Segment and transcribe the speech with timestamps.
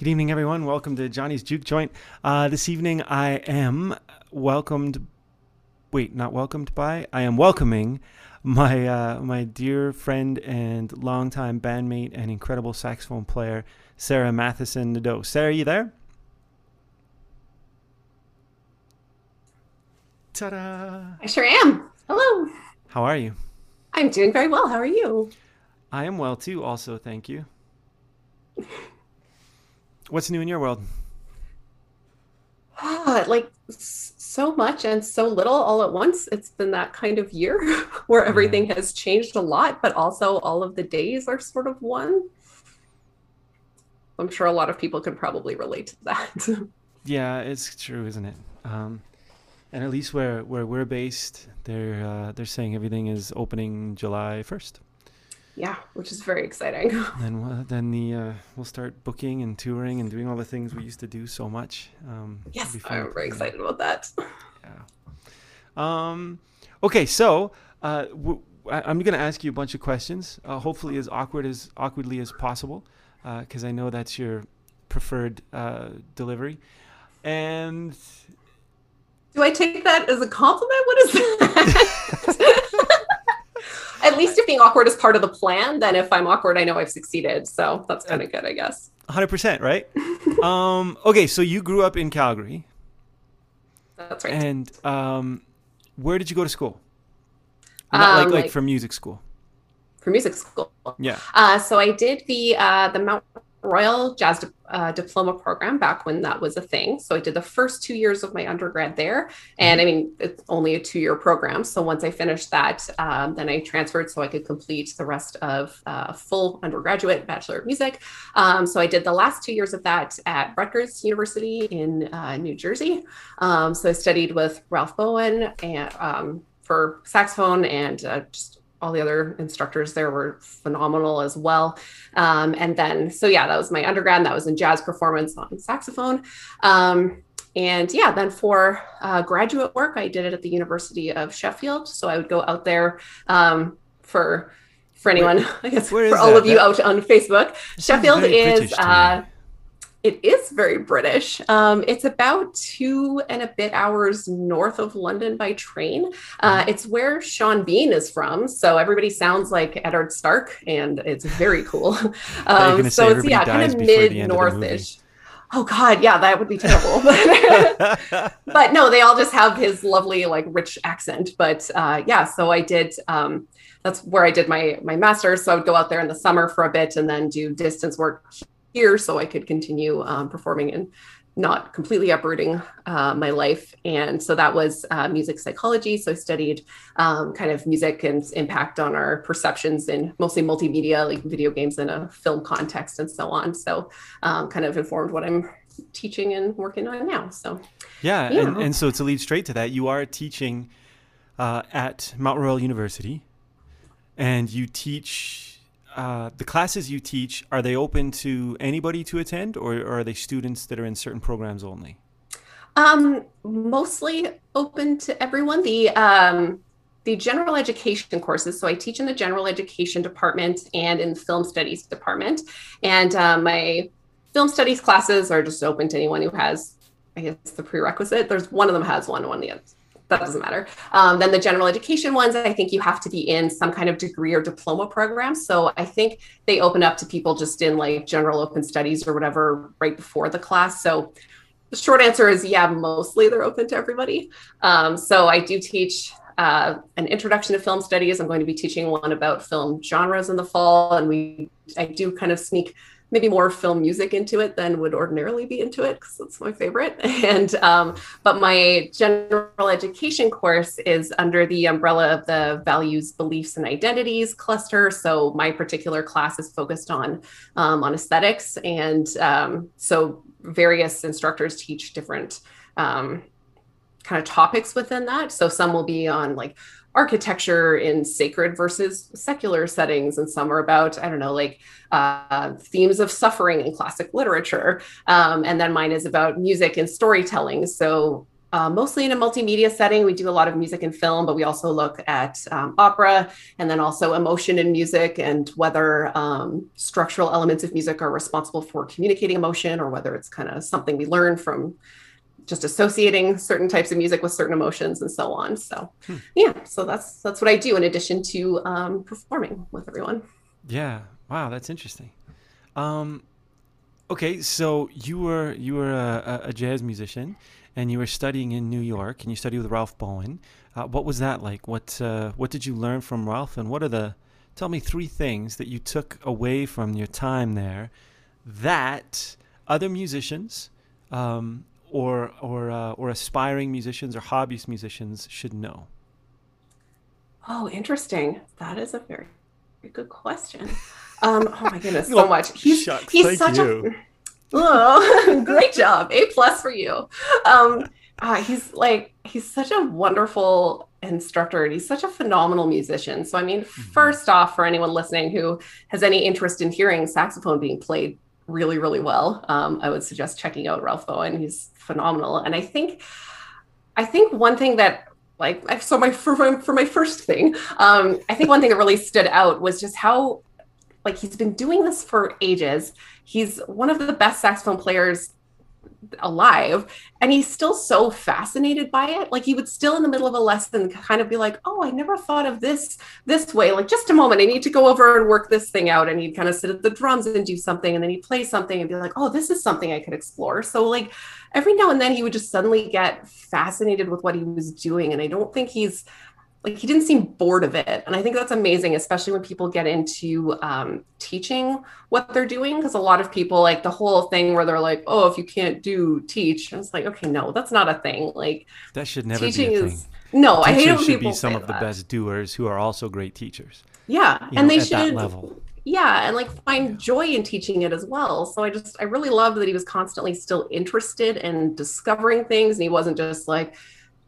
[0.00, 0.64] Good evening, everyone.
[0.64, 1.92] Welcome to Johnny's Juke Joint.
[2.24, 3.94] Uh, this evening, I am
[4.30, 5.06] welcomed.
[5.92, 7.06] Wait, not welcomed by.
[7.12, 8.00] I am welcoming
[8.42, 13.62] my uh, my dear friend and longtime bandmate and incredible saxophone player,
[13.98, 15.20] Sarah Matheson Nadeau.
[15.20, 15.92] Sarah, are you there?
[20.32, 21.08] Ta-da!
[21.20, 21.90] I sure am.
[22.08, 22.48] Hello.
[22.88, 23.34] How are you?
[23.92, 24.66] I'm doing very well.
[24.66, 25.28] How are you?
[25.92, 26.64] I am well too.
[26.64, 27.44] Also, thank you.
[30.10, 30.82] What's new in your world?
[32.82, 36.28] Ah, like so much and so little all at once.
[36.32, 37.60] It's been that kind of year
[38.08, 38.74] where everything yeah.
[38.74, 42.28] has changed a lot, but also all of the days are sort of one.
[44.18, 46.48] I'm sure a lot of people can probably relate to that.
[47.04, 48.34] yeah, it's true, isn't it?
[48.64, 49.00] Um,
[49.72, 54.42] and at least where where we're based, they're uh, they're saying everything is opening July
[54.42, 54.80] first.
[55.56, 56.90] Yeah, which is very exciting.
[57.20, 60.74] And uh, then the uh, we'll start booking and touring and doing all the things
[60.74, 61.90] we used to do so much.
[62.08, 64.10] Um, yes, I'm very excited about that.
[64.62, 64.82] Yeah.
[65.76, 66.38] Um.
[66.82, 68.40] Okay, so uh, w-
[68.70, 70.38] I'm going to ask you a bunch of questions.
[70.44, 72.84] Uh, hopefully, as awkward as awkwardly as possible,
[73.22, 74.44] because uh, I know that's your
[74.88, 76.58] preferred uh, delivery.
[77.24, 77.96] And
[79.34, 80.82] do I take that as a compliment?
[80.86, 82.66] What is that?
[84.02, 86.64] At least if being awkward is part of the plan, then if I'm awkward, I
[86.64, 87.46] know I've succeeded.
[87.46, 88.90] So that's kind of good, I guess.
[89.08, 89.88] 100%, right?
[90.42, 92.66] um, okay, so you grew up in Calgary.
[93.96, 94.34] That's right.
[94.34, 95.42] And um,
[95.96, 96.80] where did you go to school?
[97.92, 99.20] Not um, like, like, like for music school.
[100.00, 100.70] For music school.
[100.98, 101.18] Yeah.
[101.34, 103.24] Uh, so I did the uh, the Mount
[103.62, 106.98] Royal Jazz uh, Diploma program back when that was a thing.
[106.98, 109.30] So I did the first two years of my undergrad there.
[109.58, 111.64] And I mean, it's only a two year program.
[111.64, 115.36] So once I finished that, um, then I transferred so I could complete the rest
[115.42, 118.00] of uh, full undergraduate Bachelor of Music.
[118.34, 122.36] Um, so I did the last two years of that at Rutgers University in uh,
[122.36, 123.04] New Jersey.
[123.38, 128.92] Um, so I studied with Ralph Bowen and um, for saxophone and uh, just all
[128.92, 131.78] the other instructors there were phenomenal as well.
[132.14, 134.24] Um, and then, so yeah, that was my undergrad.
[134.24, 136.22] That was in jazz performance on saxophone.
[136.62, 137.22] Um,
[137.56, 141.88] and yeah, then for uh, graduate work, I did it at the University of Sheffield.
[141.88, 144.52] So I would go out there um, for
[144.94, 146.36] for anyone, I guess, for all that?
[146.36, 147.56] of you that, out on Facebook.
[147.78, 148.72] Sheffield is
[150.02, 151.42] it is very British.
[151.48, 156.10] Um, it's about two and a bit hours north of London by train.
[156.40, 156.68] Uh, mm-hmm.
[156.70, 158.48] it's where Sean Bean is from.
[158.48, 161.98] So everybody sounds like Eddard Stark, and it's very cool.
[162.46, 165.00] Um, so it's, yeah, kind of mid northish.
[165.52, 167.02] Oh God, yeah, that would be terrible.
[168.46, 171.30] but no, they all just have his lovely, like, rich accent.
[171.36, 172.94] But uh, yeah, so I did.
[173.08, 173.46] Um,
[173.82, 175.44] that's where I did my my master's.
[175.44, 177.54] So I would go out there in the summer for a bit and then do
[177.54, 178.24] distance work
[178.72, 180.88] here so I could continue um, performing and
[181.36, 183.74] not completely uprooting uh, my life.
[183.84, 185.96] And so that was uh, music psychology.
[185.96, 186.64] So I studied
[186.96, 191.78] um, kind of music and impact on our perceptions in mostly multimedia, like video games
[191.78, 193.54] in a film context and so on.
[193.54, 193.90] So
[194.22, 195.48] um, kind of informed what I'm
[195.92, 197.30] teaching and working on now.
[197.30, 197.60] So
[198.02, 198.40] yeah, yeah.
[198.46, 200.68] And, and so to lead straight to that, you are teaching
[201.38, 203.22] uh, at Mount Royal University,
[204.18, 205.49] and you teach
[205.96, 210.04] uh, the classes you teach are they open to anybody to attend, or, or are
[210.04, 211.96] they students that are in certain programs only?
[212.76, 215.62] Um, mostly open to everyone.
[215.62, 216.60] The um,
[217.04, 218.60] the general education courses.
[218.60, 222.42] So I teach in the general education department and in the film studies department,
[222.82, 223.88] and uh, my
[224.32, 226.74] film studies classes are just open to anyone who has,
[227.16, 228.28] I guess, the prerequisite.
[228.28, 229.62] There's one of them has one, one the other
[230.10, 230.66] that doesn't matter.
[230.92, 233.88] Um, then the general education ones, I think you have to be in some kind
[233.88, 235.34] of degree or diploma program.
[235.34, 239.14] So I think they open up to people just in like general open studies or
[239.14, 240.82] whatever right before the class.
[240.82, 241.14] So
[241.70, 244.30] the short answer is yeah, mostly they're open to everybody.
[244.60, 248.18] Um, so I do teach uh, an introduction to film studies.
[248.18, 251.84] I'm going to be teaching one about film genres in the fall, and we I
[251.84, 252.74] do kind of sneak
[253.10, 256.52] maybe more film music into it than would ordinarily be into it because it's my
[256.52, 256.98] favorite.
[257.30, 263.56] And um, but my general education course is under the umbrella of the values, beliefs,
[263.56, 264.90] and identities cluster.
[264.90, 267.22] So my particular class is focused on
[267.56, 272.40] um, on aesthetics, and um, so various instructors teach different
[272.76, 273.22] um,
[274.02, 275.30] kind of topics within that.
[275.30, 276.56] So some will be on like
[276.94, 281.60] architecture in sacred versus secular settings and some are about i don't know like
[281.92, 286.88] uh, themes of suffering in classic literature um, and then mine is about music and
[286.88, 290.04] storytelling so uh, mostly in a multimedia setting.
[290.04, 293.30] We do a lot of music and film, but we also look at um, opera
[293.58, 298.62] and then also emotion in music and whether um, structural elements of music are responsible
[298.62, 301.74] for communicating emotion or whether it's kind of something we learn from
[302.50, 305.56] just associating certain types of music with certain emotions and so on.
[305.56, 306.16] So, hmm.
[306.34, 310.22] yeah, so that's that's what I do in addition to um, performing with everyone.
[310.68, 311.00] Yeah.
[311.30, 312.10] Wow, that's interesting.
[312.74, 313.22] Um,
[314.10, 317.36] okay, so you were you were a, a, jazz musician,
[317.76, 320.40] and you were studying in New York, and you studied with Ralph Bowen.
[320.74, 321.68] Uh, what was that like?
[321.68, 324.16] What uh, what did you learn from Ralph, and what are the
[324.56, 327.90] tell me three things that you took away from your time there
[328.44, 329.36] that
[329.68, 330.70] other musicians
[331.12, 335.86] um, or or uh, or aspiring musicians or hobbyist musicians should know?
[337.48, 338.40] Oh, interesting.
[338.58, 339.26] That is a very,
[339.82, 340.68] very good question.
[341.22, 342.58] Um, oh my goodness, so much.
[342.60, 343.86] He's Shucks, he's such you.
[343.86, 343.94] a
[344.54, 346.10] oh, great job.
[346.12, 347.08] A plus for you.
[347.44, 347.88] Um,
[348.20, 353.24] uh, he's like he's such a wonderful instructor and he's such a phenomenal musician.
[353.24, 353.82] So I mean, mm-hmm.
[353.92, 358.18] first off, for anyone listening who has any interest in hearing saxophone being played
[358.50, 361.38] really, really well, um, I would suggest checking out Ralph Bowen.
[361.38, 362.38] He's phenomenal.
[362.38, 363.02] And I think
[363.96, 365.08] I think one thing that
[365.38, 368.76] like so my for my, for my first thing, um, I think one thing that
[368.76, 370.42] really stood out was just how
[371.04, 372.92] like he's been doing this for ages.
[373.24, 375.32] He's one of the best saxophone players
[376.18, 376.86] alive
[377.20, 379.30] and he's still so fascinated by it.
[379.32, 381.82] Like he would still in the middle of a lesson kind of be like oh
[381.82, 383.72] i never thought of this this way.
[383.72, 384.40] Like just a moment.
[384.40, 386.08] I need to go over and work this thing out.
[386.08, 388.44] And he'd kind of sit at the drums and do something and then he'd play
[388.44, 390.62] something and be like oh this is something i could explore.
[390.62, 391.12] So like
[391.54, 395.12] every now and then he would just suddenly get fascinated with what he was doing
[395.12, 396.04] and i don't think he's
[396.62, 398.04] like he didn't seem bored of it.
[398.06, 402.76] And i think that's amazing especially when people get into um, teaching what they're doing
[402.76, 405.44] because a lot of people like the whole thing where they're like oh if you
[405.44, 408.32] can't do teach and it's like okay no that's not a thing.
[408.34, 410.40] Like that should never teaching be a is thing.
[410.40, 411.80] no Teachers i hate when should people be some of that.
[411.80, 415.62] the best doers who are also great teachers yeah and know, they should level.
[415.84, 418.44] Yeah and like find joy in teaching it as well.
[418.44, 422.76] So i just i really loved that he was constantly still interested in discovering things
[422.76, 423.74] and he wasn't just like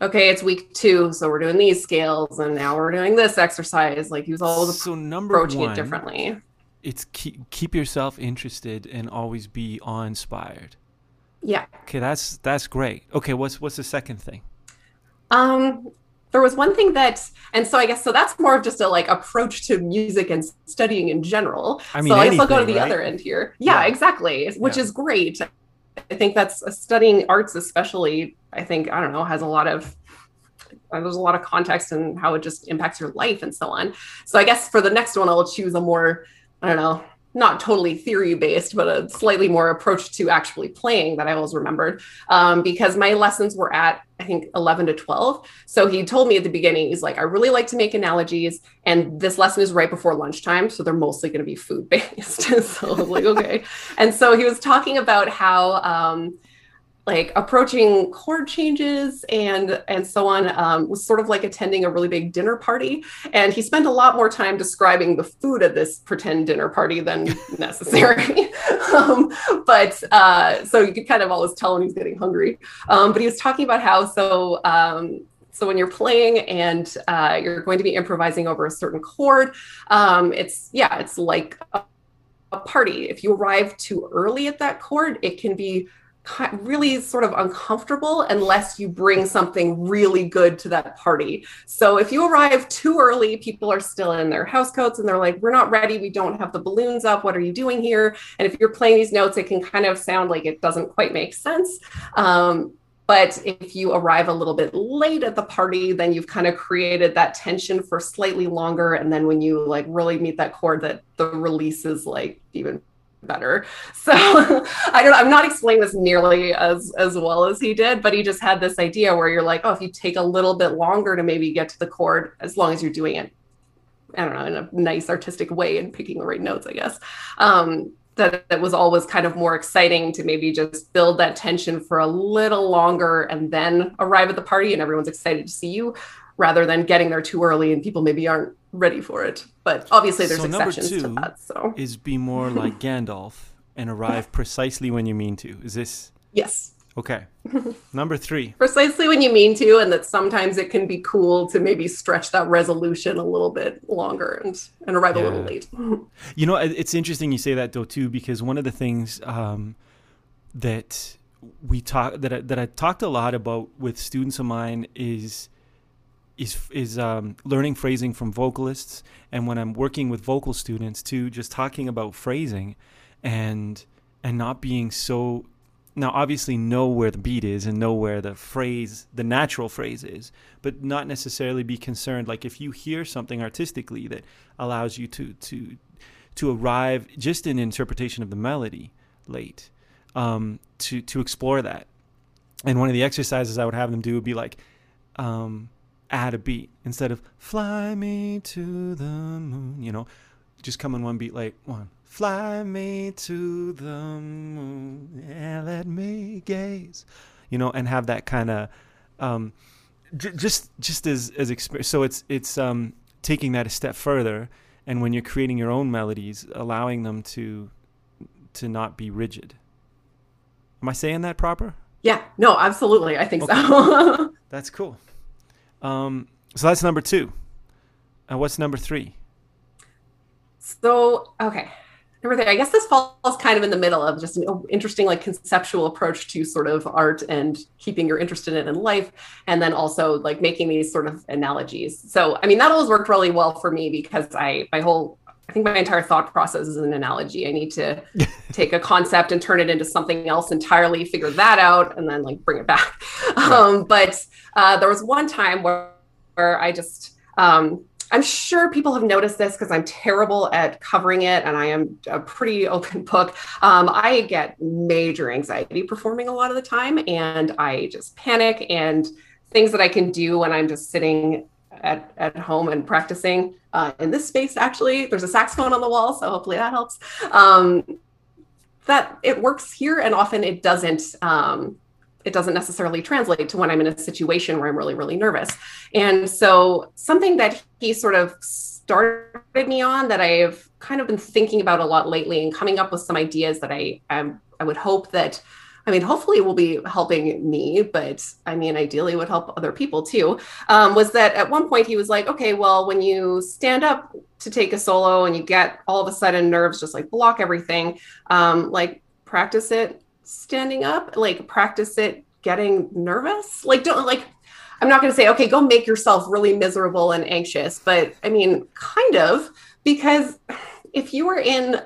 [0.03, 4.11] okay, it's week two, so we're doing these scales, and now we're doing this exercise.
[4.11, 6.37] Like he was always so number approaching one, it differently.
[6.83, 10.77] It's keep keep yourself interested and always be awe inspired.
[11.43, 11.67] Yeah.
[11.85, 13.05] Okay, that's that's great.
[13.15, 14.43] Okay, what's what's the second thing?
[15.31, 15.91] Um,
[16.33, 18.89] there was one thing that, and so I guess so that's more of just a
[18.89, 21.81] like approach to music and studying in general.
[21.95, 22.83] I mean, so I guess I'll go to the right?
[22.83, 23.55] other end here.
[23.59, 23.87] Yeah, yeah.
[23.87, 24.83] exactly, which yeah.
[24.83, 25.41] is great.
[26.11, 28.37] I think that's studying arts, especially.
[28.53, 29.95] I think I don't know has a lot of
[30.91, 33.95] there's a lot of context and how it just impacts your life and so on.
[34.27, 36.27] So I guess for the next one, I'll choose a more
[36.61, 37.05] I don't know
[37.35, 41.55] not totally theory based, but a slightly more approach to actually playing that I always
[41.55, 45.49] remembered um, because my lessons were at, I think, 11 to 12.
[45.67, 48.61] So he told me at the beginning, he's like, I really like to make analogies.
[48.85, 50.69] And this lesson is right before lunchtime.
[50.69, 52.43] So they're mostly going to be food based.
[52.63, 53.65] so I was like, okay.
[53.97, 56.39] and so he was talking about how, um,
[57.07, 61.91] like approaching chord changes and and so on um, was sort of like attending a
[61.91, 63.05] really big dinner party.
[63.33, 67.01] And he spent a lot more time describing the food at this pretend dinner party
[67.01, 67.25] than
[67.59, 68.53] necessary.
[68.95, 69.33] Um,
[69.67, 72.59] but uh, so you could kind of always tell when he's getting hungry.
[72.89, 77.41] Um, but he was talking about how so um, so when you're playing and uh,
[77.43, 79.55] you're going to be improvising over a certain chord
[79.89, 81.83] um, it's yeah it's like a,
[82.53, 83.09] a party.
[83.09, 85.89] If you arrive too early at that chord it can be
[86.53, 91.45] really sort of uncomfortable unless you bring something really good to that party.
[91.67, 95.19] So if you arrive too early, people are still in their house coats and they're
[95.19, 95.99] like, we're not ready.
[95.99, 97.25] We don't have the balloons up.
[97.25, 98.17] What are you doing here?
[98.39, 101.13] And if you're playing these notes, it can kind of sound like it doesn't quite
[101.13, 101.81] make sense.
[102.17, 102.75] Um,
[103.09, 106.57] but if you arrive a little bit late at the party, then you've kind of
[106.57, 108.95] created that tension for slightly longer.
[108.95, 112.81] And then when you like really meet that chord, that the release is like even
[113.23, 113.67] better.
[113.95, 118.13] So I don't I'm not explaining this nearly as as well as he did, but
[118.13, 120.71] he just had this idea where you're like, oh, if you take a little bit
[120.71, 123.33] longer to maybe get to the chord, as long as you're doing it,
[124.17, 126.99] I don't know, in a nice artistic way and picking the right notes, I guess.
[127.39, 131.81] Um, that it was always kind of more exciting to maybe just build that tension
[131.81, 135.71] for a little longer and then arrive at the party and everyone's excited to see
[135.71, 135.95] you
[136.37, 139.45] rather than getting there too early and people maybe aren't ready for it.
[139.65, 141.39] But obviously, there's so exceptions to that.
[141.39, 145.57] So is be more like Gandalf and arrive precisely when you mean to.
[145.63, 146.13] Is this?
[146.33, 146.73] Yes.
[146.97, 147.25] Okay.
[147.93, 148.55] Number three.
[148.59, 152.31] Precisely when you mean to, and that sometimes it can be cool to maybe stretch
[152.33, 155.23] that resolution a little bit longer and, and arrive yeah.
[155.23, 155.69] a little late.
[156.37, 159.75] you know, it's interesting you say that though too, because one of the things um,
[160.55, 161.17] that
[161.67, 165.49] we talk that I, that I talked a lot about with students of mine is
[166.43, 171.31] is is um, learning phrasing from vocalists, and when I'm working with vocal students too,
[171.31, 172.77] just talking about phrasing,
[173.23, 173.85] and
[174.23, 175.47] and not being so
[175.95, 180.03] now obviously know where the beat is and know where the phrase the natural phrase
[180.05, 180.33] is
[180.63, 182.27] but not necessarily be concerned.
[182.29, 184.25] Like if you hear something artistically that
[184.59, 185.77] allows you to to
[186.37, 188.93] to arrive just in interpretation of the melody
[189.27, 189.71] late
[190.15, 191.87] um, to to explore that.
[192.65, 194.57] And one of the exercises i would have them do would be like
[195.17, 195.69] um,
[196.13, 200.07] add a beat instead of fly me to the moon you know?
[200.63, 206.43] Just come in one beat like one fly me to the moon and let me
[206.45, 207.07] gaze
[207.49, 208.69] you know and have that kind of
[209.19, 209.51] um,
[210.19, 212.93] j- just just as as experience so it's it's um,
[213.23, 214.51] taking that a step further
[214.87, 217.71] and when you're creating your own melodies allowing them to
[218.53, 219.55] to not be rigid.
[220.83, 221.75] Am i saying that proper?
[222.03, 222.23] Yeah.
[222.37, 223.17] No absolutely.
[223.17, 223.55] I think okay.
[223.55, 224.99] so that's cool
[225.83, 227.33] um, so that's number two.
[228.29, 229.15] And what's number three?
[230.59, 231.69] So, okay.
[232.23, 235.07] Number three, I guess this falls kind of in the middle of just an interesting,
[235.07, 239.11] like conceptual approach to sort of art and keeping your interest in it in life.
[239.49, 242.01] And then also like making these sort of analogies.
[242.13, 245.19] So, I mean, that always worked really well for me because I, my whole
[245.53, 247.47] I think my entire thought process is an analogy.
[247.47, 248.03] I need to
[248.53, 252.23] take a concept and turn it into something else entirely, figure that out, and then
[252.23, 253.03] like bring it back.
[253.37, 253.51] Right.
[253.51, 254.25] Um, but
[254.57, 255.91] uh, there was one time where,
[256.35, 261.23] where I just, um, I'm sure people have noticed this because I'm terrible at covering
[261.23, 263.37] it and I am a pretty open book.
[263.63, 268.67] Um, I get major anxiety performing a lot of the time and I just panic
[268.69, 269.07] and
[269.51, 271.49] things that I can do when I'm just sitting
[271.83, 274.57] at, at home and practicing uh, in this space.
[274.57, 276.99] Actually, there's a saxophone on the wall, so hopefully that helps.
[277.31, 277.99] Um,
[278.87, 281.03] that it works here, and often it doesn't.
[281.23, 281.77] Um,
[282.25, 285.51] it doesn't necessarily translate to when I'm in a situation where I'm really, really nervous.
[285.93, 291.19] And so, something that he sort of started me on that I've kind of been
[291.19, 294.65] thinking about a lot lately and coming up with some ideas that I I, I
[294.65, 295.43] would hope that
[295.87, 299.73] I mean, hopefully it will be helping me, but I mean, ideally would help other
[299.73, 300.39] people too.
[300.69, 304.15] Um, was that at one point he was like, okay, well, when you stand up
[304.41, 307.41] to take a solo and you get all of a sudden nerves just like block
[307.41, 307.99] everything,
[308.31, 313.65] um, like practice it standing up, like practice it getting nervous.
[313.65, 314.25] Like, don't like,
[314.81, 318.29] I'm not going to say, okay, go make yourself really miserable and anxious, but I
[318.29, 319.51] mean, kind of,
[319.85, 320.39] because
[320.93, 321.81] if you were in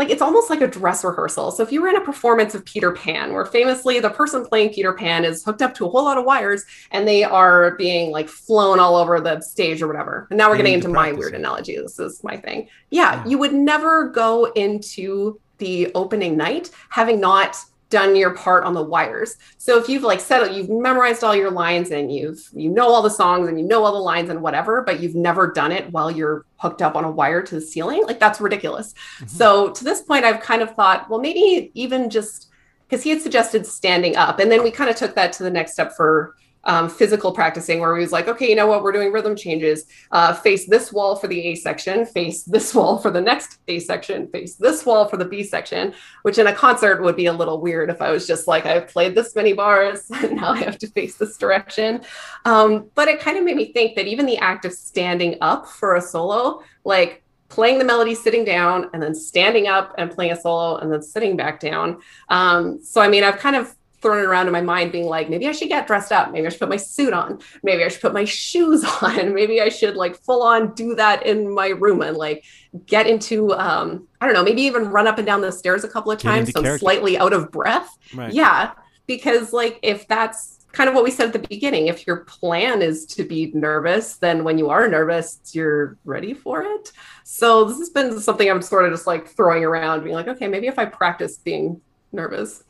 [0.00, 1.50] like it's almost like a dress rehearsal.
[1.50, 4.72] So if you were in a performance of Peter Pan, where famously the person playing
[4.72, 8.10] Peter Pan is hooked up to a whole lot of wires and they are being
[8.10, 10.26] like flown all over the stage or whatever.
[10.30, 11.76] And now we're getting into my weird analogy.
[11.76, 12.68] This is my thing.
[12.90, 17.56] Yeah, yeah, you would never go into the opening night having not
[17.90, 19.36] done your part on the wires.
[19.58, 23.02] So if you've like settled, you've memorized all your lines and you've you know all
[23.02, 25.92] the songs and you know all the lines and whatever, but you've never done it
[25.92, 28.94] while you're hooked up on a wire to the ceiling, like that's ridiculous.
[29.16, 29.26] Mm-hmm.
[29.26, 32.48] So to this point, I've kind of thought, well, maybe even just
[32.88, 35.50] because he had suggested standing up, and then we kind of took that to the
[35.50, 38.92] next step for um, physical practicing where we was like, okay, you know what, we're
[38.92, 39.86] doing rhythm changes.
[40.10, 43.78] Uh, face this wall for the A section, face this wall for the next A
[43.78, 47.32] section, face this wall for the B section, which in a concert would be a
[47.32, 50.58] little weird if I was just like, I've played this many bars and now I
[50.58, 52.02] have to face this direction.
[52.44, 55.66] Um, but it kind of made me think that even the act of standing up
[55.66, 60.32] for a solo, like playing the melody sitting down and then standing up and playing
[60.32, 62.00] a solo and then sitting back down.
[62.28, 65.28] Um, so, I mean, I've kind of thrown it around in my mind being like
[65.28, 66.32] maybe i should get dressed up.
[66.32, 67.40] Maybe i should put my suit on.
[67.62, 69.34] Maybe i should put my shoes on.
[69.34, 72.44] Maybe i should like full on do that in my room and like
[72.86, 75.88] get into um i don't know maybe even run up and down the stairs a
[75.88, 77.96] couple of times so i'm slightly out of breath.
[78.14, 78.32] Right.
[78.32, 78.72] yeah
[79.06, 82.80] because like if that's kind of what we said at the beginning if your plan
[82.80, 86.92] is to be nervous then when you are nervous you're ready for it.
[87.24, 90.46] So this has been something i'm sort of just like throwing around being like okay
[90.46, 91.80] maybe if i practice being
[92.12, 92.64] nervous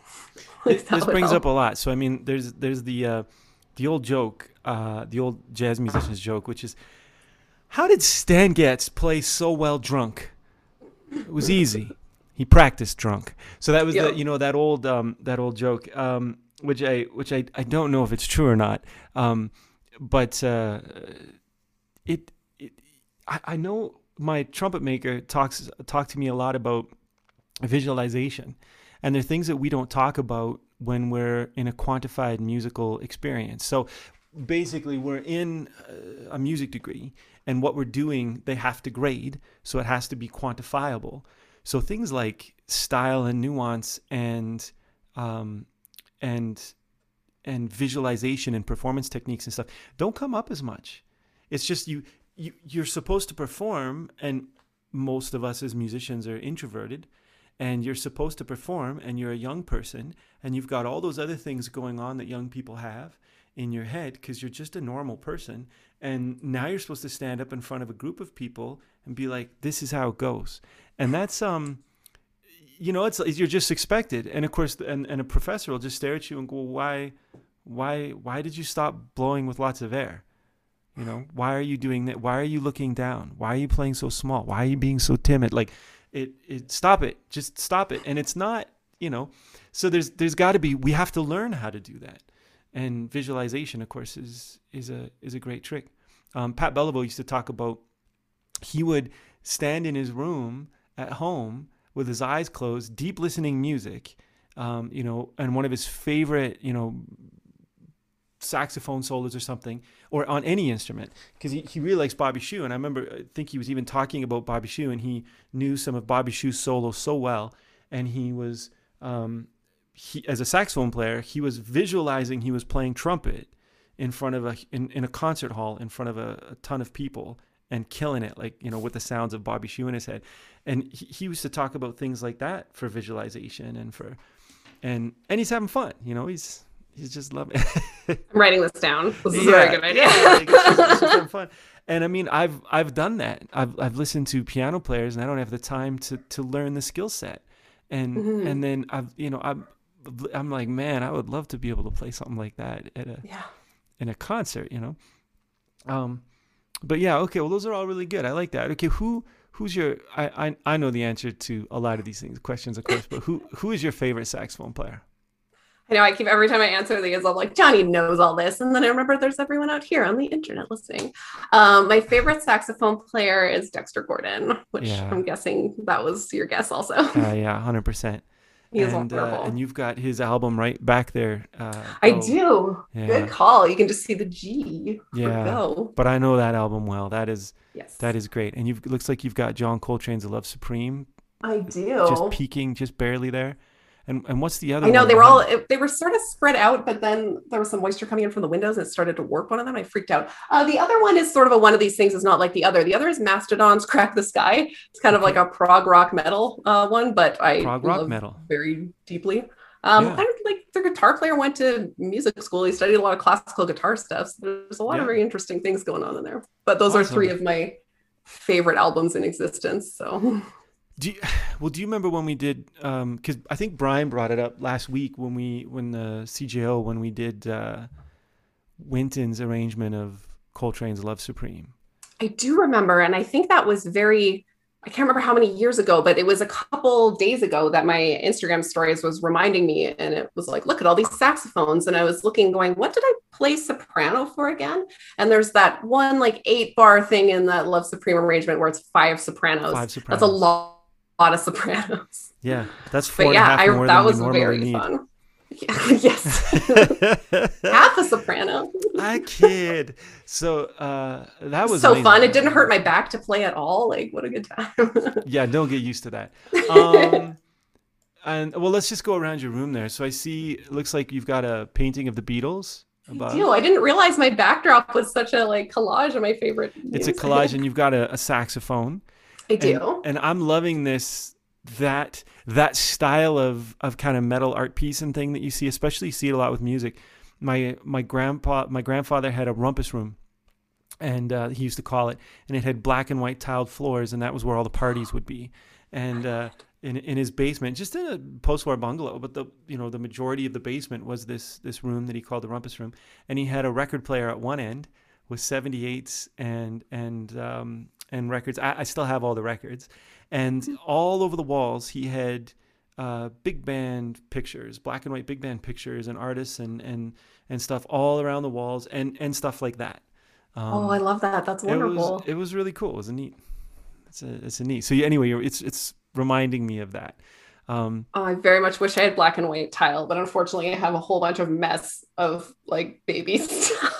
[0.64, 1.78] this, this brings up a lot.
[1.78, 3.22] So I mean, there's there's the uh,
[3.76, 6.76] the old joke, uh, the old jazz musicians joke, which is,
[7.68, 10.32] how did Stan Getz play so well drunk?
[11.10, 11.90] It was easy.
[12.34, 13.34] He practiced drunk.
[13.58, 14.12] So that was yep.
[14.12, 17.62] the you know that old um, that old joke, um, which I which I, I
[17.62, 19.50] don't know if it's true or not, um,
[19.98, 20.80] but uh,
[22.06, 22.72] it, it
[23.26, 26.86] I, I know my trumpet maker talks talked to me a lot about
[27.62, 28.56] visualization
[29.02, 33.64] and they're things that we don't talk about when we're in a quantified musical experience.
[33.64, 33.86] So
[34.46, 35.68] basically, we're in
[36.30, 37.12] a music degree,
[37.46, 41.22] and what we're doing, they have to grade, so it has to be quantifiable.
[41.64, 44.70] So things like style and nuance and
[45.16, 45.66] um,
[46.20, 46.62] and
[47.44, 49.66] and visualization and performance techniques and stuff
[49.96, 51.04] don't come up as much.
[51.50, 52.02] It's just you
[52.36, 54.46] you you're supposed to perform, and
[54.92, 57.06] most of us as musicians are introverted,
[57.60, 61.18] and you're supposed to perform, and you're a young person, and you've got all those
[61.18, 63.18] other things going on that young people have
[63.54, 65.66] in your head because you're just a normal person.
[66.00, 69.14] And now you're supposed to stand up in front of a group of people and
[69.14, 70.62] be like, "This is how it goes,"
[70.98, 71.84] and that's um
[72.78, 75.96] you know, it's you're just expected, and of course, and, and a professor will just
[75.96, 77.12] stare at you and go, "Why,
[77.64, 80.24] why, why did you stop blowing with lots of air?
[80.96, 82.22] You know, why are you doing that?
[82.22, 83.32] Why are you looking down?
[83.36, 84.44] Why are you playing so small?
[84.44, 85.52] Why are you being so timid?
[85.52, 85.70] Like,
[86.12, 89.30] it, it, stop it, just stop it." And it's not, you know,
[89.72, 92.22] so there's there's got to be we have to learn how to do that,
[92.72, 95.88] and visualization, of course, is is a is a great trick.
[96.34, 97.80] Um, Pat Beliveau used to talk about
[98.62, 99.10] he would
[99.42, 104.16] stand in his room at home with his eyes closed, deep listening music,
[104.56, 107.02] um, you know, and one of his favorite, you know,
[108.38, 112.64] saxophone solos or something, or on any instrument, because he, he really likes Bobby Shew.
[112.64, 115.76] And I remember, I think he was even talking about Bobby Shew, and he knew
[115.76, 117.54] some of Bobby Shew's solos so well.
[117.90, 119.48] And he was, um,
[119.92, 123.48] he, as a saxophone player, he was visualizing he was playing trumpet
[123.98, 126.80] in front of a in, in a concert hall in front of a, a ton
[126.80, 127.38] of people
[127.70, 130.22] and killing it, like you know, with the sounds of Bobby Shew in his head.
[130.66, 134.16] And he, he used to talk about things like that for visualization and for,
[134.82, 135.92] and and he's having fun.
[136.04, 136.64] You know, he's
[136.96, 137.62] he's just loving.
[138.08, 139.14] I'm writing this down.
[139.24, 140.02] This is yeah, a very good idea.
[140.02, 141.48] yeah, like, it's, just, it's just fun.
[141.88, 143.42] And I mean, I've I've done that.
[143.52, 146.74] I've I've listened to piano players, and I don't have the time to to learn
[146.74, 147.42] the skill set.
[147.90, 148.46] And mm-hmm.
[148.46, 149.66] and then I've you know I'm
[150.32, 153.08] I'm like, man, I would love to be able to play something like that at
[153.08, 153.42] a yeah.
[153.98, 154.70] in a concert.
[154.70, 154.96] You know.
[155.86, 156.22] Um,
[156.82, 157.40] but yeah, okay.
[157.40, 158.24] Well, those are all really good.
[158.24, 158.70] I like that.
[158.72, 159.96] Okay, who who's your?
[160.16, 163.06] I I, I know the answer to a lot of these things questions, of course.
[163.08, 165.02] But who who is your favorite saxophone player?
[165.90, 168.60] I know I keep every time I answer these, I'm like, Johnny knows all this.
[168.60, 171.12] And then I remember there's everyone out here on the internet listening.
[171.52, 175.08] Um, my favorite saxophone player is Dexter Gordon, which yeah.
[175.10, 176.94] I'm guessing that was your guess also.
[176.94, 178.20] Uh, yeah, 100%.
[178.72, 181.46] He is and, uh, and you've got his album right back there.
[181.58, 182.84] Uh, I do.
[182.94, 183.06] Yeah.
[183.06, 183.66] Good call.
[183.66, 185.00] You can just see the G.
[185.12, 185.44] Yeah.
[185.44, 185.92] Go.
[185.96, 187.08] But I know that album well.
[187.08, 187.96] That is yes.
[187.96, 188.54] That is great.
[188.54, 191.08] And you've looks like you've got John Coltrane's "Love Supreme."
[191.42, 192.06] I do.
[192.08, 193.56] Just peaking, just barely there.
[194.06, 194.86] And and what's the other?
[194.86, 197.70] I know they were all they were sort of spread out, but then there was
[197.70, 199.76] some moisture coming in from the windows and it started to warp one of them.
[199.76, 200.30] I freaked out.
[200.50, 202.52] Uh, the other one is sort of a one of these things is not like
[202.52, 202.82] the other.
[202.82, 204.70] The other is Mastodon's "Crack the Skye.
[204.90, 208.36] It's kind of like a prog rock metal uh, one, but I prog rock metal
[208.48, 209.44] very deeply.
[209.82, 210.16] Um, yeah.
[210.18, 212.64] I like the guitar player went to music school.
[212.64, 214.28] He studied a lot of classical guitar stuff.
[214.28, 215.02] So there's a lot yeah.
[215.02, 216.44] of very interesting things going on in there.
[216.66, 217.00] But those awesome.
[217.00, 217.76] are three of my
[218.24, 219.94] favorite albums in existence.
[219.94, 220.42] So
[221.00, 221.20] Do you,
[221.60, 222.66] well, do you remember when we did?
[222.76, 226.84] Because um, I think Brian brought it up last week when we when the CJO
[226.84, 227.88] when we did uh,
[228.78, 231.72] Wynton's arrangement of Coltrane's "Love Supreme."
[232.20, 234.46] I do remember, and I think that was very.
[234.82, 237.84] I can't remember how many years ago, but it was a couple days ago that
[237.84, 241.86] my Instagram stories was reminding me, and it was like, look at all these saxophones,
[241.86, 244.86] and I was looking, going, what did I play soprano for again?
[245.18, 248.88] And there's that one like eight bar thing in that Love Supreme arrangement where it's
[248.90, 249.74] five sopranos.
[249.74, 250.20] Five sopranos.
[250.20, 250.79] That's a lot
[251.20, 252.32] lot of Sopranos.
[252.42, 254.72] Yeah, that's four but yeah, I, that was very need.
[254.72, 255.06] fun.
[255.98, 256.52] yes,
[257.64, 258.70] half a soprano.
[258.98, 259.96] I kid.
[260.24, 262.04] So uh, that was so amazing.
[262.04, 262.22] fun.
[262.22, 263.88] It didn't hurt my back to play at all.
[263.88, 264.72] Like, what a good time.
[265.26, 266.32] yeah, don't get used to that.
[266.70, 267.36] Um,
[268.24, 269.88] and well, let's just go around your room there.
[269.88, 270.52] So I see.
[270.52, 272.84] It looks like you've got a painting of the Beatles.
[273.08, 273.32] Above.
[273.32, 273.50] I do.
[273.50, 276.72] I didn't realize my backdrop was such a like collage of my favorite.
[276.92, 279.02] It's a collage, and you've got a, a saxophone.
[279.50, 279.96] I do.
[280.04, 281.34] And, and I'm loving this
[281.78, 285.66] that that style of of kind of metal art piece and thing that you see,
[285.66, 286.98] especially you see it a lot with music.
[287.40, 290.16] My my grandpa my grandfather had a rumpus room
[291.00, 294.12] and uh, he used to call it, and it had black and white tiled floors,
[294.12, 295.50] and that was where all the parties would be.
[295.92, 296.50] And uh,
[296.82, 300.46] in in his basement, just in a post-war bungalow, but the you know the majority
[300.46, 302.92] of the basement was this this room that he called the rumpus room,
[303.28, 304.88] and he had a record player at one end
[305.28, 308.58] with 78s and and um, and records.
[308.58, 309.88] I, I still have all the records,
[310.30, 312.52] and all over the walls he had
[312.98, 317.14] uh, big band pictures, black and white big band pictures, and artists and and
[317.48, 320.02] and stuff all around the walls, and and stuff like that.
[320.56, 321.44] Um, oh, I love that.
[321.44, 321.92] That's wonderful.
[321.92, 322.90] It was, it was really cool.
[322.90, 323.34] It was a neat.
[324.06, 324.82] It's a it's a neat.
[324.82, 327.16] So anyway, it's it's reminding me of that.
[327.68, 330.76] Um, oh, I very much wish I had black and white tile, but unfortunately, I
[330.76, 333.99] have a whole bunch of mess of like baby stuff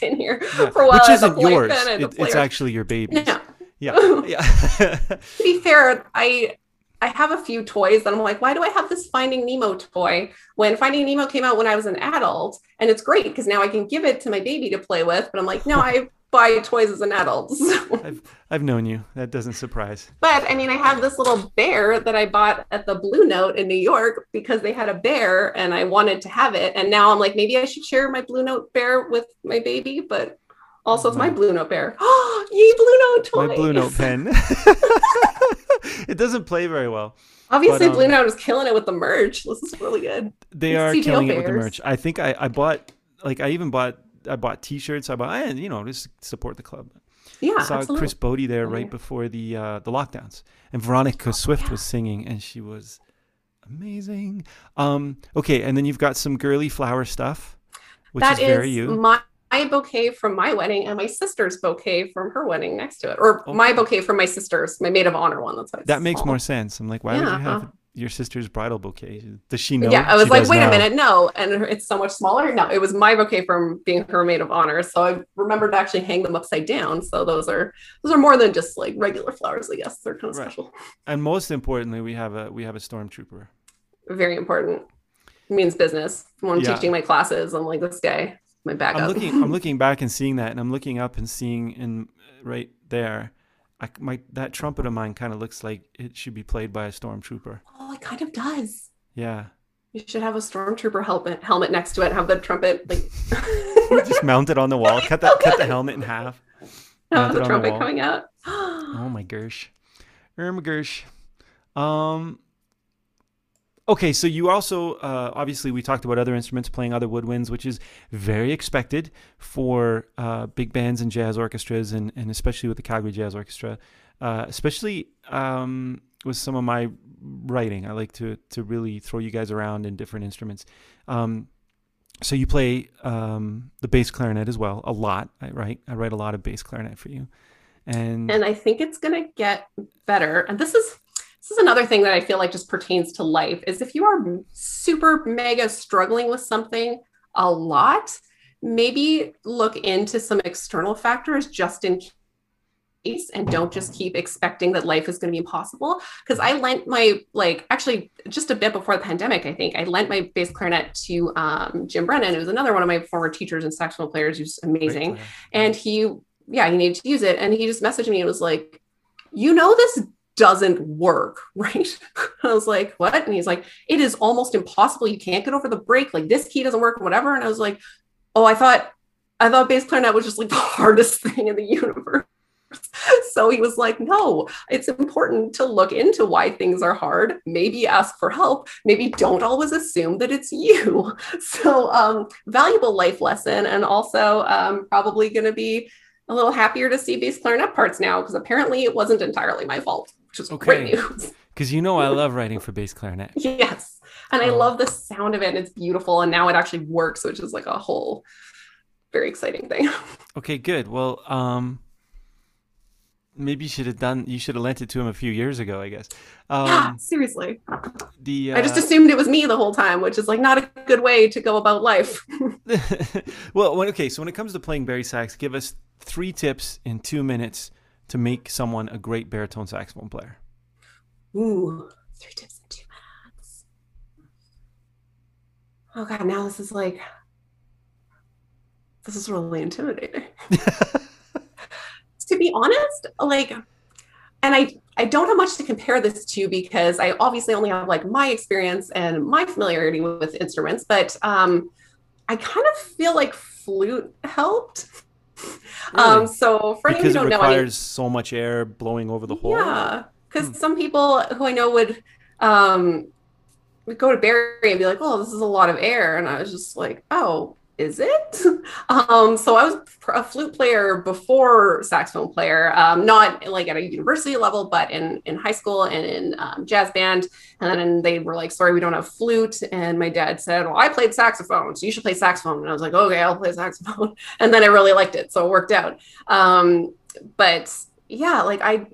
[0.02, 0.70] in here yeah.
[0.70, 1.00] for a while.
[1.00, 1.72] Which isn't yours.
[1.72, 3.16] It, it's actually your baby.
[3.16, 3.40] Yeah.
[3.78, 4.22] Yeah.
[4.26, 4.40] yeah.
[4.78, 6.56] to be fair, I
[7.00, 9.74] I have a few toys that I'm like, why do I have this Finding Nemo
[9.74, 12.60] toy when Finding Nemo came out when I was an adult?
[12.78, 15.30] And it's great because now I can give it to my baby to play with.
[15.32, 17.52] But I'm like, no, I buy toys as an adult.
[18.04, 19.04] I've, I've known you.
[19.16, 20.10] That doesn't surprise.
[20.20, 23.56] But I mean, I have this little bear that I bought at the Blue Note
[23.56, 26.74] in New York because they had a bear and I wanted to have it.
[26.76, 30.00] And now I'm like, maybe I should share my Blue Note bear with my baby,
[30.00, 30.38] but
[30.84, 31.96] also it's my, my Blue Note bear.
[32.00, 33.48] Oh, yay, Blue Note toy.
[33.48, 34.28] My Blue Note pen.
[36.08, 37.16] it doesn't play very well.
[37.50, 39.44] Obviously, but, um, Blue Note is killing it with the merch.
[39.44, 40.32] This is really good.
[40.52, 41.36] They are killing bears.
[41.36, 41.80] it with the merch.
[41.84, 42.92] I think I, I bought,
[43.24, 45.08] like, I even bought I bought T-shirts.
[45.10, 46.90] I bought, and you know, just support the club.
[47.40, 47.98] Yeah, I saw absolutely.
[47.98, 51.70] Chris Botti there right before the uh, the lockdowns, and Veronica oh, Swift yeah.
[51.70, 53.00] was singing, and she was
[53.66, 54.44] amazing.
[54.76, 57.56] Um, okay, and then you've got some girly flower stuff,
[58.12, 58.94] which that is very you.
[58.96, 59.20] My
[59.68, 63.42] bouquet from my wedding and my sister's bouquet from her wedding next to it, or
[63.42, 63.52] okay.
[63.52, 65.56] my bouquet from my sister's, my maid of honor one.
[65.56, 66.80] That's that makes more sense.
[66.80, 69.24] I'm like, why yeah, would you have your sister's bridal bouquet.
[69.48, 69.90] Does she know?
[69.90, 70.68] Yeah, I was like, wait now.
[70.68, 71.30] a minute, no.
[71.34, 72.52] And it's so much smaller.
[72.54, 74.82] No, it was my bouquet from being her maid of honor.
[74.82, 77.02] So I remembered to actually hang them upside down.
[77.02, 79.98] So those are those are more than just like regular flowers, I guess.
[79.98, 80.44] They're kind of right.
[80.44, 80.72] special.
[81.06, 83.48] And most importantly, we have a we have a stormtrooper.
[84.08, 84.82] Very important.
[85.48, 86.26] Means business.
[86.40, 86.74] When I'm yeah.
[86.74, 89.02] teaching my classes, I'm like, this guy, my backup.
[89.02, 92.08] I'm looking I'm looking back and seeing that, and I'm looking up and seeing in
[92.42, 93.32] right there
[93.80, 96.86] I, my that trumpet of mine kind of looks like it should be played by
[96.86, 97.60] a stormtrooper.
[97.78, 98.90] Oh, it kind of does.
[99.14, 99.46] Yeah.
[99.92, 102.12] You should have a stormtrooper helmet helmet next to it.
[102.12, 103.10] Have the trumpet like
[104.06, 105.00] just mount it on the wall.
[105.00, 106.40] Cut that cut the helmet in half.
[107.12, 108.26] Oh, the trumpet the coming out.
[108.46, 109.72] oh my gosh,
[110.38, 111.02] Irma Gersh.
[111.74, 112.38] Um,
[113.90, 117.66] Okay, so you also uh, obviously we talked about other instruments playing other woodwinds, which
[117.66, 117.80] is
[118.12, 123.10] very expected for uh, big bands and jazz orchestras, and, and especially with the Calgary
[123.10, 123.78] Jazz Orchestra,
[124.20, 126.88] uh, especially um, with some of my
[127.20, 127.84] writing.
[127.84, 130.66] I like to to really throw you guys around in different instruments.
[131.08, 131.48] Um,
[132.22, 135.80] so you play um, the bass clarinet as well a lot, right?
[135.88, 137.26] I write a lot of bass clarinet for you,
[137.88, 139.66] and and I think it's gonna get
[140.06, 140.42] better.
[140.42, 140.99] And this is
[141.50, 144.04] this is another thing that I feel like just pertains to life is if you
[144.04, 147.00] are super mega struggling with something
[147.34, 148.16] a lot,
[148.62, 152.00] maybe look into some external factors just in
[153.04, 156.00] case and don't just keep expecting that life is going to be impossible.
[156.22, 159.82] Because i lent my like actually just a bit before the pandemic i think i
[159.84, 162.36] lent my bass clarinet to um, jim brennan.
[162.36, 165.18] Was another one of my former teachers and saxophone players who's amazing.
[165.52, 166.12] And he
[166.46, 167.40] yeah he needed to use it.
[167.40, 168.80] And he just messaged me and was like
[169.32, 170.00] you know this
[170.40, 171.98] doesn't work, right?
[172.42, 173.26] I was like, what?
[173.26, 175.06] And he's like, it is almost impossible.
[175.06, 176.12] You can't get over the break.
[176.12, 177.34] Like this key doesn't work, whatever.
[177.34, 177.78] And I was like,
[178.34, 178.90] oh, I thought,
[179.38, 182.24] I thought bass clarinet was just like the hardest thing in the universe.
[183.32, 187.36] So he was like, no, it's important to look into why things are hard.
[187.46, 188.68] Maybe ask for help.
[188.84, 191.16] Maybe don't always assume that it's you.
[191.40, 195.90] So, um, valuable life lesson, and also um, probably going to be
[196.28, 199.80] a little happier to see bass clarinet parts now because apparently it wasn't entirely my
[199.80, 200.64] fault which is okay.
[200.64, 201.32] great news.
[201.52, 203.32] Because you know I love writing for bass clarinet.
[203.36, 204.00] yes.
[204.30, 205.48] And um, I love the sound of it.
[205.48, 206.22] And it's beautiful.
[206.22, 208.24] And now it actually works, which is like a whole
[209.12, 209.90] very exciting thing.
[210.38, 210.88] okay, good.
[210.88, 211.80] Well, um
[213.36, 215.58] maybe you should have done you should have lent it to him a few years
[215.58, 216.08] ago, I guess.
[216.48, 217.60] Um, yeah, seriously.
[218.22, 220.40] The uh, I just uh, assumed it was me the whole time, which is like
[220.40, 222.24] not a good way to go about life.
[223.54, 227.00] well, okay, so when it comes to playing bari sax, give us three tips in
[227.00, 227.70] two minutes
[228.10, 230.36] to make someone a great baritone saxophone player?
[231.36, 232.82] Ooh, three tips in two
[233.38, 233.64] minutes.
[235.94, 237.00] Oh god, now this is like
[239.04, 240.24] this is really intimidating.
[240.50, 246.98] to be honest, like and I I don't have much to compare this to because
[246.98, 251.70] I obviously only have like my experience and my familiarity with, with instruments, but um
[252.28, 254.88] I kind of feel like flute helped
[255.92, 256.06] Really?
[256.06, 259.26] Um, so for because anyone who don't know, it requires so much air blowing over
[259.26, 259.56] the hole.
[259.56, 260.54] Yeah, because hmm.
[260.54, 262.00] some people who I know would
[262.38, 263.08] um,
[263.86, 266.28] would go to Bari and be like, "Oh, this is a lot of air," and
[266.28, 268.36] I was just like, "Oh, is it?
[268.88, 273.80] Um, so I was a flute player before saxophone player, um, not like at a
[273.80, 277.26] university level, but in, in high school and in um, jazz band.
[277.60, 279.60] And then they were like, sorry, we don't have flute.
[279.72, 282.58] And my dad said, well, I played saxophone, so you should play saxophone.
[282.58, 284.14] And I was like, okay, I'll play saxophone.
[284.40, 285.32] And then I really liked it.
[285.32, 286.00] So it worked out.
[286.26, 286.94] Um,
[287.36, 287.74] but
[288.08, 288.86] yeah, like I,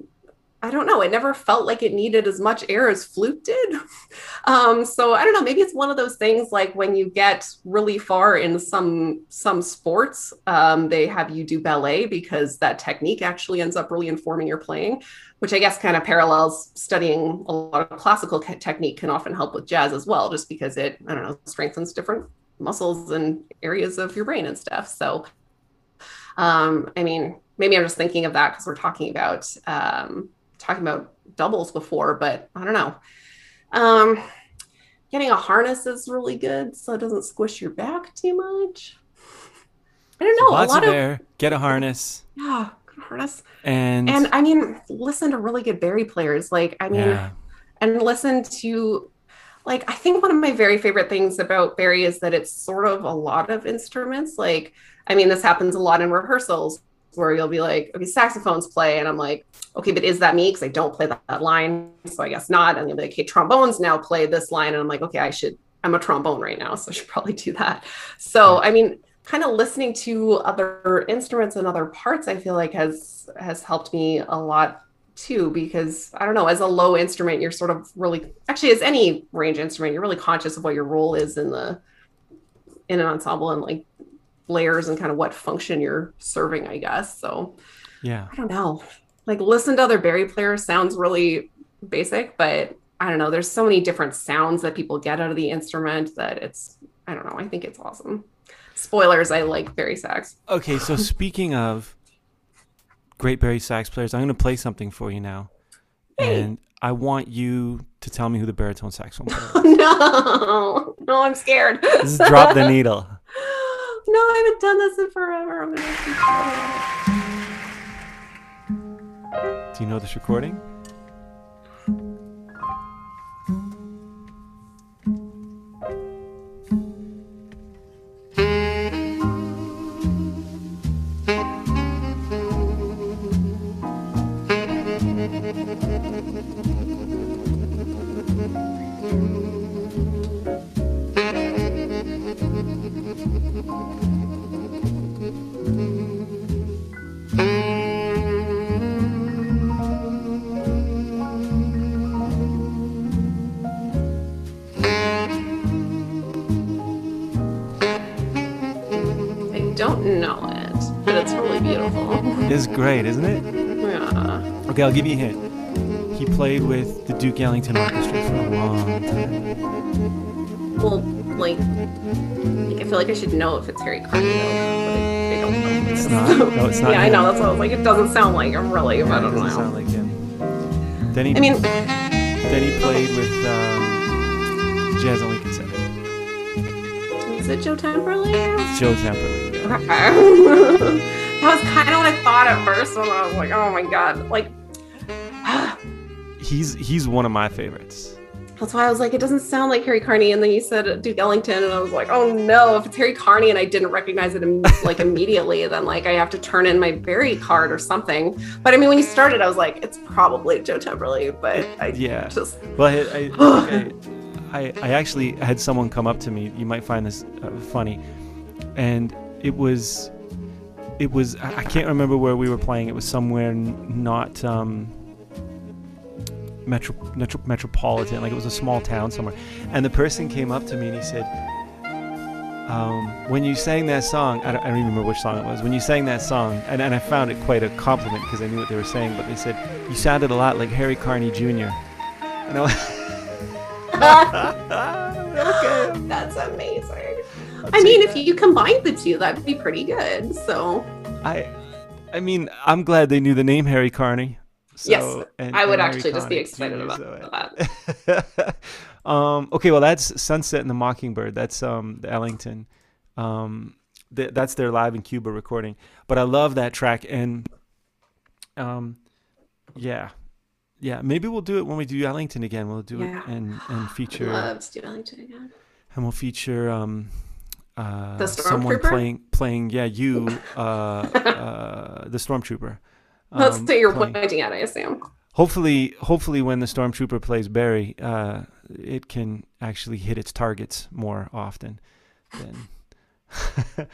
[0.66, 3.80] I don't know, it never felt like it needed as much air as flute did.
[4.48, 7.48] Um, so I don't know, maybe it's one of those things like when you get
[7.64, 13.22] really far in some some sports, um, they have you do ballet because that technique
[13.22, 15.02] actually ends up really informing your playing,
[15.40, 19.52] which I guess kind of parallels studying a lot of classical technique can often help
[19.52, 22.26] with jazz as well, just because it, I don't know, strengthens different
[22.60, 24.86] muscles and areas of your brain and stuff.
[24.86, 25.26] So
[26.36, 30.82] um, I mean, maybe I'm just thinking of that because we're talking about um, talking
[30.82, 32.94] about doubles before, but I don't know.
[33.72, 34.22] Um,
[35.10, 38.96] getting a harness is really good, so it doesn't squish your back too much.
[40.20, 40.48] I don't know.
[40.48, 41.20] So lots a lot of of.
[41.38, 42.24] Get a harness.
[42.36, 43.42] yeah, good harness.
[43.64, 46.50] And And I mean, listen to really good Bari players.
[46.50, 47.30] Like, I mean, yeah.
[47.80, 49.10] and listen to
[49.66, 52.86] like I think one of my very favorite things about Bari is that it's sort
[52.86, 54.38] of a lot of instruments.
[54.38, 54.72] Like,
[55.06, 56.80] I mean, this happens a lot in rehearsals
[57.14, 60.50] where you'll be like, okay, saxophones play, and I'm like, okay, but is that me?
[60.50, 62.76] Because I don't play that, that line, so I guess not.
[62.76, 65.30] And you'll be like, okay, trombones now play this line, and I'm like, okay, I
[65.30, 65.58] should.
[65.84, 67.84] I'm a trombone right now, so I should probably do that.
[68.18, 72.72] So, I mean, kind of listening to other instruments and other parts, I feel like
[72.72, 74.82] has has helped me a lot
[75.16, 78.82] too because i don't know as a low instrument you're sort of really actually as
[78.82, 81.80] any range instrument you're really conscious of what your role is in the
[82.88, 83.84] in an ensemble and like
[84.48, 87.54] layers and kind of what function you're serving i guess so
[88.02, 88.28] Yeah.
[88.32, 88.82] i don't know
[89.26, 91.50] like listen to other bari players sounds really
[91.88, 95.36] basic but i don't know there's so many different sounds that people get out of
[95.36, 98.24] the instrument that it's i don't know i think it's awesome
[98.74, 101.94] spoilers i like bari sax Okay, so speaking of
[103.18, 105.48] great Bari sax players, I'm going to play something for you now.
[106.18, 106.42] Hey.
[106.42, 109.78] And I want you to tell me who the baritone saxophone player is.
[109.78, 113.06] no no i'm scared This is Drop the Needle.
[114.08, 115.62] No, I haven't done this in forever.
[115.62, 115.86] I'm gonna
[119.74, 120.60] Do you know this recording?
[160.06, 162.12] Don't know it, but it's really beautiful.
[162.52, 163.42] It's great, isn't it?
[163.76, 164.70] Yeah.
[164.70, 166.16] Okay, I'll give you a hint.
[166.16, 170.76] He played with the Duke Ellington Orchestra for a long time.
[170.76, 171.00] Well,
[171.36, 175.38] like, like, I feel like I should know if it's Harry Carney though, but I,
[175.38, 175.90] I don't know.
[175.92, 176.38] It's not.
[176.54, 177.24] No, it's not yeah, I know.
[177.24, 177.72] That's what I was like.
[177.72, 179.54] It doesn't sound like him really, but Yeah, I don't it doesn't know.
[179.56, 181.12] sound like him.
[181.14, 185.74] Then he, I mean, then he played with um, Jazz at Lincoln Center.
[187.40, 188.32] is it Joe Temperley?
[188.60, 189.45] It's Joe Temperley.
[189.68, 193.82] That was kind of what I thought at first when I was like, oh my
[193.82, 194.48] god, like.
[196.40, 198.16] He's he's one of my favorites.
[198.58, 200.32] That's why I was like, it doesn't sound like Harry Carney.
[200.32, 203.12] And then you said Duke Ellington, and I was like, oh no, if it's Harry
[203.12, 206.64] Carney and I didn't recognize it im- like immediately, then like I have to turn
[206.66, 208.40] in my Bari card or something.
[208.62, 211.88] But I mean, when you started, I was like, it's probably Joe Temperley, but I
[211.88, 212.28] Yeah.
[212.28, 213.92] just Well, I, I,
[214.52, 216.50] I, I actually had someone come up to me.
[216.56, 218.00] You might find this uh, funny,
[218.76, 220.10] and it was,
[220.98, 221.36] it was.
[221.36, 222.88] I can't remember where we were playing.
[222.88, 224.92] It was somewhere n- not um,
[226.66, 228.22] metro, metro, metropolitan.
[228.22, 229.34] Like it was a small town somewhere.
[229.72, 231.24] And the person came up to me and he said,
[232.68, 235.44] um, "When you sang that song, I don't, I don't even remember which song it
[235.44, 235.62] was.
[235.62, 238.48] When you sang that song, and, and I found it quite a compliment because I
[238.48, 239.16] knew what they were saying.
[239.16, 239.56] But they said
[239.88, 241.70] you sounded a lot like Harry Carney Jr."
[242.22, 242.72] And I was.
[245.36, 245.92] okay.
[246.08, 247.05] that's amazing.
[247.72, 250.34] I'll mean, if you combined the two, that'd be pretty good.
[250.34, 250.80] So
[251.24, 251.48] I,
[252.12, 254.38] I mean, I'm glad they knew the name Harry Carney.
[254.76, 257.00] So, Yes, and- I would actually just be excited about
[257.58, 258.54] it-
[259.06, 259.48] um.
[259.52, 259.70] Okay.
[259.70, 261.34] Well, that's Sunset and the Mockingbird.
[261.34, 262.66] That's um the Ellington.
[263.16, 263.76] Um,
[264.14, 265.76] th- that's their live in Cuba recording.
[266.08, 267.48] But I love that track and,
[268.58, 268.98] um,
[269.74, 270.10] yeah,
[270.80, 271.00] yeah.
[271.02, 272.68] Maybe we'll do it when we do Ellington again.
[272.68, 273.20] We'll do Yeah.
[273.22, 274.26] it and and feature.
[274.30, 275.50] love Duke Ellington again.
[275.94, 277.08] and we'll feature um
[277.76, 282.78] uh someone playing playing yeah you uh uh the stormtrooper
[283.36, 285.02] That's um, what you're playing- pointing at, I assume.
[285.34, 291.28] hopefully hopefully when the stormtrooper plays bari uh it can actually hit its targets more
[291.32, 291.78] often
[292.38, 292.68] than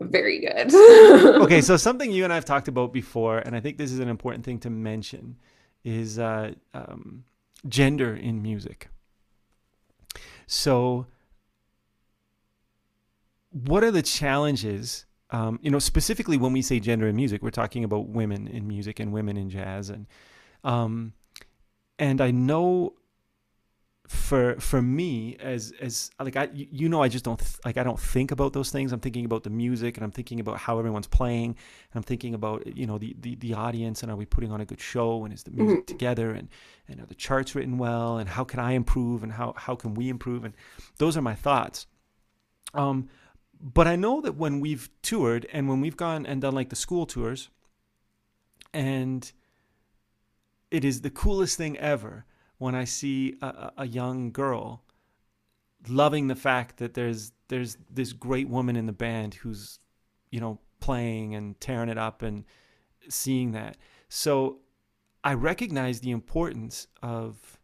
[0.00, 0.74] very good.
[1.42, 4.08] okay, so something you and I've talked about before, and I think this is an
[4.08, 5.36] important thing to mention,
[5.84, 7.24] is uh, um,
[7.68, 8.88] gender in music.
[10.46, 11.06] So,
[13.54, 15.06] what are the challenges?
[15.30, 18.66] Um, you know, specifically when we say gender in music, we're talking about women in
[18.66, 20.06] music and women in jazz, and
[20.64, 21.12] um,
[21.98, 22.94] and I know
[24.08, 27.84] for for me as as like I you know I just don't th- like I
[27.84, 28.92] don't think about those things.
[28.92, 32.34] I'm thinking about the music and I'm thinking about how everyone's playing and I'm thinking
[32.34, 35.24] about you know the the, the audience and are we putting on a good show
[35.24, 35.86] and is the music mm-hmm.
[35.86, 36.48] together and
[36.88, 39.94] and are the charts written well and how can I improve and how how can
[39.94, 40.54] we improve and
[40.98, 41.86] those are my thoughts.
[42.74, 43.08] Um,
[43.64, 46.76] but I know that when we've toured and when we've gone and done like the
[46.76, 47.48] school tours,
[48.74, 49.32] and
[50.70, 52.26] it is the coolest thing ever
[52.58, 54.82] when I see a, a young girl
[55.88, 59.78] loving the fact that there's there's this great woman in the band who's
[60.30, 62.44] you know playing and tearing it up and
[63.08, 63.78] seeing that.
[64.10, 64.58] So
[65.22, 67.58] I recognize the importance of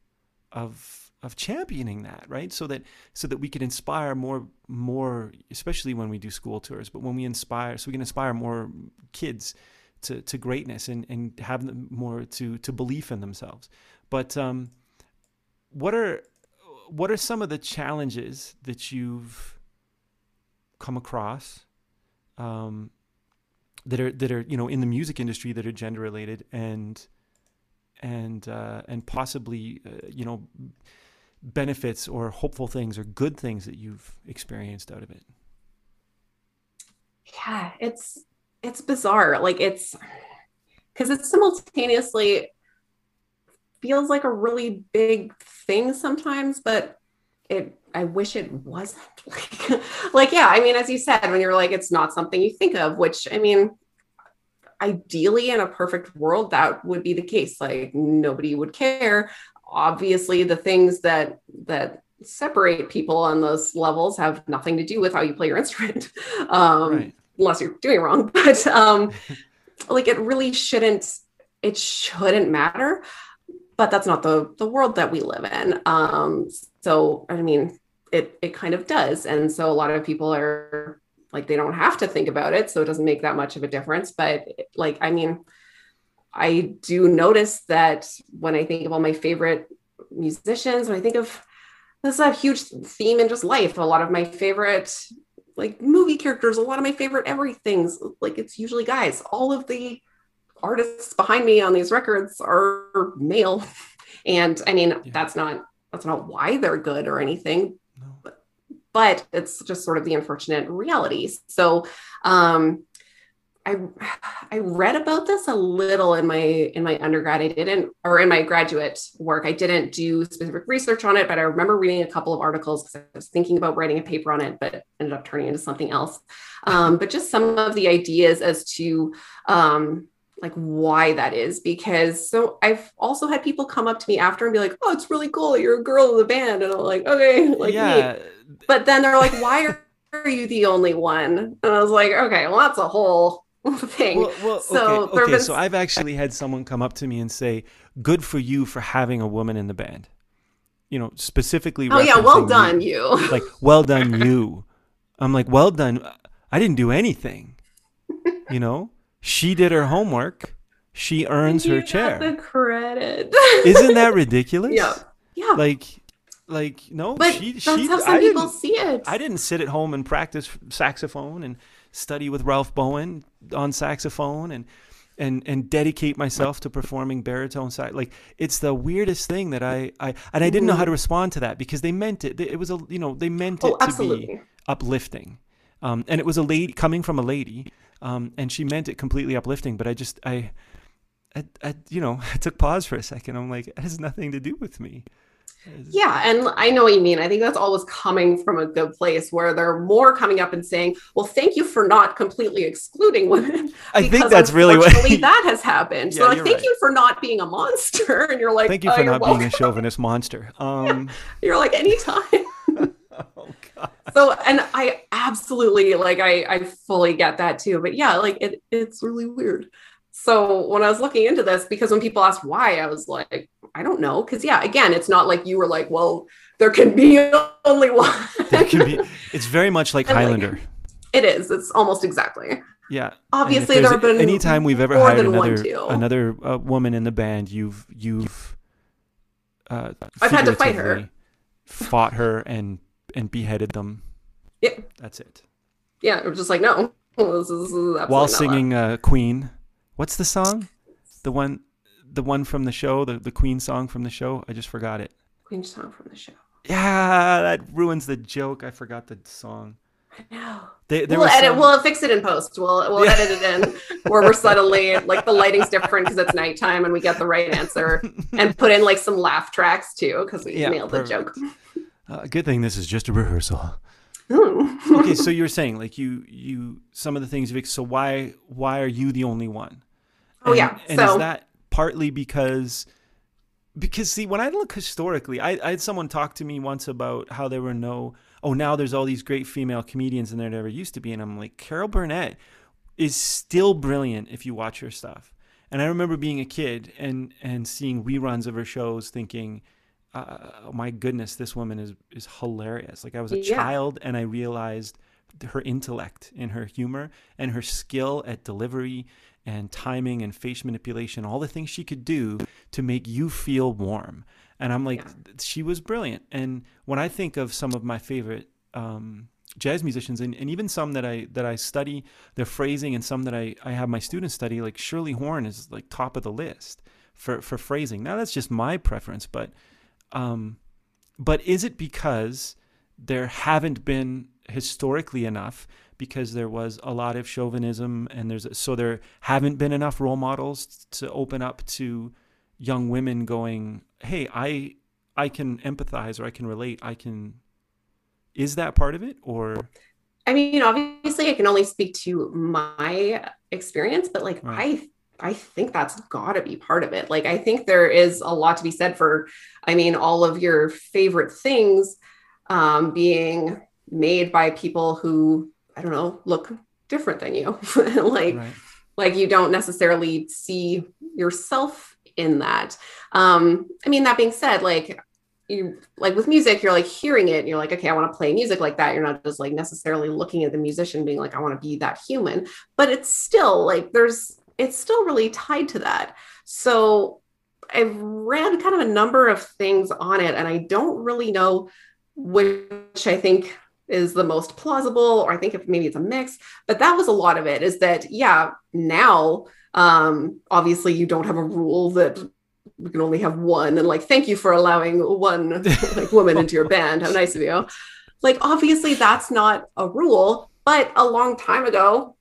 [0.51, 2.53] of of championing that, right?
[2.53, 6.89] So that so that we can inspire more more especially when we do school tours,
[6.89, 8.71] but when we inspire so we can inspire more
[9.13, 9.55] kids
[10.03, 13.69] to, to greatness and, and have them more to to belief in themselves.
[14.09, 14.71] But um,
[15.71, 16.23] what are
[16.89, 19.59] what are some of the challenges that you've
[20.79, 21.67] come across
[22.39, 22.91] um,
[23.87, 27.07] that are that are you know in the music industry that are gender related and
[28.01, 30.43] and uh, and possibly uh, you know
[31.42, 35.22] benefits or hopeful things or good things that you've experienced out of it?
[37.46, 38.18] Yeah it's
[38.62, 39.40] it's bizarre.
[39.40, 39.96] Like it's
[40.92, 42.50] because it simultaneously
[43.81, 45.35] feels like a really big
[45.66, 46.98] thing sometimes, but
[47.48, 49.03] it I wish it wasn't.
[49.26, 49.83] Like
[50.14, 52.76] like yeah, I mean as you said when you're like it's not something you think
[52.76, 53.70] of, which I mean
[54.83, 57.61] ideally in a perfect world that would be the case.
[57.61, 59.31] Like nobody would care.
[59.71, 65.15] Obviously the things that that separate people on those levels have nothing to do with
[65.15, 66.11] how you play your instrument.
[66.49, 67.15] Um right.
[67.39, 69.13] unless you're doing it wrong, but um
[69.89, 71.11] like it really shouldn't
[71.63, 73.03] it shouldn't matter
[73.81, 75.81] but that's not the the world that we live in.
[75.87, 76.51] Um,
[76.83, 77.79] so I mean,
[78.13, 81.01] it it kind of does, and so a lot of people are
[81.33, 83.63] like they don't have to think about it, so it doesn't make that much of
[83.63, 84.13] a difference.
[84.13, 85.47] But like, I mean,
[86.33, 89.66] I do notice that when I think of all my favorite
[90.11, 91.43] musicians, when I think of
[92.03, 93.77] this is a huge theme in just life.
[93.79, 94.95] A lot of my favorite
[95.57, 99.23] like movie characters, a lot of my favorite everything's like it's usually guys.
[99.31, 100.01] All of the
[100.62, 103.64] artists behind me on these records are male.
[104.27, 105.12] And I mean, yeah.
[105.12, 107.79] that's not that's not why they're good or anything.
[107.99, 108.19] No.
[108.23, 108.45] But,
[108.93, 111.31] but it's just sort of the unfortunate reality.
[111.47, 111.87] So
[112.23, 112.85] um
[113.66, 113.77] I
[114.51, 117.40] I read about this a little in my in my undergrad.
[117.40, 119.44] I didn't or in my graduate work.
[119.44, 122.83] I didn't do specific research on it, but I remember reading a couple of articles
[122.83, 125.59] because I was thinking about writing a paper on it, but ended up turning into
[125.59, 126.18] something else.
[126.66, 129.14] Um, but just some of the ideas as to
[129.46, 130.09] um,
[130.40, 134.46] like why that is because so I've also had people come up to me after
[134.46, 135.59] and be like, "Oh, it's really cool.
[135.59, 138.14] You're a girl in the band," and I'm like, "Okay, like yeah.
[138.14, 139.81] me." But then they're like, "Why are,
[140.12, 143.44] are you the only one?" And I was like, "Okay, well, that's a whole
[143.77, 145.40] thing." Well, well so okay, okay been...
[145.40, 147.64] so I've actually had someone come up to me and say,
[148.03, 150.09] "Good for you for having a woman in the band."
[150.88, 151.88] You know, specifically.
[151.90, 153.18] Oh yeah, well done, you.
[153.18, 153.29] you.
[153.31, 154.64] Like, well done, you.
[155.18, 156.05] I'm like, well done.
[156.51, 157.57] I didn't do anything.
[158.51, 160.57] You know she did her homework.
[160.92, 162.18] She earns you her chair.
[162.18, 163.35] The credit.
[163.64, 164.73] Isn't that ridiculous?
[164.75, 164.94] Yeah.
[165.35, 165.53] Yeah.
[165.57, 165.85] Like
[166.49, 169.61] like no but she that's she how some I people see it i didn't sit
[169.61, 171.57] at home and practice saxophone and
[171.92, 173.24] study with ralph bowen
[173.55, 174.64] on saxophone and
[175.18, 179.90] and and dedicate myself to performing baritone sax like it's the weirdest thing that i
[180.00, 180.92] i and i didn't know how to mm-hmm.
[180.92, 183.74] respond to that because they meant it it was a you know they meant it
[183.81, 185.38] oh, to be uplifting
[185.83, 187.72] um, and it was a lady coming from a lady
[188.03, 189.76] um, and she meant it completely uplifting.
[189.76, 190.50] But I just I,
[191.35, 193.37] I, I, you know, I took pause for a second.
[193.37, 195.05] I'm like, it has nothing to do with me.
[195.89, 197.19] Yeah, and I know what you mean.
[197.19, 200.65] I think that's always coming from a good place where they're more coming up and
[200.65, 205.43] saying, "Well, thank you for not completely excluding women." I think that's really what that
[205.45, 206.13] has happened.
[206.13, 206.65] Yeah, so, like, thank right.
[206.65, 209.39] you for not being a monster, and you're like, "Thank you oh, for not welcome.
[209.39, 211.15] being a chauvinist monster." Um, yeah.
[211.43, 212.23] You're like, anytime.
[213.37, 213.91] oh god.
[214.15, 217.81] So and I absolutely like I I fully get that too.
[217.81, 219.66] But yeah, like it it's really weird.
[220.23, 223.49] So when I was looking into this, because when people asked why, I was like,
[223.75, 224.23] I don't know.
[224.23, 226.27] Cause yeah, again, it's not like you were like, well,
[226.59, 227.18] there can be
[227.64, 228.14] only one.
[228.51, 229.01] there can be
[229.33, 230.53] it's very much like Highlander.
[230.53, 230.61] Like,
[231.14, 231.51] It is.
[231.51, 232.61] It's almost exactly.
[232.91, 233.14] Yeah.
[233.33, 235.55] Obviously, there have been anytime we've ever hired another
[235.89, 238.59] another uh, woman in the band, you've you've
[239.71, 241.09] uh, I've had to fight her.
[241.64, 242.79] fought her and
[243.14, 244.03] and beheaded them.
[244.61, 244.81] Yeah.
[244.99, 245.45] That's it.
[246.03, 246.93] Yeah, it was just like no.
[247.16, 249.51] This is, this is While singing uh, Queen.
[250.01, 250.66] What's the song?
[251.24, 251.61] The one
[252.11, 254.42] the one from the show, the, the Queen song from the show.
[254.48, 255.12] I just forgot it.
[255.44, 256.32] Queen song from the show.
[256.66, 258.64] Yeah, that ruins the joke.
[258.64, 259.76] I forgot the song.
[260.18, 260.61] I know.
[260.88, 261.51] They, we'll edit.
[261.51, 262.59] some- We'll fix it in post.
[262.59, 263.12] We'll we'll Yeah.
[263.18, 267.01] edit it in where we're subtly like the lighting's different because it's nighttime and we
[267.01, 270.70] get the right answer and put in like some laugh tracks too because we Yeah,
[270.70, 271.36] nailed the joke.
[272.09, 273.74] uh, good thing this is just a rehearsal.
[274.30, 278.32] Okay, so you were saying like you you some of the things you've so why
[278.48, 279.82] why are you the only one?
[280.45, 280.78] Oh, And- yeah.
[280.88, 282.86] and So- is that partly because
[283.78, 287.30] because see when I look historically, I, I had someone talk to me once about
[287.32, 290.68] how there were no oh now there's all these great female comedians and there never
[290.68, 292.36] used to be, and I'm like Carol Burnett
[292.97, 295.32] is still brilliant if you watch her stuff.
[295.70, 299.62] And I remember being a kid and and seeing reruns of her shows, thinking,
[300.14, 303.05] uh, oh my goodness, this woman is is hilarious.
[303.05, 303.55] Like I was a Yeah.
[303.55, 304.99] child and I realized
[305.45, 309.07] her intellect and her humor and her skill at delivery
[309.47, 312.38] and timing and face manipulation, all the things she could do
[312.72, 314.24] to make you feel warm.
[314.59, 315.32] And I'm like, Yeah.
[315.41, 316.22] she was brilliant.
[316.30, 319.28] And when I think of some of my favorite um,
[319.59, 323.22] jazz musicians, and, and even some that I that I study their phrasing, and some
[323.24, 326.32] that I, I have my students study, like Shirley Horn is like top of the
[326.32, 326.82] list
[327.14, 328.03] for for phrasing.
[328.03, 329.51] Now that's just my preference, but
[330.12, 330.59] um,
[331.18, 332.57] but is it because
[332.99, 335.66] there haven't been historically enough
[336.01, 340.16] because there was a lot of chauvinism and there's so there haven't been enough role
[340.16, 342.11] models to open up to
[342.57, 344.74] young women going hey i
[345.14, 347.34] i can empathize or i can relate i can
[348.34, 349.68] is that part of it or
[350.26, 354.88] I mean, obviously, I can only speak to my experience, but like Right.
[355.22, 357.11] I I think that's got to be part of it.
[357.11, 359.28] Like I think there is a lot to be said for
[359.64, 361.96] I mean, all of your favorite things
[362.48, 365.51] um being made by people who
[365.81, 366.53] I don't know, look
[366.89, 367.59] different than you.
[367.76, 368.53] like right.
[368.97, 370.85] like you don't necessarily see
[371.16, 372.76] yourself in that.
[373.12, 375.01] Um i mean that being said like
[375.49, 378.16] you like with music you're like hearing it and you're like okay i want to
[378.16, 378.95] play music like that.
[378.95, 381.76] You're not just like necessarily looking at the musician being like i want to be
[381.78, 382.47] that human.
[382.76, 386.16] But it's still like there's it's still really tied to that.
[386.45, 387.20] So
[387.72, 391.68] i've read kind of a number of things on it and i don't really know
[392.16, 393.57] which i think
[393.91, 397.09] is the most plausible or i think if maybe it's a mix but that was
[397.09, 401.91] a lot of it is that yeah now um obviously you don't have a rule
[401.91, 402.18] that
[402.78, 405.62] we can only have one and like thank you for allowing one
[405.97, 407.03] like woman into your band.
[407.03, 407.66] How nice of you
[408.22, 412.16] like obviously that's not a rule but a long time ago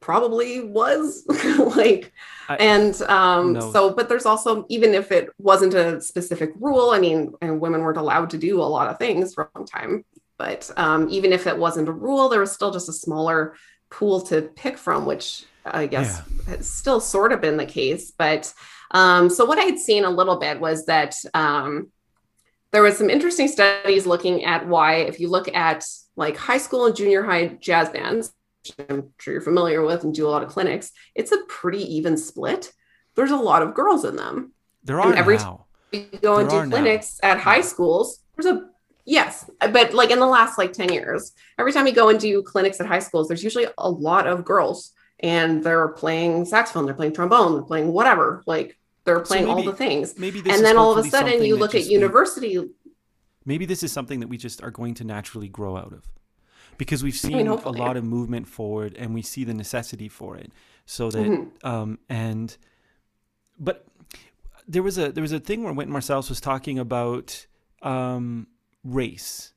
[0.00, 1.24] probably was
[1.76, 2.12] like
[2.48, 3.72] I- and um No.
[3.72, 7.80] so but there's also even if it wasn't a specific rule i mean and women
[7.82, 10.04] weren't allowed to do a lot of things for a long time
[10.42, 13.54] but um even if it wasn't a rule there was still just a smaller
[13.90, 18.04] pool to pick from which i guess has still sort of been the case.
[18.24, 18.52] But
[18.90, 21.92] um so what i had seen a little bit was that um
[22.72, 25.84] there was some interesting studies looking at why if you look at
[26.16, 28.32] like high school and junior high jazz bands
[28.64, 31.82] which i'm sure you're familiar with and do a lot of clinics it's a pretty
[31.96, 32.72] even split.
[33.14, 34.36] There's a lot of girls in them.
[34.84, 35.66] There are every now.
[35.92, 36.76] you go and There do are now.
[36.76, 38.71] clinics at high schools there's a
[39.04, 42.42] yes but like in the last like 10 years every time you go and do
[42.42, 46.94] clinics at high schools there's usually a lot of girls and they're playing saxophone they're
[46.94, 50.16] playing trombone they're playing whatever like they're So playing all the things.
[50.18, 52.58] maybe this and is then all of a sudden you look at we- university.
[53.44, 56.04] Maybe this is something that we just are going to naturally grow out of
[56.78, 60.36] because we've seen mean, a lot of movement forward and we see the necessity for
[60.36, 60.52] it
[60.86, 61.48] so that Mhm.
[61.64, 62.56] um and
[63.58, 63.84] but
[64.68, 67.46] there was a there was a thing where Wynton Marsalis was talking about
[67.82, 68.46] um
[68.84, 69.52] race.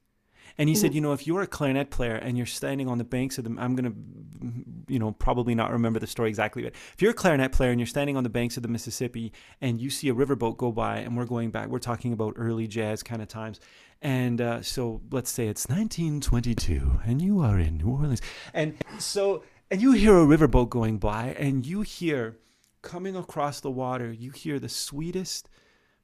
[0.58, 0.96] And he said Mhm.
[0.96, 3.54] you know if you're a clarinet player and you're standing on the banks of the
[3.60, 7.14] i'm going to you know probably not remember the story exactly but if you're a
[7.14, 10.14] clarinet player and you're standing on the banks of the mississippi and you see a
[10.16, 13.60] riverboat go by and we're going back we're talking about early jazz kind of times.
[14.02, 18.22] And uh, so let's say it's 1922 and you are in new orleans.
[18.54, 22.38] And so and you hear a riverboat going by and you hear
[22.82, 25.50] coming across the water you hear the sweetest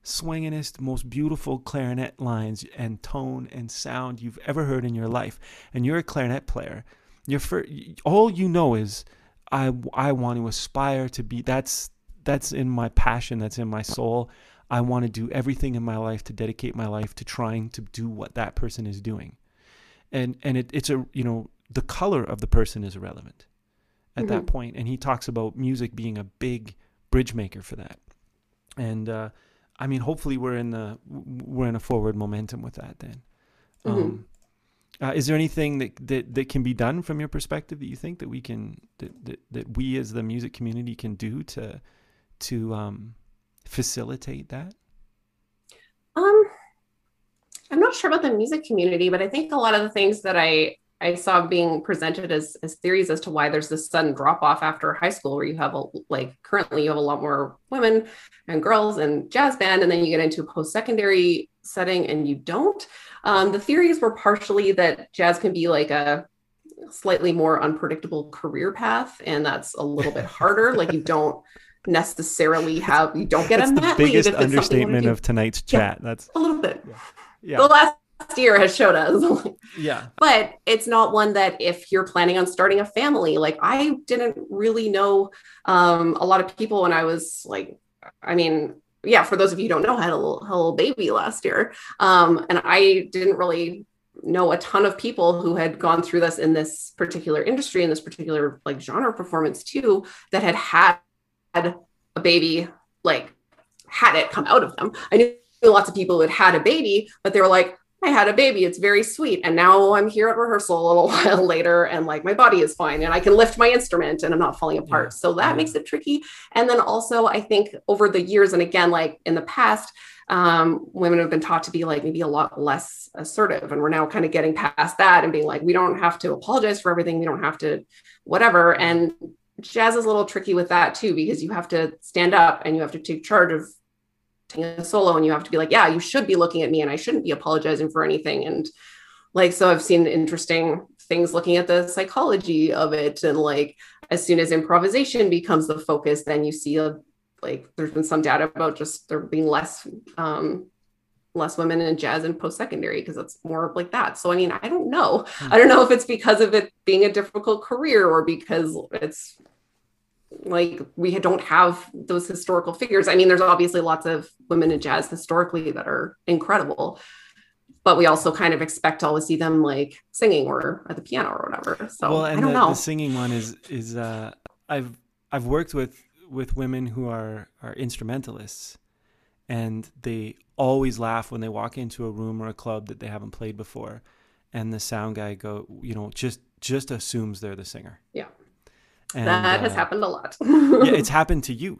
[0.04, 5.40] swingingest, most beautiful clarinet lines and tone and sound you've ever heard in your life,
[5.74, 6.84] and you're a clarinet player,
[7.28, 7.66] you're for,
[8.04, 9.06] all you know is
[9.52, 11.42] I I want to aspire to be.
[11.42, 11.90] That's
[12.24, 13.40] that's in my passion.
[13.40, 14.30] That's in my soul.
[14.70, 17.82] I want to do everything in my life to dedicate my life to trying to
[17.82, 19.36] do what that person is doing,
[20.12, 23.46] and and it, it's a you know the color of the person is irrelevant
[24.16, 24.34] at Mm-hmm.
[24.34, 24.48] that point.
[24.48, 26.76] point and he talks about music being a big
[27.12, 27.98] bridge maker for that
[28.78, 29.30] and uh,
[29.84, 30.86] i mean hopefully we're in the
[31.56, 33.18] we're in a forward momentum with that then
[33.86, 33.92] Mhm.
[33.92, 34.26] um,
[35.04, 37.96] uh, is there anything that, that that can be done from your perspective that you
[38.04, 38.62] think that we can
[39.00, 41.82] that, that, that we as the music community can do to
[42.50, 42.96] to um,
[43.66, 44.74] facilitate that
[46.16, 46.40] Um,
[47.72, 50.22] I'm not sure about the music community, but I think a lot of the things
[50.24, 54.14] that I I saw being presented as as theories as to why there's this sudden
[54.14, 57.22] drop off after high school, where you have a like currently you have a lot
[57.22, 58.08] more women
[58.48, 62.28] and girls and jazz band, and then you get into a post secondary setting and
[62.28, 62.88] you don't.
[63.24, 66.26] Um, the theories were partially that jazz can be like a
[66.90, 70.74] slightly more unpredictable career path, and that's a little bit harder.
[70.76, 71.44] like you don't
[71.88, 75.06] necessarily have you don't get that's a the biggest if it's something you wanna understatement
[75.08, 75.80] of tonight's Yeah.
[75.80, 76.86] chat that's a little bit
[77.42, 77.96] yeah the last
[78.38, 79.24] year has showed us.
[79.78, 80.08] Yeah.
[80.18, 84.38] but it's not one that if you're planning on starting a family like i didn't
[84.50, 85.32] really know
[85.64, 87.78] um, a lot of people when i was like
[88.22, 90.54] i mean yeah for those of you who don't know i had a little, had
[90.54, 91.74] a little baby last year.
[92.02, 93.86] Um, and i didn't really
[94.24, 97.90] know a ton of people who had gone through this in this particular industry in
[97.90, 101.00] this particular like genre performance too that had had
[101.56, 102.68] a baby
[103.04, 103.34] like
[103.88, 104.92] had it come out of them.
[105.12, 108.10] I knew lots of people who had had a baby but they were like I
[108.10, 108.66] had a baby.
[108.66, 109.42] It's very sweet.
[109.44, 112.74] And now I'm here at rehearsal a little while later and like my body is
[112.74, 115.08] fine and I can lift my instrument and I'm not falling apart.
[115.08, 115.10] Yeah.
[115.18, 115.56] So that Yeah.
[115.56, 116.24] makes it tricky.
[116.54, 119.94] And then also, I think over the years, and again, like in the past,
[120.30, 123.72] um, women have been taught to be like maybe a lot less assertive.
[123.72, 126.34] And we're now kind of getting past that and being like, we don't have to
[126.34, 127.20] apologize for everything.
[127.20, 127.86] We don't have to
[128.24, 128.74] whatever.
[128.74, 129.14] And
[129.60, 132.76] jazz is a little tricky with that too, because you have to stand up and
[132.76, 133.68] you have to take charge of
[134.58, 136.82] a solo and you have to be like, yeah, you should be looking at me
[136.82, 138.46] and I shouldn't be apologizing for anything.
[138.46, 138.68] And
[139.34, 143.24] like, so I've seen interesting things looking at the psychology of it.
[143.24, 143.78] And like,
[144.10, 146.98] as soon as improvisation becomes the focus, then you see a,
[147.42, 149.88] like, there's been some data about just there being less,
[150.18, 150.68] um,
[151.34, 154.18] less women in jazz and post-secondary because it's more like that.
[154.18, 155.26] So, I mean, I don't know.
[155.50, 159.38] I don't know if it's because of it being a difficult career or because it's
[160.44, 163.08] like we don't have those historical figures.
[163.08, 167.00] I mean, there's obviously lots of women in jazz historically that are incredible,
[167.84, 171.02] but we also kind of expect to always see them like singing or at the
[171.02, 171.90] piano or whatever.
[171.90, 172.70] So well, I and don't the, know.
[172.70, 174.32] the singing one is is uh,
[174.70, 174.98] I've
[175.32, 178.78] I've worked with with women who are are instrumentalists,
[179.50, 183.08] and they always laugh when they walk into a room or a club that they
[183.08, 184.02] haven't played before,
[184.54, 188.00] and the sound guy go, you know, just just assumes they're the singer.
[188.14, 188.28] Yeah.
[189.14, 190.38] And, that has uh, happened a lot.
[190.40, 190.48] yeah,
[190.94, 191.80] it's happened to you,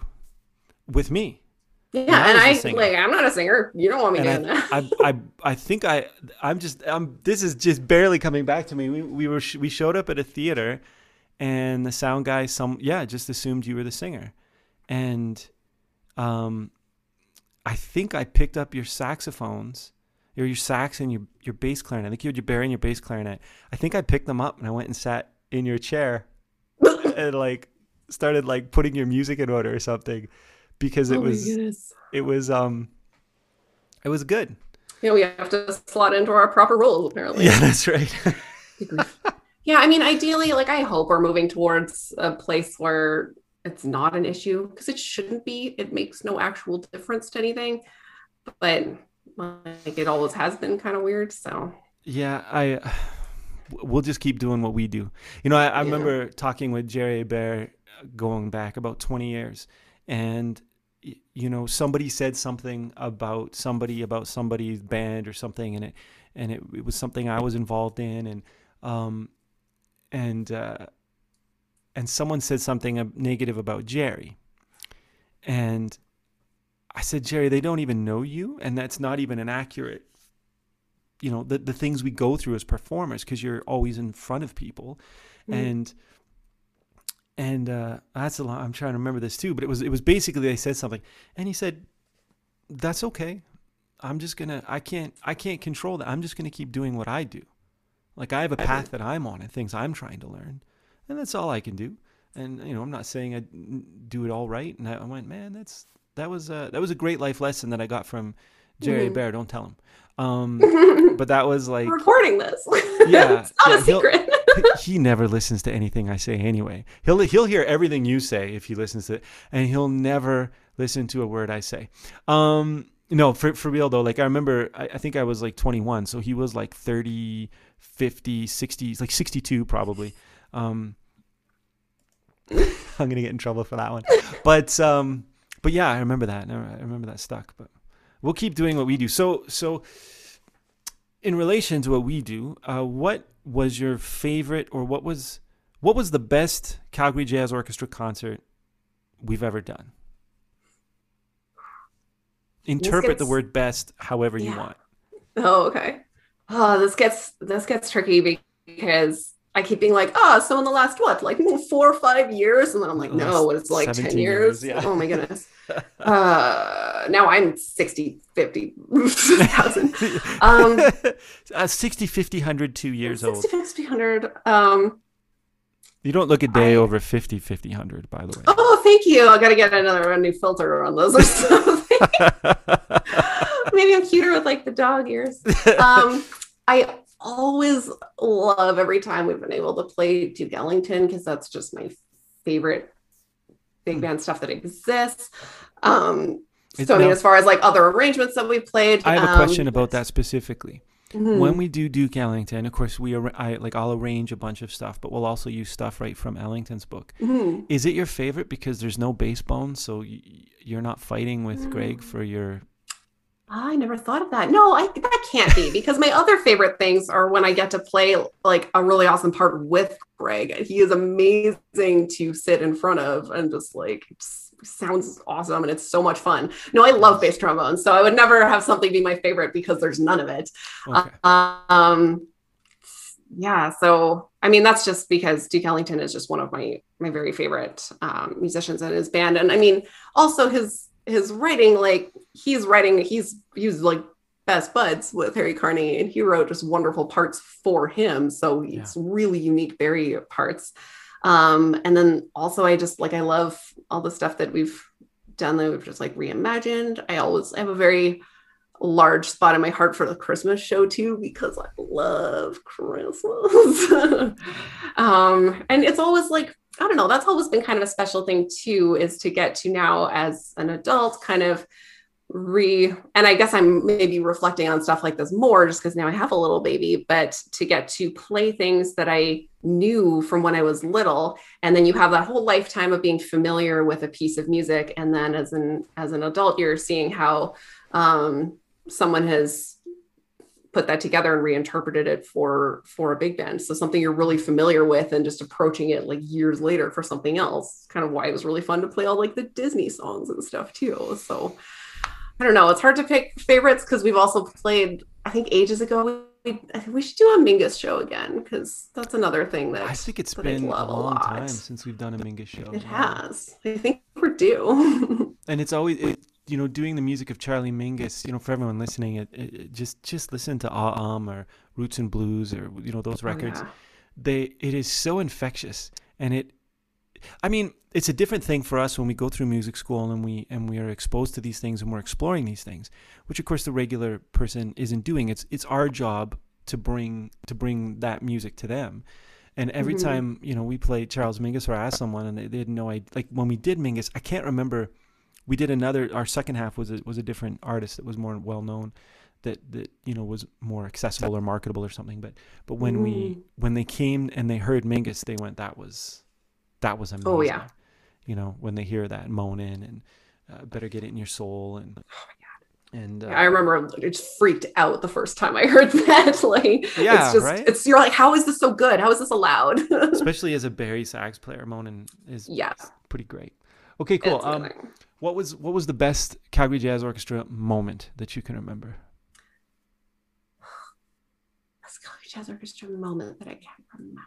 [0.88, 1.42] with me.
[1.94, 3.72] yeah, I and was a I like I'm not a singer.
[3.74, 4.74] You don't want me and doing that.
[4.74, 5.16] I, I, I,
[5.52, 6.08] I think I,
[6.42, 7.20] I'm just, I'm.
[7.24, 8.90] This is just barely coming back to me.
[8.90, 10.82] We, we were, sh- we showed up at a theater,
[11.40, 14.34] and the sound guy, some, yeah, just assumed you were the singer,
[14.90, 15.48] and,
[16.18, 16.72] um,
[17.66, 19.94] I think I picked up your saxophones,
[20.38, 22.08] or your sax and your your bass clarinet.
[22.08, 23.40] I think you had your bari and your bass clarinet.
[23.72, 26.26] I think I picked them up and I went and sat in your chair
[27.28, 27.70] and like
[28.10, 30.28] started like putting your music in order or something
[30.80, 31.48] because it Oh was
[32.12, 32.90] it was um
[34.04, 34.56] it was good.
[35.02, 37.46] Yeah, we have to slot into our proper roles apparently.
[37.46, 38.14] Yeah, that's right.
[39.64, 44.16] yeah, I mean, ideally, like I hope we're moving towards a place where it's not
[44.16, 45.76] an issue because it shouldn't be.
[45.78, 47.82] It makes no actual difference to anything,
[48.60, 48.88] but
[49.38, 51.32] like it always has been kind of weird.
[51.32, 52.80] So yeah, I
[53.72, 55.12] we'll just keep doing what we do.
[55.44, 55.80] You know, I, I Yeah.
[55.82, 57.72] remember talking with Jerry Bear
[58.16, 59.68] going back about 20 years
[60.08, 60.62] and
[61.34, 65.94] you know, somebody said something about somebody about somebody's band or something and it
[66.36, 68.44] and it, it was something I was involved in and
[68.84, 69.30] um
[70.12, 70.86] and uh
[71.96, 74.38] and someone said something uh, negative about Jerry.
[75.44, 75.98] And
[76.94, 80.04] I said, Jerry, they don't even know you, and that's not even an accurate,
[81.22, 84.44] you know, the, the things we go through as performers because you're always in front
[84.44, 85.00] of people.
[85.48, 85.54] Mhm.
[85.54, 85.94] And
[87.38, 88.62] and uh, that's a lot.
[88.62, 91.02] I'm trying to remember this too, but it was it was basically they said something,
[91.36, 91.86] and he said,
[92.70, 93.42] "That's okay.
[94.02, 94.64] I'm just gonna.
[94.68, 95.14] I can't.
[95.24, 96.08] I can't control that.
[96.08, 97.42] I'm just gonna keep doing what I do.
[98.16, 100.62] Like I have a path that I'm on and things I'm trying to learn,
[101.08, 101.98] and that's all I can do.
[102.36, 103.40] And you know, I'm not saying I
[104.08, 104.78] do it all right.
[104.78, 107.70] And I, I went, man, that's that was a, that was a great life lesson
[107.70, 108.36] that I got from
[108.82, 109.14] Jerry Mhm.
[109.14, 109.32] Bear.
[109.32, 109.76] Don't tell him.
[110.22, 110.60] Um,
[111.18, 112.68] but that was like We're recording this.
[113.08, 114.30] Yeah, it's not yeah, a secret.
[114.80, 116.86] he never listens to anything I say anyway.
[117.02, 121.08] He'll he'll hear everything you say if he listens to it, and he'll never listen
[121.08, 121.90] to a word I say.
[122.28, 124.02] Um, no, for for real though.
[124.02, 127.50] Like I remember, I, I think I was like 21, so he was like 30,
[127.80, 130.14] 50, 60, like 62 probably.
[130.54, 130.96] Um,
[132.52, 134.04] I'm gonna get in trouble for that one,
[134.44, 135.26] but um,
[135.64, 136.48] but yeah, I remember that.
[136.52, 137.56] I remember that stuck.
[137.58, 137.72] But
[138.22, 139.08] we'll keep doing what we do.
[139.08, 139.84] So so,
[141.22, 145.40] in relation to what we do, uh, what was your favorite, or what was
[145.80, 148.42] what was the best Calgary Jazz Orchestra concert
[149.22, 149.92] we've ever done?
[152.66, 154.52] Interpret gets, the word best however yeah.
[154.52, 154.78] you want.
[155.38, 156.02] Oh, okay.
[156.50, 160.72] Oh, this gets this gets tricky because I keep being like, oh, so in the
[160.72, 161.38] last what, like
[161.70, 164.64] four or five years, and then I'm like, no, it's like ten years.
[164.64, 164.82] years yeah.
[164.86, 165.48] Oh my goodness.
[166.00, 168.74] uh, now I'm 60, 50,
[169.10, 169.94] thousand.
[170.42, 170.80] Um,
[171.56, 173.42] uh, 60, 50, 100, two years 60, old.
[173.42, 174.32] 60, 50, 100.
[174.46, 175.02] Um,
[176.04, 178.44] you don't look a day I, over 50, 50, 100, by the way.
[178.48, 179.28] Oh, thank you.
[179.28, 181.98] I got to get another new filter on those or something.
[183.74, 185.44] Maybe I'm cuter with like the dog ears.
[185.78, 186.24] Um,
[186.68, 191.74] I always love every time we've been able to play Duke Ellington because that's just
[191.74, 191.90] my
[192.44, 192.94] favorite
[193.86, 194.02] big hmm.
[194.02, 195.30] band stuff that exists.
[195.84, 196.44] Um,
[196.74, 199.32] so I mean, as far as like other arrangements that we've played, I have a
[199.34, 200.82] um, question about that specifically.
[201.10, 201.40] Mm-hmm.
[201.40, 204.62] When we do Duke Ellington, of course, we ar- I like I'll arrange a bunch
[204.62, 207.14] of stuff, but we'll also use stuff right from Ellington's book.
[207.20, 207.66] Mm-hmm.
[207.68, 210.22] Is it your favorite because there's no bass bone, so y-
[210.64, 211.72] you're not fighting with mm-hmm.
[211.72, 212.62] Greg for your
[213.54, 214.50] I never thought of that.
[214.50, 217.80] No, I that can't be because my other favorite things are when I get to
[217.80, 220.66] play like a really awesome part with Greg.
[220.66, 225.72] He is amazing to sit in front of and just like just sounds awesome and
[225.72, 226.50] it's so much fun.
[226.72, 229.82] No, I love bass trombone, so I would never have something be my favorite because
[229.82, 230.50] there's none of it.
[230.88, 231.10] Okay.
[231.26, 232.28] Um,
[233.38, 237.10] yeah, so I mean that's just because Duke Ellington is just one of my my
[237.10, 239.84] very favorite um, musicians in his band, and I mean
[240.16, 244.04] also his his writing, like he's writing, he's he's like
[244.46, 248.30] best buds with Harry Carney, and he wrote just wonderful parts for him.
[248.30, 249.04] So it's yeah.
[249.06, 250.74] really unique bari parts.
[251.24, 254.84] Um, and then also I just like I love all the stuff that we've
[255.36, 257.04] done that we've just like reimagined.
[257.10, 258.22] I always I have a very
[258.80, 263.24] large spot in my heart for the Christmas show too because I love Christmas.
[264.98, 268.26] um, and it's always like I don't know, that's always been kind of a special
[268.26, 271.66] thing too, is to get to now as an adult kind of
[272.34, 276.08] re and I guess I'm maybe reflecting on stuff like this more just because now
[276.08, 280.42] I have a little baby, but to get to play things that I knew from
[280.42, 281.38] when I was little.
[281.62, 284.94] And then you have that whole lifetime of being familiar with a piece of music.
[284.98, 287.56] And then as an as an adult, you're seeing how
[287.92, 288.58] um
[288.88, 289.78] someone has
[290.74, 294.38] put that together and reinterpreted it for for a big band so something you're really
[294.38, 298.28] familiar with and just approaching it like years later for something else kind of why
[298.28, 301.56] it was really fun to play all like the disney songs and stuff too so
[302.40, 305.82] i don't know it's hard to pick favorites because we've also played i think ages
[305.82, 309.94] ago we, we should do a Mingus show again because that's another thing that I
[309.94, 312.64] think it's been a long time since we've done a Mingus show.
[312.72, 313.56] It has.
[313.64, 315.38] I think we're due.
[315.48, 316.20] and it's always it,
[316.52, 319.72] you know, doing the music of Charlie Mingus, you know, for everyone listening, it, it
[319.72, 321.48] just just listen to Ah Um or
[321.78, 323.62] Roots and Blues or you know those records.
[323.62, 323.72] Oh, yeah.
[324.18, 325.90] They it is so infectious,
[326.20, 326.52] and it.
[327.44, 330.26] I mean, it's a different thing for us when we go through music school and
[330.26, 332.92] we and we are exposed to these things and we're exploring these things,
[333.28, 335.30] which of course the regular person isn't doing.
[335.30, 339.04] It's it's our job to bring to bring that music to them.
[339.58, 340.08] And every mm-hmm.
[340.08, 342.76] time you know we play Charles Mingus or I ask someone and they, they didn't
[342.76, 344.90] know I like when we did Mingus, I can't remember
[345.52, 346.10] we did another.
[346.14, 348.94] Our second half was a, was a different artist that was more well known,
[349.42, 352.22] that that you know was more accessible or marketable or something.
[352.22, 352.36] But
[352.68, 353.04] but when mm.
[353.04, 356.24] we when they came and they heard Mingus, they went that was
[356.80, 357.28] that was amazing.
[357.28, 357.68] Oh yeah,
[358.26, 360.02] you know when they hear that moaning and
[360.50, 362.00] uh, better get it in your soul and.
[362.00, 362.26] Oh
[362.94, 366.44] and uh, I remember just freaked out the first time I heard that.
[366.44, 367.64] like, yeah, it's just, right?
[367.66, 369.00] it's you're like, how is this so good?
[369.00, 369.80] How is this allowed?
[370.12, 372.74] Especially as a bari sax player, Moaning is yeah.
[373.08, 373.54] pretty great.
[374.02, 374.42] Okay, cool.
[374.44, 374.70] Um,
[375.22, 378.98] what was what was the best Calgary Jazz Orchestra moment that you can remember?
[381.84, 384.22] Best Calgary Jazz Orchestra moment that I can't remember.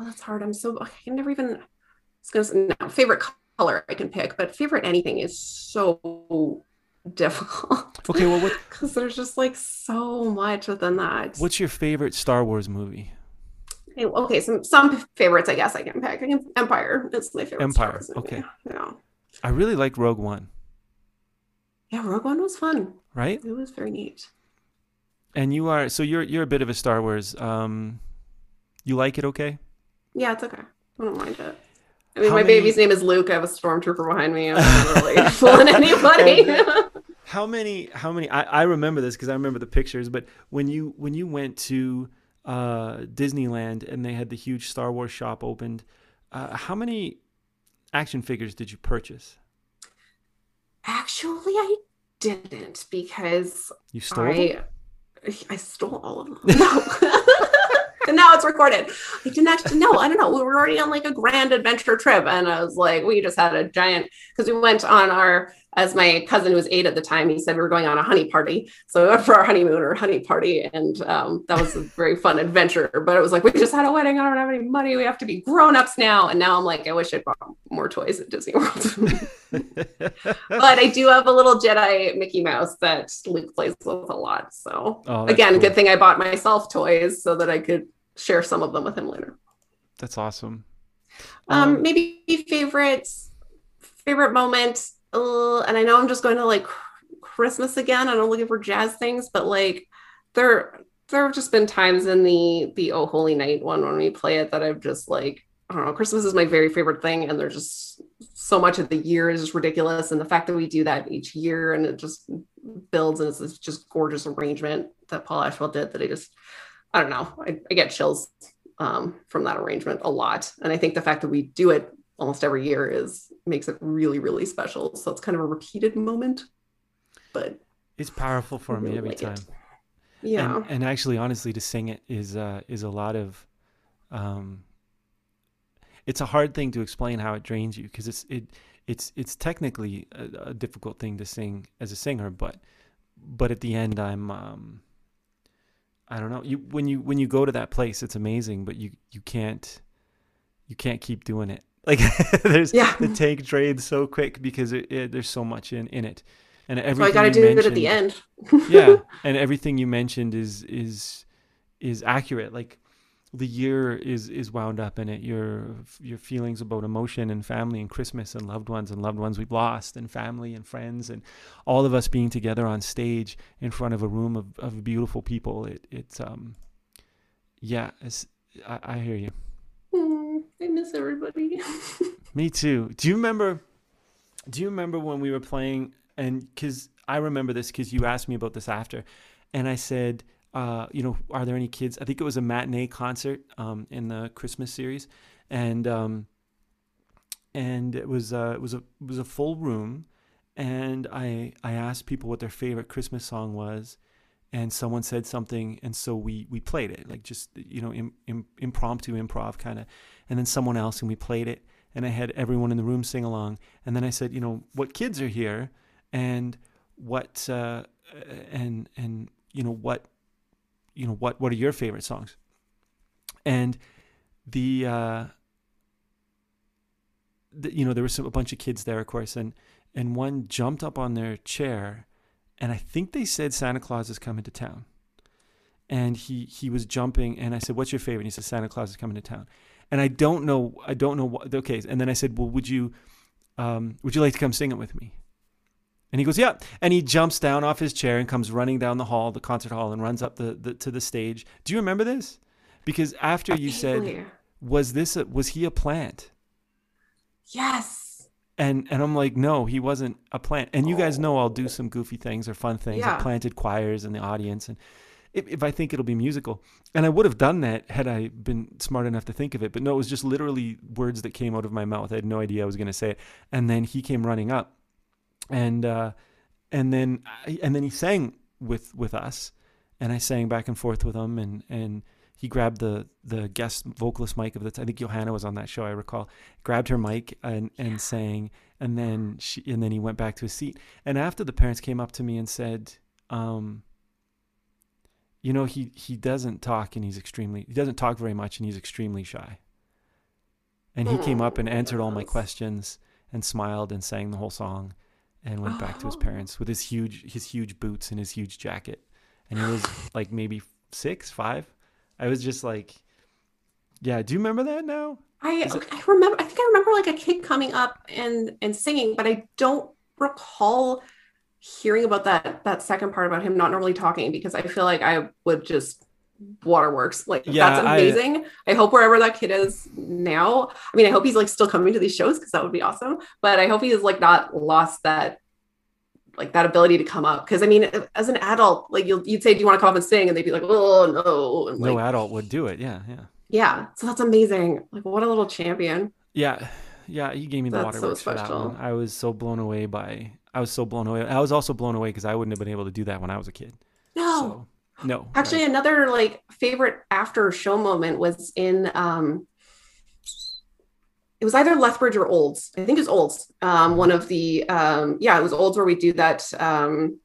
[0.00, 0.42] Oh, that's hard.
[0.42, 1.62] I'm so I can never even.
[2.22, 3.22] It's gonna no, favorite
[3.58, 6.64] color I can pick, but favorite anything is so
[7.12, 7.98] difficult.
[8.08, 8.52] Okay, well, what?
[8.70, 11.36] Because there's just like so much within that.
[11.36, 13.12] What's your favorite Star Wars movie?
[14.06, 16.22] Okay, some some favorites I guess I can pick.
[16.56, 17.62] Empire is my favorite.
[17.62, 18.00] Empire.
[18.16, 18.42] Okay.
[18.68, 18.92] Yeah.
[19.42, 20.48] I really like Rogue One.
[21.90, 22.94] Yeah, Rogue One was fun.
[23.14, 23.44] Right?
[23.44, 24.28] It was very neat.
[25.34, 27.34] And you are so you're you're a bit of a Star Wars.
[27.36, 28.00] Um,
[28.84, 29.24] you like it?
[29.24, 29.58] Okay.
[30.14, 30.62] Yeah, it's okay.
[31.00, 31.58] I don't mind it.
[32.16, 32.58] I mean, How my many...
[32.58, 33.30] baby's name is Luke.
[33.30, 34.48] I have a stormtrooper behind me.
[34.50, 36.44] I'm not really fooling anybody.
[37.24, 37.90] How many?
[37.92, 38.28] How many?
[38.30, 40.08] I, I remember this because I remember the pictures.
[40.08, 42.08] But when you when you went to
[42.48, 45.84] uh, Disneyland and they had the huge Star Wars shop opened,
[46.32, 47.18] uh, how many
[47.92, 49.36] action figures did you purchase?
[50.84, 51.76] Actually, I
[52.20, 54.64] didn't because You stole I them.
[55.50, 56.40] I stole all of them.
[56.58, 57.17] No.
[58.08, 58.90] And now it's recorded.
[59.24, 59.92] I didn't actually know.
[59.92, 60.30] I don't know.
[60.30, 63.38] We were already on like a grand adventure trip and I was like, we just
[63.38, 66.94] had a giant because we went on our as my cousin who was eight at
[66.96, 68.70] the time, he said we were going on a honey party.
[68.88, 70.68] So we went for our honeymoon or honey party.
[70.72, 72.90] And um, that was a very fun adventure.
[73.06, 74.18] But it was like, we just had a wedding.
[74.18, 74.96] I don't have any money.
[74.96, 76.28] We have to be grown-ups now.
[76.28, 77.36] And now I'm like, I wish I'd bought
[77.70, 78.96] more toys at Disney World.
[79.50, 84.54] but I do have a little Jedi Mickey Mouse that Luke plays with a lot.
[84.54, 85.60] So Oh, again, cool.
[85.60, 87.86] good thing I bought myself toys so that I could
[88.18, 89.38] share some of them with him later.
[89.98, 90.64] That's awesome.
[91.48, 93.08] Um, maybe favorite
[93.80, 96.66] favorite moment, uh, and I know I'm just going to like
[97.20, 99.86] Christmas again, and I'm looking for jazz things, but like
[100.34, 104.10] there there have just been times in the the Oh Holy Night one when we
[104.10, 105.92] play it that I've just like I don't know.
[105.92, 108.02] Christmas is my very favorite thing, and there's just
[108.34, 111.10] so much of the year is just ridiculous, and the fact that we do that
[111.10, 112.30] each year and it just
[112.90, 116.34] builds and it's this just gorgeous arrangement that Paul Ashwell did that I just
[116.92, 117.32] I don't know.
[117.46, 118.28] I, I get chills
[118.78, 121.90] um, from that arrangement a lot, and I think the fact that we do it
[122.18, 124.96] almost every year is makes it really really special.
[124.96, 126.42] So it's kind of a repeated moment,
[127.32, 127.60] but
[127.96, 129.46] it's powerful for I me every like time.
[129.48, 129.50] it.
[130.22, 133.46] yeah, And, and actually, honestly, to sing it is uh, is a lot of.
[134.10, 134.64] Um,
[136.06, 138.44] it's a hard thing to explain how it drains you because it's it
[138.86, 142.56] it's it's technically a, a difficult thing to sing as a singer, but
[143.16, 144.80] but at the end, I'm um,
[146.10, 146.42] I don't know.
[146.42, 149.80] You when you when you go to that place, it's amazing, but you you can't
[150.66, 151.64] you can't keep doing it.
[151.86, 152.00] Like
[152.42, 152.94] there's yeah.
[153.00, 156.22] the tank drains so quick because it, it, there's so much in in it,
[156.68, 158.14] and So I got to do it at the end.
[158.68, 161.24] yeah and everything you mentioned is is
[161.80, 162.78] is accurate like
[163.34, 167.78] the year is is wound up in it your your feelings about emotion and family
[167.78, 171.20] and christmas and loved ones and loved ones we've lost and family and friends and
[171.66, 175.20] all of us being together on stage in front of a room of, of beautiful
[175.20, 176.54] people it it's um
[177.60, 178.26] yeah it's,
[178.66, 179.30] I, I hear you
[179.94, 181.60] Mm, I miss everybody.
[182.34, 182.90] Me too.
[182.96, 183.62] Do you remember?
[184.48, 185.94] Do you remember when we were playing?
[186.16, 189.04] And because I remember this because you asked me about this after,
[189.54, 190.24] and I said,
[190.54, 191.98] uh, you know, are there any kids?
[192.00, 195.08] I think it was a matinee concert um, in the Christmas series,
[195.50, 196.26] and um,
[197.54, 200.06] and it was uh, it was a it was a full room,
[200.56, 203.98] and I I asked people what their favorite Christmas song was,
[204.52, 208.14] and someone said something, and so we we played it like just you know Im,
[208.26, 209.86] im, impromptu improv kind of,
[210.30, 211.62] and then someone else and we played it,
[211.94, 214.64] and I had everyone in the room sing along, and then I said you know
[214.74, 215.70] what kids are here,
[216.12, 216.56] and
[216.96, 217.82] what uh,
[218.50, 220.06] and and you know what
[220.98, 222.36] you know what what are your favorite songs,
[223.44, 223.78] and
[224.46, 224.86] the.
[224.86, 225.24] Uh,
[227.50, 229.54] the, you know there was some, a bunch of kids there of course and
[229.94, 232.06] and one jumped up on their chair
[232.60, 234.84] and I think they said Santa Claus is coming to town.
[235.88, 238.68] And he he was jumping, and I said, "What's your favorite?" And he said, "Santa
[238.68, 239.48] Claus is coming to town."
[239.90, 241.54] And I don't know, I don't know what.
[241.54, 242.92] Okay, and then I said, "Well, would you,
[243.56, 245.12] um, would you like to come sing it with me?"
[246.12, 248.96] And he goes, "Yeah." And he jumps down off his chair and comes running down
[248.98, 251.46] the hall, the concert hall, and runs up the, the to the stage.
[251.64, 252.38] Do you remember this?
[252.84, 254.26] Because after you said.
[254.60, 256.32] "Was this a, was he a plant?"
[257.46, 258.28] yes.
[258.56, 260.70] And and I'm like, no, he wasn't a plant.
[260.72, 261.22] And you guys oh.
[261.22, 261.68] know I'll do Oh.
[261.68, 262.98] some goofy things or fun things.
[262.98, 263.16] Yeah.
[263.16, 264.76] I planted choirs in the audience, and
[265.32, 266.62] if, if I think it'll be musical,
[266.94, 269.72] and I would have done that had I been smart enough to think of it.
[269.72, 272.10] But no, it was just literally words that came out of my mouth.
[272.10, 273.20] I had no idea I was going to say it.
[273.52, 274.77] And then he came running up,
[275.50, 276.12] and uh,
[276.72, 279.52] and then I, and then he sang with with us,
[280.00, 282.02] and I sang back and forth with him, and and
[282.38, 285.68] he grabbed the the guest vocalist mic of the I think Johanna was on that
[285.68, 286.28] show I recall
[286.62, 290.42] grabbed her mic and and sang and then she and then he went back to
[290.42, 290.78] his seat.
[291.04, 292.94] And after the parents came up to me and said
[293.28, 293.82] um
[295.42, 298.66] you know he he doesn't talk and he's extremely he doesn't talk very much and
[298.66, 299.58] he's extremely shy.
[300.94, 302.98] And he came up and answered all my questions
[303.32, 304.94] and smiled and sang the whole song
[305.44, 306.18] and went back to his Oh.
[306.18, 309.02] parents with his huge his huge boots and his huge jacket.
[309.50, 309.84] And he was
[310.14, 310.62] like maybe
[310.92, 311.66] six five.
[312.18, 312.94] I was just like
[314.00, 315.18] yeah do you remember that now?
[315.42, 318.74] I it- I remember I think I remember like a kid coming up and and
[318.74, 321.02] singing, but I don't recall
[321.60, 325.02] hearing about that that second part about him not normally talking because I feel like
[325.02, 326.06] I would just
[326.64, 328.44] waterworks like Yeah, that's amazing.
[328.66, 330.68] I, hope wherever that kid is now.
[330.92, 332.82] I mean, I hope he's like still coming to these shows because that would be
[332.82, 333.18] awesome.
[333.42, 335.38] But I hope he has like not lost that
[336.36, 337.44] like that ability to come up.
[337.44, 339.90] Because I mean, as an adult, like you'll, you'd say, "Do you want to come
[339.90, 342.66] up and sing?" and they'd be like, "Oh no!" And, no like, adult would do
[342.66, 342.78] it.
[342.78, 343.86] Yeah, yeah, yeah.
[343.96, 344.86] So that's amazing.
[344.92, 346.12] Like, what a little champion.
[346.34, 346.68] yeah,
[347.08, 347.32] yeah.
[347.32, 348.68] He gave me the That's so waterworks for that special.
[348.68, 348.76] one.
[348.76, 350.32] I was so blown away by.
[350.54, 351.22] I was so blown away.
[351.26, 353.30] I was also blown away because I wouldn't have been able to do that when
[353.30, 353.74] I was a kid.
[354.14, 354.66] No, So
[355.04, 355.70] no, Actually, right.
[355.70, 359.46] another like favorite after show moment was in um
[361.40, 362.72] it was either Lethbridge or Olds.
[362.76, 363.52] I think it was Olds.
[363.62, 367.20] Um, one of the um, yeah, it was Olds where we do that um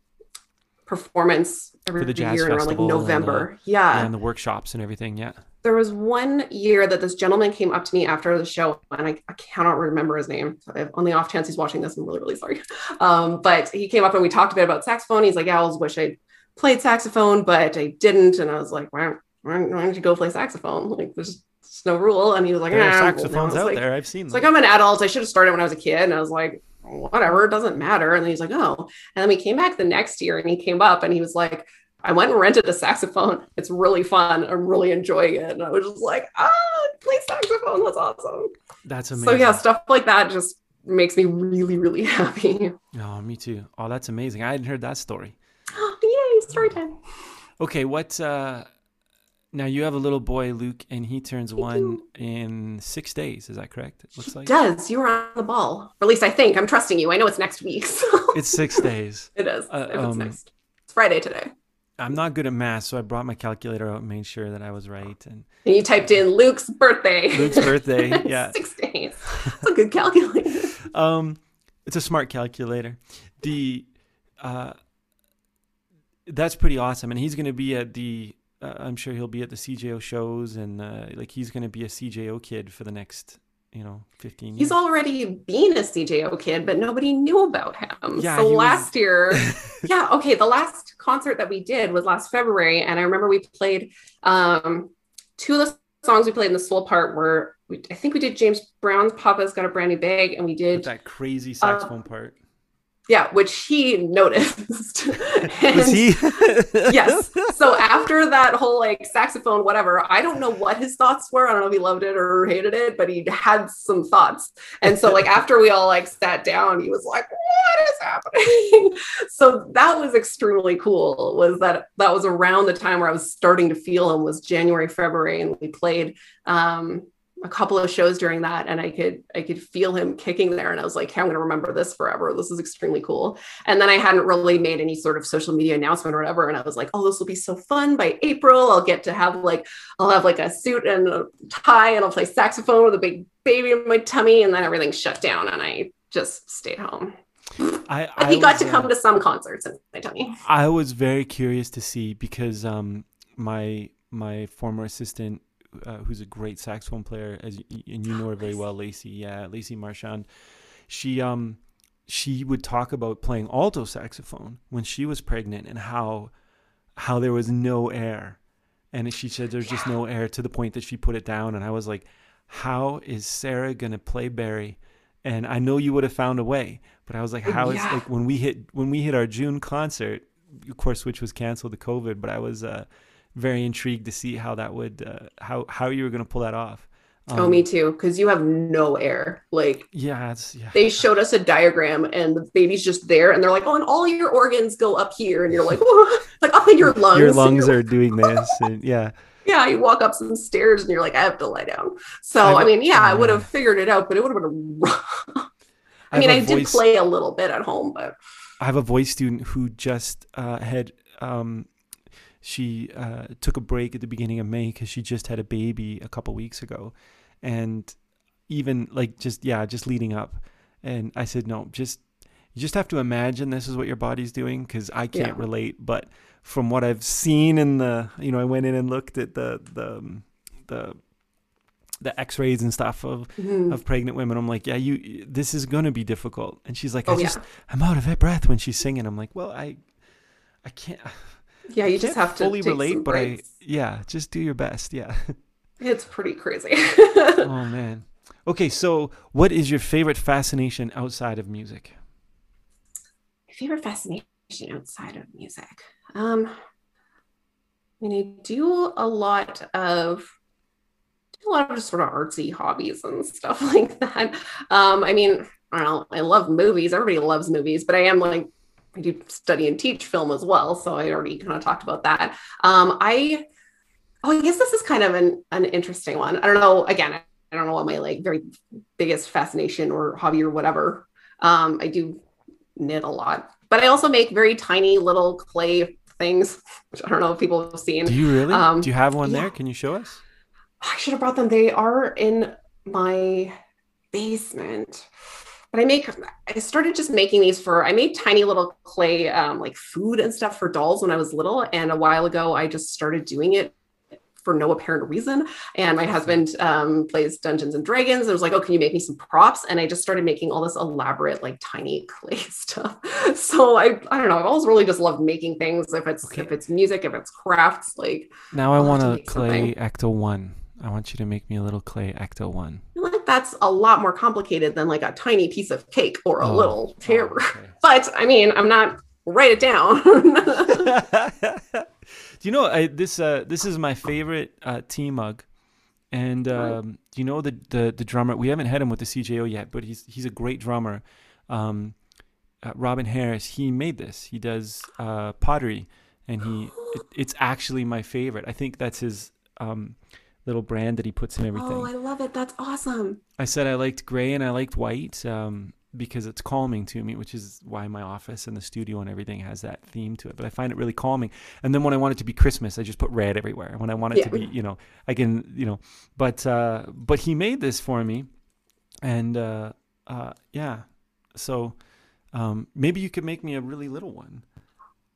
[0.86, 3.60] performance every the year in around like festival and, November.
[3.66, 5.18] yeah, and the workshops and everything.
[5.18, 5.32] Yeah,
[5.64, 9.08] There was one year that this gentleman came up to me after the show, and
[9.08, 10.60] I, I cannot remember his name.
[10.94, 12.62] On the off chance he's watching this, I'm really, really sorry.
[13.00, 15.24] Um, but he came up and we talked a bit about saxophone.
[15.24, 16.18] He's like, Yeah, I always wish I
[16.56, 18.40] played saxophone, but I didn't.
[18.40, 20.90] And I was like, Why, why, why don't you go play saxophone?
[20.90, 22.34] Like, there's, there's no rule.
[22.34, 23.94] And he was like, there are "Nah." saxophones out like, there.
[23.94, 25.02] I've seen It's like, I'm an adult.
[25.02, 26.02] I should have started when I was a kid.
[26.02, 28.14] And I was like, Whatever, it doesn't matter.
[28.14, 28.90] And then he's like, Oh.
[29.16, 31.34] And then we came back the next year and he came up and he was
[31.36, 31.66] like,
[32.06, 33.46] I went and rented a saxophone.
[33.56, 34.44] It's really fun.
[34.44, 35.52] I'm really enjoying it.
[35.52, 36.52] And I was just like, ah,
[37.00, 37.86] play saxophone.
[37.86, 38.48] That's awesome.
[38.84, 39.30] That's amazing.
[39.30, 42.74] So yeah, stuff like that just makes me really, really happy.
[43.00, 43.66] Oh, me too.
[43.78, 44.44] Oh, that's amazing.
[44.44, 45.38] I hadn't heard that story.
[46.50, 46.98] Story time.
[47.62, 48.20] Okay, what?
[48.20, 48.64] uh
[49.52, 52.04] Now you have a little boy, Luke, and he turns one do.
[52.18, 53.50] in six days.
[53.50, 54.04] Is that correct?
[54.04, 55.94] It looks like Does you were on the ball.
[56.00, 56.58] Or at least I think.
[56.58, 57.12] I'm trusting you.
[57.12, 57.86] I know it's next week.
[57.94, 59.30] So it's six days.
[59.36, 59.66] it is.
[59.70, 60.52] Uh, if it's um, next.
[60.84, 61.52] It's Friday today.
[62.00, 64.64] I'm not good at math, so I brought my calculator out and made sure that
[64.64, 65.26] I was right.
[65.28, 67.30] And And you typed in Luke's birthday.
[67.38, 68.52] Luke's birthday, yeah.
[68.52, 69.14] Six days.
[69.46, 70.68] That's a good calculator.
[70.96, 71.38] um,
[71.86, 72.98] it's a smart calculator.
[73.44, 73.86] The
[74.42, 74.74] uh,
[76.28, 78.36] that's pretty awesome, and he's going to be at the.
[78.62, 81.70] Uh, I'm sure he'll be at the CJO shows, and uh, like he's going to
[81.70, 83.40] be a CJO kid for the next,
[83.74, 84.60] you know, 15 years.
[84.60, 88.20] He's already been a CJO kid, but nobody knew about him.
[88.22, 89.34] Yeah, so he was- last year,
[89.84, 93.40] yeah, okay, the last concert that we did was last February, and I remember we
[93.40, 93.92] played
[94.24, 94.92] um,
[95.38, 98.20] two of the songs we played in the soul part were we, I think we
[98.20, 101.54] did James Brown's "Papa's Got a Brand New Bag," and we With did that crazy
[101.54, 102.38] saxophone part.
[103.10, 105.08] Yeah, which he noticed.
[105.62, 106.16] Was he?
[106.74, 107.30] yes.
[107.54, 111.48] So after that whole like saxophone, whatever, I don't know what his thoughts were.
[111.48, 114.52] I don't know if he loved it or hated it, but he had some thoughts.
[114.82, 118.98] And so like after we all like sat down, he was like, "What is happening?"
[119.30, 121.36] so that was extremely cool.
[121.38, 124.42] Was that that was around the time where I was starting to feel him was
[124.42, 127.04] January, February, and we played um
[127.44, 130.72] a couple of shows during that and I could I could feel him kicking there
[130.72, 133.38] and I was like hey, I'm going to remember this forever this is extremely cool
[133.66, 136.48] and then I hadn't really made any sort of social media announcement or whatever.
[136.48, 137.96] And I was like, oh, this will be so fun.
[137.96, 139.68] By April, I'll get to have like,
[140.00, 143.26] I'll have like a suit and a tie and I'll play saxophone with a big
[143.44, 144.44] baby in my tummy.
[144.44, 147.14] And then everything shut down and I just stayed home.
[147.90, 150.36] I, I he got was, to uh, come to some concerts in my tummy.
[150.48, 155.42] I was very curious to see because um, my my former assistant,
[155.86, 159.10] uh, who's a great saxophone player, as and you know her very well, Lacey.
[159.10, 160.26] Yeah, Lacey Marchand.
[160.88, 161.58] She um
[162.08, 166.30] she would talk about playing alto saxophone when she was pregnant and how
[166.98, 168.40] how there was no air,
[168.92, 171.56] and she said there's just no air to the point that she put it down.
[171.56, 172.06] And I was like,
[172.48, 174.78] how is Sarah gonna play bari?
[175.26, 177.78] And I know you would have found a way, but I was like, how is
[177.78, 177.94] Yeah.
[177.94, 180.24] like when we hit when we hit our June concert,
[180.70, 182.86] of course, which was canceled to COVID, but I was uh,
[183.36, 186.54] very intrigued to see how that would uh, how how you were gonna pull that
[186.54, 186.88] off.
[187.30, 187.92] oh, Um, me too.
[187.94, 189.44] Because you have no air.
[189.52, 190.70] Like Yeah, it's yeah.
[190.74, 193.84] they showed us a diagram and the baby's just there and they're like, oh, and
[193.84, 195.46] all your organs go up here.
[195.46, 195.80] And you're like,
[196.42, 197.20] like up in your lungs.
[197.20, 199.12] Your lungs are doing this, and yeah.
[199.46, 201.98] yeah, you walk up some stairs and you're like, I have to lie down.
[202.22, 204.42] So I've- I mean, yeah, I would have figured it out, but it would have
[204.42, 204.80] been.
[204.80, 205.26] rough.
[205.36, 208.16] I have mean, a I did play a little bit at home, but
[208.62, 211.66] I have a voice student who just uh, had um,
[212.44, 215.44] she uh, took a break at the beginning of May because she just had a
[215.44, 216.94] baby a couple weeks ago,
[217.42, 217.94] and
[218.50, 220.36] even like just yeah, just leading up,
[220.84, 222.00] and I said no, just
[222.54, 225.42] you just have to imagine this is what your body's doing because I can't Yeah.
[225.42, 226.10] relate, but
[226.44, 229.60] from what I've seen in the you know I went in and looked at the
[229.74, 230.24] the um,
[230.68, 230.96] the
[232.02, 233.74] the x-rays and stuff of mhm.
[233.74, 236.94] of pregnant women i'm like yeah you this is going to be difficult and she's
[236.94, 239.06] like i oh just yeah, I'm out of breath when she's singing.
[239.06, 239.78] I'm like, well, I,
[240.66, 241.00] I can't.
[241.70, 244.94] Yeah, you just have to fully relate, some but I, yeah, just do your best.
[244.94, 245.16] Yeah.
[245.80, 246.70] It's pretty crazy.
[246.76, 248.06] oh man.
[248.48, 251.96] Okay, so what is your favorite fascination outside of music?
[253.50, 254.24] My favorite fascination
[254.72, 255.82] outside of music.
[256.16, 256.48] Um,
[258.02, 260.30] I mean, I do a lot of
[261.42, 264.36] do a lot of just sort of artsy hobbies and stuff like that.
[264.70, 266.94] Um, I mean, I don't know, I love movies.
[266.94, 268.48] Everybody loves movies, but I am like
[268.96, 272.04] I do study and teach film as well, so I already kind of talked about
[272.04, 272.38] that.
[272.64, 273.48] Um, I
[274.24, 276.38] oh, I guess this is kind of an an interesting one.
[276.38, 276.86] I don't know.
[276.86, 278.42] Again, I don't know what my like very
[278.98, 281.08] biggest fascination or hobby or whatever.
[281.40, 282.22] Um, I do
[282.76, 287.20] knit a lot, but I also make very tiny little clay things, which I don't
[287.20, 288.06] know if people have seen.
[288.06, 288.54] Do you really?
[288.54, 289.42] Um, Do you have one yeah.
[289.42, 289.50] there?
[289.50, 290.22] Can you show us?
[290.82, 291.48] I should have brought them.
[291.48, 293.54] They are in my
[294.12, 295.08] basement.
[295.74, 296.08] But I make
[296.48, 300.32] I started just making these for I made tiny little clay um, like food and
[300.32, 301.66] stuff for dolls when I was little.
[301.74, 303.74] And a while ago I just started doing it
[304.44, 305.48] for no apparent reason.
[305.76, 308.28] And my husband um, plays Dungeons and Dragons.
[308.28, 309.66] I was like, oh, can you make me some props?
[309.68, 313.00] And I just started making all this elaborate, like tiny clay stuff.
[313.36, 314.38] So I, I don't know.
[314.38, 315.92] I've always really just loved making things.
[315.92, 316.42] If it's Okay.
[316.44, 320.12] if it's music, if it's crafts, like Now I want to a make clay Ecto
[320.12, 320.54] one.
[320.84, 322.82] I want you to make me a little clay Ecto one.
[322.96, 326.48] Like that's a lot more complicated than like a tiny piece of cake or a
[326.48, 327.30] Oh, little chair.
[327.32, 327.70] oh, okay.
[327.82, 330.04] But I mean, I'm not write it down.
[331.64, 331.84] do
[332.42, 333.20] you know I, this?
[333.20, 335.44] Uh, this is my favorite uh, tea mug,
[336.12, 338.36] and um, do you know the, the the drummer?
[338.36, 341.02] We haven't had him with the CJO yet, but he's he's a great drummer.
[341.50, 341.94] Um,
[342.62, 343.46] uh, Robin Harris.
[343.46, 344.26] He made this.
[344.26, 345.88] He does uh, pottery,
[346.28, 348.46] and he it, it's actually my favorite.
[348.48, 349.96] I think that's his um,
[350.46, 351.72] little brand that he puts in everything.
[351.72, 352.34] oh, I love it.
[352.34, 353.22] That's awesome.
[353.40, 357.16] I said I liked gray and I liked white um, because it's calming to me,
[357.16, 360.36] which is why my office and the studio and everything has that theme to it.
[360.36, 361.32] But I find it really calming.
[361.62, 363.76] And then when I want it to be Christmas, I just put red everywhere.
[363.78, 364.78] When I want it to be, you know,
[365.08, 365.80] I can, you know.
[366.18, 368.26] But uh, but he made this for me,
[369.02, 369.74] and uh,
[370.08, 370.82] uh, yeah.
[371.36, 371.74] So
[372.34, 374.44] um, maybe you could make me a really little one.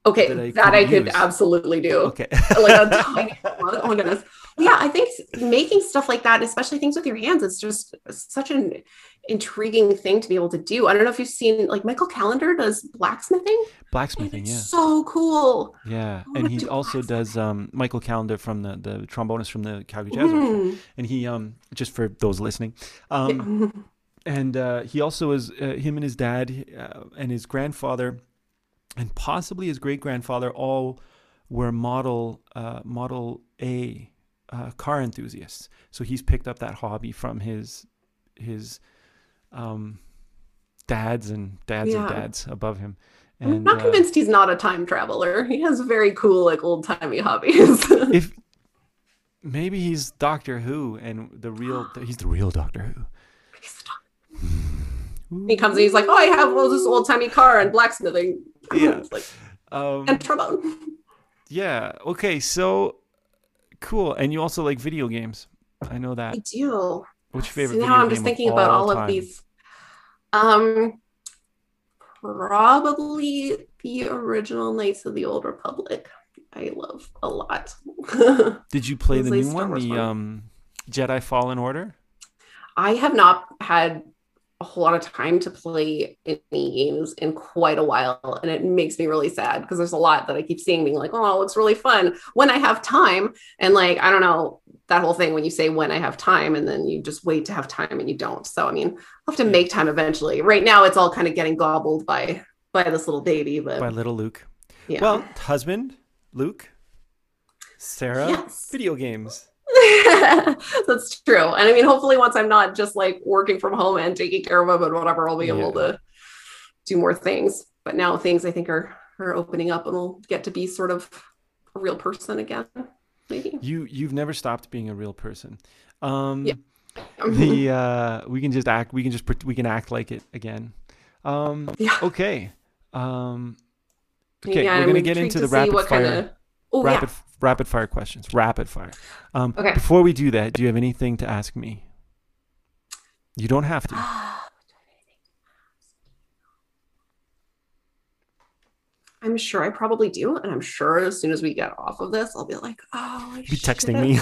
[0.05, 1.97] Okay, That I that could I could absolutely do.
[1.97, 2.27] Okay.
[2.31, 3.77] like a tiny one.
[3.83, 4.23] Oh my goodness.
[4.59, 8.49] Yeah, I think making stuff like that, especially things with your hands, it's just such
[8.49, 8.81] an
[9.29, 10.87] intriguing thing to be able to do.
[10.87, 13.65] I don't know if you've seen like Michael Calendar does blacksmithing.
[13.91, 14.55] Blacksmithing, yeah.
[14.55, 15.75] so cool.
[15.85, 19.83] Yeah, and he do also does um, Michael Calendar from the the trombonist from the
[19.87, 20.77] Calgary Jazz Mm.
[20.97, 22.73] and he um just for those listening
[23.11, 23.85] um
[24.25, 28.19] and uh he also is uh, him and his dad uh, and his grandfather
[28.95, 30.99] and possibly his great grandfather all
[31.49, 34.09] were model uh model a
[34.51, 37.85] uh, car enthusiasts so he's picked up that hobby from his
[38.35, 38.79] his
[39.51, 39.99] um
[40.87, 42.07] dads and dads Yeah.
[42.07, 42.95] dads above him
[43.43, 45.43] I'm and not uh, convinced he's not a time traveler.
[45.43, 47.85] He has very cool, like old timey hobbies.
[48.11, 48.31] if
[49.43, 53.05] maybe he's doctor who and the real he's the real doctor who
[55.47, 58.43] he comes and he's like, "Oh, I have all this old timey car and blacksmithing."
[58.73, 58.97] Yeah.
[58.97, 59.23] It's like
[59.71, 60.97] um and trombone.
[61.47, 61.93] Yeah.
[62.05, 62.39] Okay.
[62.41, 62.97] So
[63.79, 64.13] cool.
[64.13, 65.47] And you also like video games.
[65.89, 66.35] I know that.
[66.35, 67.05] I do.
[67.31, 69.03] Which favorite So now I'm just thinking about all time?
[69.03, 69.43] of these.
[70.33, 71.01] Um,
[72.21, 76.09] probably the original Knights of the Old Republic.
[76.53, 77.75] I love a lot.
[78.71, 80.43] Did you play the new one, the um,
[80.89, 81.95] Jedi Fallen Order?
[82.75, 84.03] I have not had
[84.59, 88.63] a whole lot of time to play any games in quite a while, and it
[88.63, 91.35] makes me really sad because there's a lot that I keep seeing being like, "Oh,
[91.35, 95.13] it looks really fun." When I have time, and like I don't know that whole
[95.13, 97.67] thing when you say when I have time, and then you just wait to have
[97.67, 98.47] time and you don't.
[98.47, 99.51] So I mean, I'll have to mm.
[99.51, 100.41] make time eventually.
[100.41, 102.43] Right now, it's all kind of getting gobbled by
[102.73, 104.45] by this little baby, but By little Luke.
[104.87, 105.01] yeah.
[105.01, 105.95] Well, husband,
[106.33, 106.69] Luke,
[107.77, 108.69] Sarah, Yes.
[108.71, 109.47] video games.
[110.87, 111.53] That's true.
[111.53, 114.61] And I mean, hopefully, once I'm not just like working from home and taking care
[114.61, 115.99] of them and whatever, I'll be able to
[116.85, 117.65] do more things.
[117.83, 120.91] But now things I think are are opening up, and we'll get to be sort
[120.91, 121.09] of
[121.75, 122.65] a real person again.
[123.29, 123.57] Maybe.
[123.61, 125.57] You you've never stopped being a real person.
[126.01, 126.53] Um, Yeah.
[127.27, 128.93] the uh, we can just act.
[128.93, 130.73] We can just we can act like it again.
[131.25, 131.97] Um, yeah.
[132.01, 132.51] okay.
[132.93, 133.57] Um,
[134.47, 134.63] okay.
[134.63, 136.03] Yeah, we're I'm gonna get into to the rapid fire.
[136.03, 136.33] kinda-
[136.71, 137.15] Oh rapid yeah.
[137.39, 138.33] rapid fire questions.
[138.33, 138.91] Rapid fire.
[139.33, 139.73] Um, Okay.
[139.73, 141.83] Before we do that, do you have anything to ask me?
[143.35, 143.95] You don't have to.
[149.23, 152.11] I'm sure I probably do, and I'm sure as soon as we get off of
[152.11, 154.19] this, I'll be like, "Oh, I Be texting me.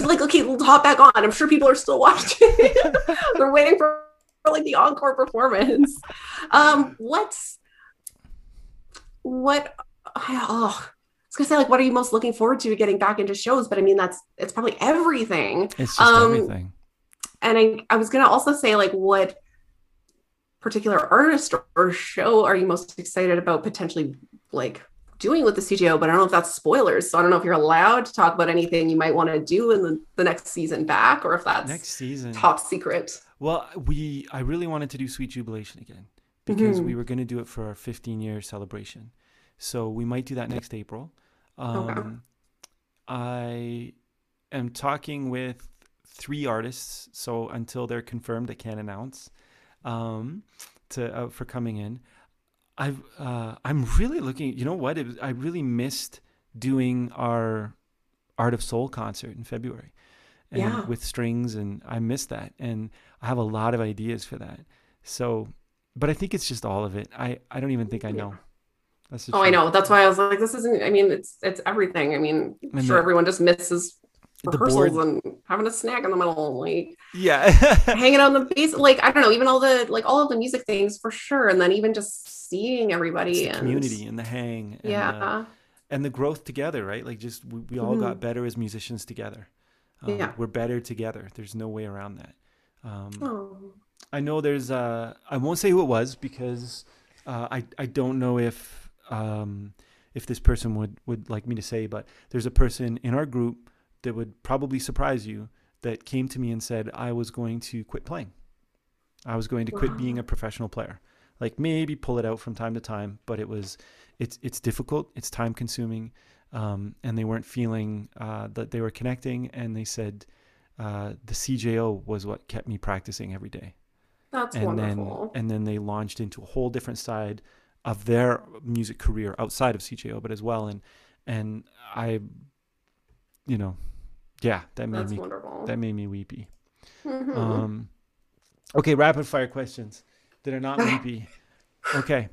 [0.06, 1.12] like, okay, we'll hop back on.
[1.14, 2.50] I'm sure people are still watching.
[3.36, 4.02] They're waiting for,
[4.44, 5.96] for like the encore performance.
[6.50, 7.58] Um, what's
[9.22, 9.74] what?
[10.16, 10.90] Oh,
[11.38, 13.68] gonna say like, what are you most looking forward to getting back into shows?
[13.68, 15.64] But I mean, that's it's probably everything.
[15.78, 16.72] it's just Um, everything.
[17.40, 19.38] And I, I was gonna also say like, what
[20.60, 24.14] particular artist or, show are you most excited about potentially
[24.52, 24.82] like
[25.18, 25.98] doing with the CJO?
[26.00, 28.12] But I don't know if that's spoilers, so I don't know if you're allowed to
[28.12, 31.34] talk about anything you might want to do in the, the next season back, or
[31.34, 32.32] if that's Next season.
[32.32, 33.20] top secret.
[33.38, 36.06] Well, we I really wanted to do Sweet Jubilation again
[36.44, 36.86] because Mhm.
[36.86, 39.12] we were going to do it for our 15 year celebration.
[39.58, 41.12] So we might do that next April.
[41.58, 42.00] Okay.
[42.00, 42.22] Um,
[43.06, 43.92] I
[44.52, 45.68] am talking with
[46.06, 47.08] three artists.
[47.12, 49.30] So until they're confirmed, I can't announce
[49.84, 50.42] um,
[50.90, 52.00] to uh, for coming in.
[52.76, 54.56] I've uh, I'm really looking.
[54.56, 54.98] You know what?
[54.98, 56.20] Was, I really missed
[56.56, 57.74] doing our
[58.38, 59.92] Art of Soul concert in February,
[60.50, 60.86] and Yeah.
[60.86, 62.52] with strings, and I missed that.
[62.58, 62.90] And
[63.20, 64.60] I have a lot of ideas for that.
[65.02, 65.48] So,
[65.96, 67.08] but I think it's just all of it.
[67.16, 68.38] I I don't even think I know.
[69.10, 69.70] That's Oh, I know.
[69.70, 70.82] That's why I was like, this isn't.
[70.82, 72.14] I mean, it's it's everything.
[72.14, 73.96] I mean, I'm And sure the- everyone just misses
[74.44, 77.48] The rehearsals board- and having a snack in the middle, like Yeah.
[77.86, 78.74] hanging out on the base.
[78.74, 81.48] Like I don't know, even all the like all of the music things for sure,
[81.48, 84.78] and then even just seeing everybody and community and the hang.
[84.82, 85.44] And, yeah, uh,
[85.90, 87.04] and the growth together, right?
[87.04, 88.20] Like just we, we all got Mhm.
[88.20, 89.48] better as musicians together.
[90.02, 90.32] Um, Yeah.
[90.36, 91.28] We're better together.
[91.34, 92.34] There's no way around that.
[92.84, 93.56] Um, oh,
[94.12, 96.84] I know there's uh I won't say who it was because
[97.26, 99.74] uh, I I don't know if um
[100.14, 103.26] if this person would would like me to say, but there's a person in our
[103.26, 103.70] group
[104.02, 105.48] that would probably surprise you
[105.82, 108.32] that came to me and said I was going to quit playing.
[109.26, 111.00] I was going to quit being a professional player.
[111.40, 113.78] Like maybe pull it out from time to time, but it was
[114.18, 116.12] it's it's difficult, it's time consuming,
[116.52, 120.26] um, and they weren't feeling uh, that they were connecting, and they said
[120.78, 123.74] uh, the CJO was what kept me practicing every day
[124.30, 125.30] that's and wonderful.
[125.32, 127.42] then and then they launched into a whole different side
[127.84, 130.66] of their music career outside of CJO, but as well.
[130.68, 130.80] And
[131.26, 131.64] and
[131.94, 132.20] I,
[133.46, 133.76] you know,
[134.42, 135.64] yeah, that made that's me wonderful.
[135.66, 136.48] that made me weepy.
[137.04, 137.36] Mhm.
[137.36, 137.88] Um,
[138.74, 140.04] okay, rapid fire questions
[140.42, 141.28] that are not weepy.
[141.94, 142.28] Okay,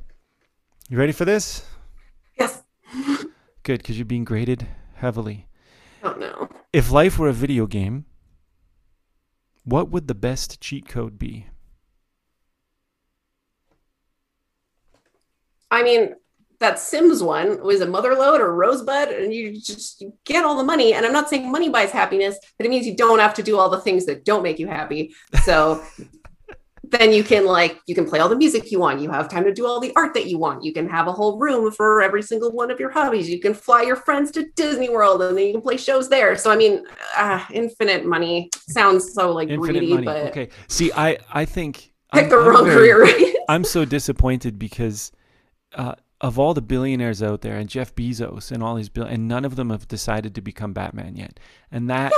[0.90, 1.64] you ready for this?
[2.38, 2.62] yes.
[3.64, 5.48] Good, because you're being graded heavily.
[6.04, 6.50] Oh no.
[6.74, 8.06] If life were a video game,
[9.64, 11.48] what would the best cheat code be?
[15.72, 16.16] I mean,
[16.60, 20.64] that Sims one was a Motherlode or Rosebud, and you just you get all the
[20.64, 20.94] money.
[20.94, 23.58] And I'm not saying money buys happiness, but it means you don't have to do
[23.60, 25.14] all the things that don't make you happy.
[25.44, 25.84] So
[26.84, 29.02] then you can like you can play all the music you want.
[29.02, 30.64] You have time to do all the art that you want.
[30.64, 33.30] You can have a whole room for every single one of your hobbies.
[33.30, 36.38] You can fly your friends to Disney World, and then you can play shows there.
[36.38, 36.86] So I mean,
[37.18, 40.06] uh, infinite money sounds so like Infinite greedy, money.
[40.06, 40.50] but Okay.
[40.70, 43.02] See, I I think pick I'm- the I'm wrong very- career.
[43.04, 43.36] Right?
[43.50, 45.12] I'm so disappointed because
[45.76, 49.28] uh, of all the billionaires out there, and Jeff Bezos and all these bill, and
[49.28, 51.40] none of them have decided to become Batman yet,
[51.72, 52.12] and that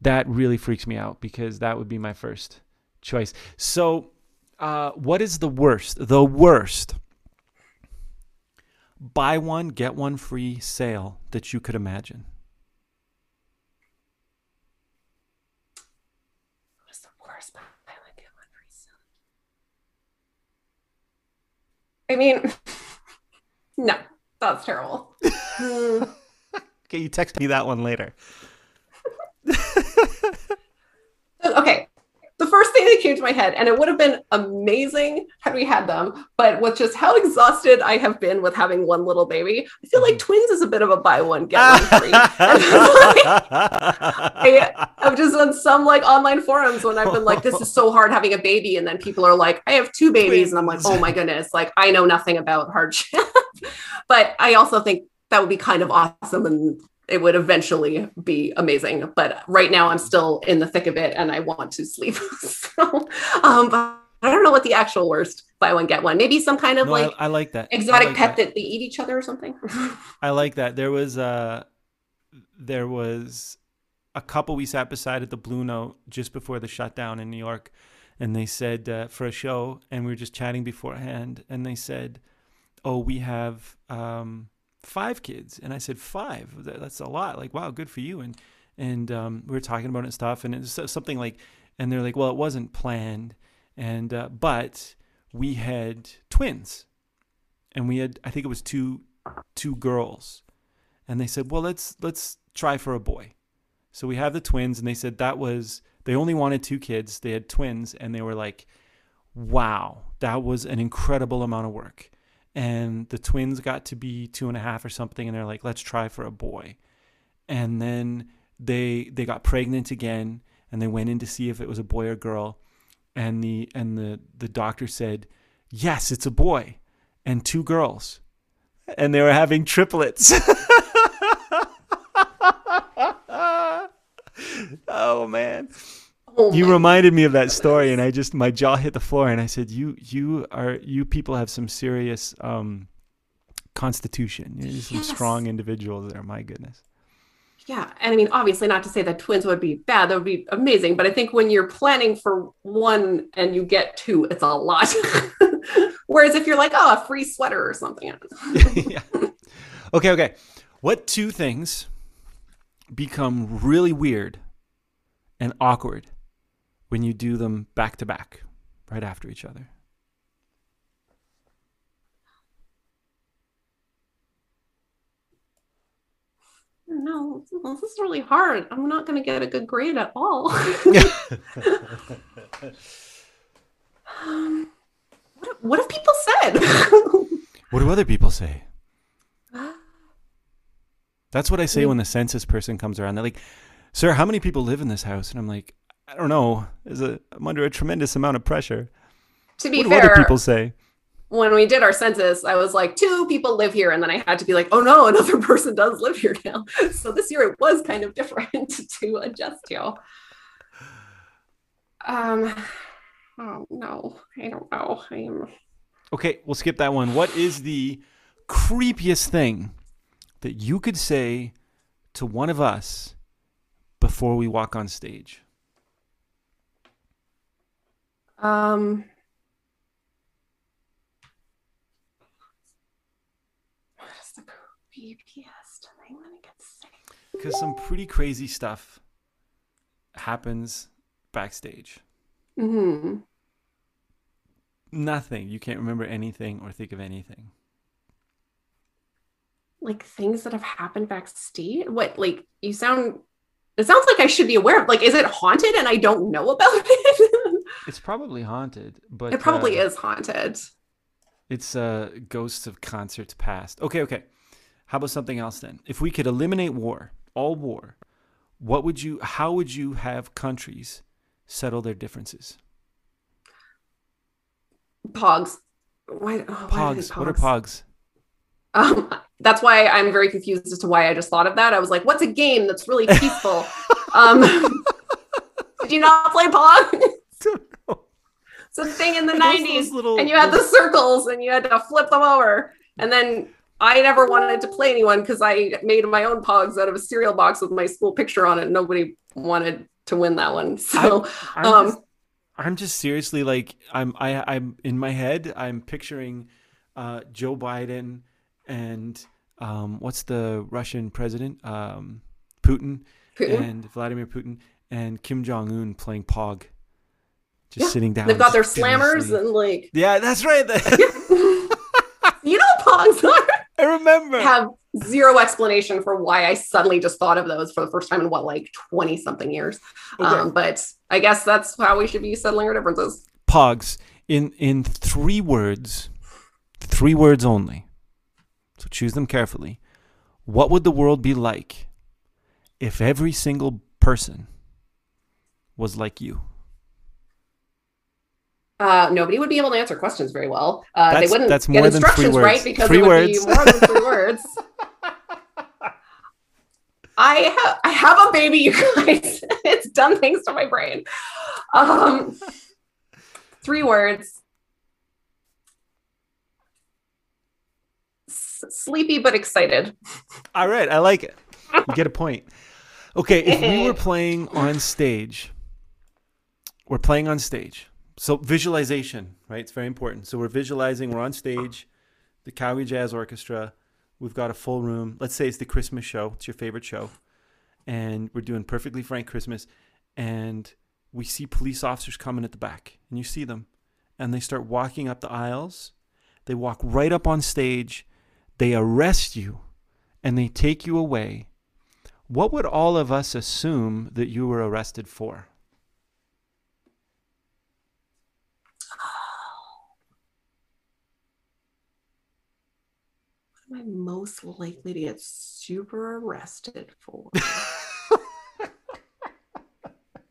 [0.00, 2.60] that really freaks me out because that would be my first
[3.00, 3.32] choice.
[3.56, 4.10] So,
[4.58, 5.96] uh, what is the worst?
[6.00, 6.94] The worst.
[8.98, 12.26] Buy one get one free sale that you could imagine.
[16.86, 18.92] What's the worst buy one get one free sale?
[22.10, 22.52] I mean,
[23.78, 23.94] no,
[24.40, 25.14] that's terrible.
[26.92, 28.12] Okay, you text me that one later.
[31.44, 31.86] okay,
[32.38, 35.54] the first thing that came to my head, and it would have been amazing had
[35.54, 39.26] we had them, but with just how exhausted I have been with having one little
[39.26, 40.26] baby, I feel like mm-hmm.
[40.26, 42.10] twins is a bit of a buy one get one free.
[44.42, 47.92] I, I've just done some like online forums when I've been like, this is so
[47.92, 48.76] hard having a baby.
[48.76, 50.50] And then people are like, I have two babies.
[50.50, 53.20] And I'm like, oh my goodness, like I know nothing about hardship.
[54.08, 56.80] but I also think that would be kind of awesome and
[57.10, 59.12] it would eventually be amazing.
[59.16, 62.14] But right now I'm still in the thick of it and I want to sleep.
[62.40, 63.08] so
[63.42, 66.16] um but I don't know what the actual worst buy one get one.
[66.16, 67.68] Maybe some kind of No, like I, I like that.
[67.70, 68.46] Exotic like pet that.
[68.46, 68.54] that.
[68.54, 69.54] they eat each other or something.
[70.22, 70.76] I like that.
[70.76, 71.64] There was uh
[72.58, 73.56] there was
[74.14, 77.36] a couple we sat beside at the Blue Note just before the shutdown in New
[77.36, 77.70] York,
[78.18, 81.74] and they said uh, for a show, and we were just chatting beforehand, and they
[81.74, 82.20] said,
[82.84, 84.48] "Oh, we have um,
[84.82, 86.52] five kids," and I said, five?
[86.64, 87.38] That's a lot.
[87.38, 88.36] Like, wow, good for you." And
[88.78, 91.38] and um, we were talking about it and stuff, and it's something like,
[91.78, 93.34] and they're like, "Well, it wasn't planned,
[93.76, 94.94] and uh, but
[95.32, 96.86] we had twins,
[97.72, 99.02] and we had I think it was two
[99.54, 100.42] two girls."
[101.10, 103.34] and they said, "Well, let's let's try for a boy."
[103.90, 107.18] So we have the twins, and they said that was they only wanted two kids.
[107.18, 108.64] They had twins, and they were like,
[109.34, 112.12] "Wow, that was an incredible amount of work."
[112.54, 115.62] And the twins got to be two and a half or something, and they're like,
[115.62, 116.76] "Let's try for a boy."
[117.48, 118.28] And then
[118.58, 121.84] they they got pregnant again, and they went in to see if it was a
[121.84, 122.58] boy or girl,
[123.14, 125.26] and the and the the doctor said,
[125.70, 126.78] "Yes, it's a boy,"
[127.24, 128.20] and two girls,
[128.98, 130.32] and they were having triplets.
[134.88, 135.68] oh man.
[136.40, 139.28] Oh you reminded me of that story, and I just my jaw hit the floor,
[139.28, 142.88] and I said, "You, you are you people have some serious um,
[143.74, 144.56] constitution.
[144.58, 146.22] You're some strong individuals there.
[146.22, 146.82] My goodness."
[147.66, 150.24] Yeah, and I mean, obviously, not to say that twins would be bad; that would
[150.24, 150.96] be amazing.
[150.96, 154.94] But I think when you're planning for one and you get two, it's a lot.
[156.06, 158.08] Whereas if you're like, oh, a free sweater or something,
[158.74, 159.02] yeah.
[159.92, 160.34] Okay, okay.
[160.80, 161.86] What two things
[162.92, 164.38] become really weird
[165.38, 166.06] and awkward
[166.90, 168.42] when you do them back to back,
[168.90, 169.70] right after each other?
[177.02, 177.44] no,
[177.74, 178.66] this is really hard.
[178.70, 180.50] I'm not going to get a good grade at all.
[184.22, 184.70] Um,
[185.34, 186.58] what, what have people said?
[187.70, 188.64] What do other people say?
[191.30, 193.14] That's what I say when the census person comes around.
[193.14, 193.38] They're like,
[193.92, 195.76] "Sir, how many people live in this house?" And I'm like,
[196.10, 196.66] "I don't know.
[196.84, 198.90] There's a, I'm under a tremendous amount of pressure."
[199.58, 200.72] to be What do fair, other people say?
[201.28, 203.92] when we did our census, I was like, two people live here.
[203.92, 206.64] And then I had to be like, oh no, another person does live here now.
[206.92, 209.94] So this year it was kind of different to adjust to.
[212.06, 212.54] Um,
[213.38, 215.04] oh no, I don't know.
[215.10, 215.48] I am.
[216.12, 217.14] Okay, we'll skip that one.
[217.14, 218.00] What is the
[218.48, 219.70] creepiest thing
[220.40, 221.52] that you could say
[222.14, 223.14] to one of us
[224.00, 225.42] before we walk on stage?
[228.40, 229.04] Um,
[233.98, 236.88] what is the creepiest thing that I could say?
[237.32, 239.00] Because some pretty crazy stuff
[240.14, 240.88] happens
[241.32, 242.00] backstage.
[242.56, 243.22] hmm
[244.92, 245.48] Nothing.
[245.48, 247.50] You can't remember anything or think of anything.
[249.80, 251.88] Like things that have happened backstage.
[251.88, 252.18] What?
[252.18, 253.20] Like you sound.
[253.76, 254.88] It sounds like I should be aware of.
[254.88, 257.09] Like, is it haunted and I don't know about it?
[257.86, 260.58] It's probably haunted, but it probably uh, is haunted.
[261.48, 263.80] It's uh, ghosts of concerts past.
[263.80, 264.24] Okay, okay.
[264.86, 265.80] How about something else then?
[265.86, 267.96] If we could eliminate war, all war,
[268.58, 269.18] what would you?
[269.22, 271.02] How would you have countries
[271.46, 272.58] settle their differences?
[275.08, 275.56] Pogs.
[276.08, 276.44] Why?
[276.48, 277.16] Oh, why are Pogs.
[277.16, 277.82] What are pogs?
[278.74, 281.72] Um, that's why I'm very confused as to why I just thought of that.
[281.72, 283.64] I was like, "What's a game that's really peaceful?"
[284.14, 284.40] um,
[285.82, 287.00] did you not play Pog?
[288.70, 291.64] It's a thing in the '90s, little- and you had the circles, and you had
[291.64, 292.74] to flip them over.
[292.98, 293.48] And then
[293.80, 296.98] I never wanted to play anyone because I made my own Pogs out of a
[296.98, 298.70] cereal box with my school picture on it.
[298.70, 301.98] Nobody wanted to win that one, so I'm, um, just,
[302.58, 306.48] I'm just seriously like I'm I I'm in my head I'm picturing
[306.96, 308.20] uh, Joe Biden
[308.66, 309.24] and
[309.58, 312.22] um, what's the Russian president um,
[312.62, 313.00] Putin,
[313.38, 313.60] Putin.
[313.60, 314.58] and Vladimir Putin
[314.90, 316.64] and Kim Jong Un playing Pog,
[317.70, 318.26] just Yeah, sitting down.
[318.28, 320.66] they've got their slammers and like yeah, that's right.
[322.42, 323.48] you know what Pogs are.
[323.78, 324.40] I remember.
[324.40, 324.70] have
[325.04, 328.28] zero explanation for why I suddenly just thought of those for the first time in
[328.30, 329.78] what, like 20 something years.
[330.18, 330.28] Okay.
[330.28, 333.24] Um, but I guess that's how we should be settling our differences.
[333.48, 333.96] Pogs
[334.28, 336.10] in in three words,
[336.80, 337.86] three words only.
[338.78, 339.80] So choose them carefully.
[340.44, 341.86] What would the world be like
[342.80, 344.46] if every single person
[345.76, 346.40] was like you?
[348.80, 350.84] Uh, nobody would be able to answer questions very well.
[350.94, 353.44] Uh, they wouldn't that's get more than three instructions right because Three it would words.
[353.46, 354.42] be more than three words.
[357.18, 359.44] I have I have a baby, you guys.
[359.66, 361.04] it's done things to my brain.
[361.74, 362.34] Um,
[363.62, 364.40] three words.
[368.30, 369.94] S- sleepy but excited.
[370.54, 371.36] All right, I like it.
[371.74, 372.44] You get a point.
[373.14, 375.52] Okay, if we were playing on stage,
[376.88, 377.89] we're playing on stage.
[378.22, 379.60] So visualization, right?
[379.60, 380.26] It's very important.
[380.26, 381.88] So we're visualizing, we're on stage,
[382.44, 383.72] the Calgary Jazz Orchestra.
[384.18, 385.16] We've got a full room.
[385.18, 386.32] Let's say it's the Christmas show.
[386.36, 387.08] It's your favorite show.
[387.86, 389.66] And we're doing Perfectly Frank Christmas.
[390.18, 390.70] And
[391.14, 392.98] we see police officers coming at the back.
[393.08, 393.64] And you see them.
[394.18, 395.92] And they start walking up the aisles.
[396.44, 398.06] They walk right up on stage.
[398.58, 399.60] They arrest you
[400.22, 401.46] and they take you away,
[402.26, 405.46] what would all of us assume that you were arrested for?
[413.52, 417.30] What am I most likely to get super arrested for?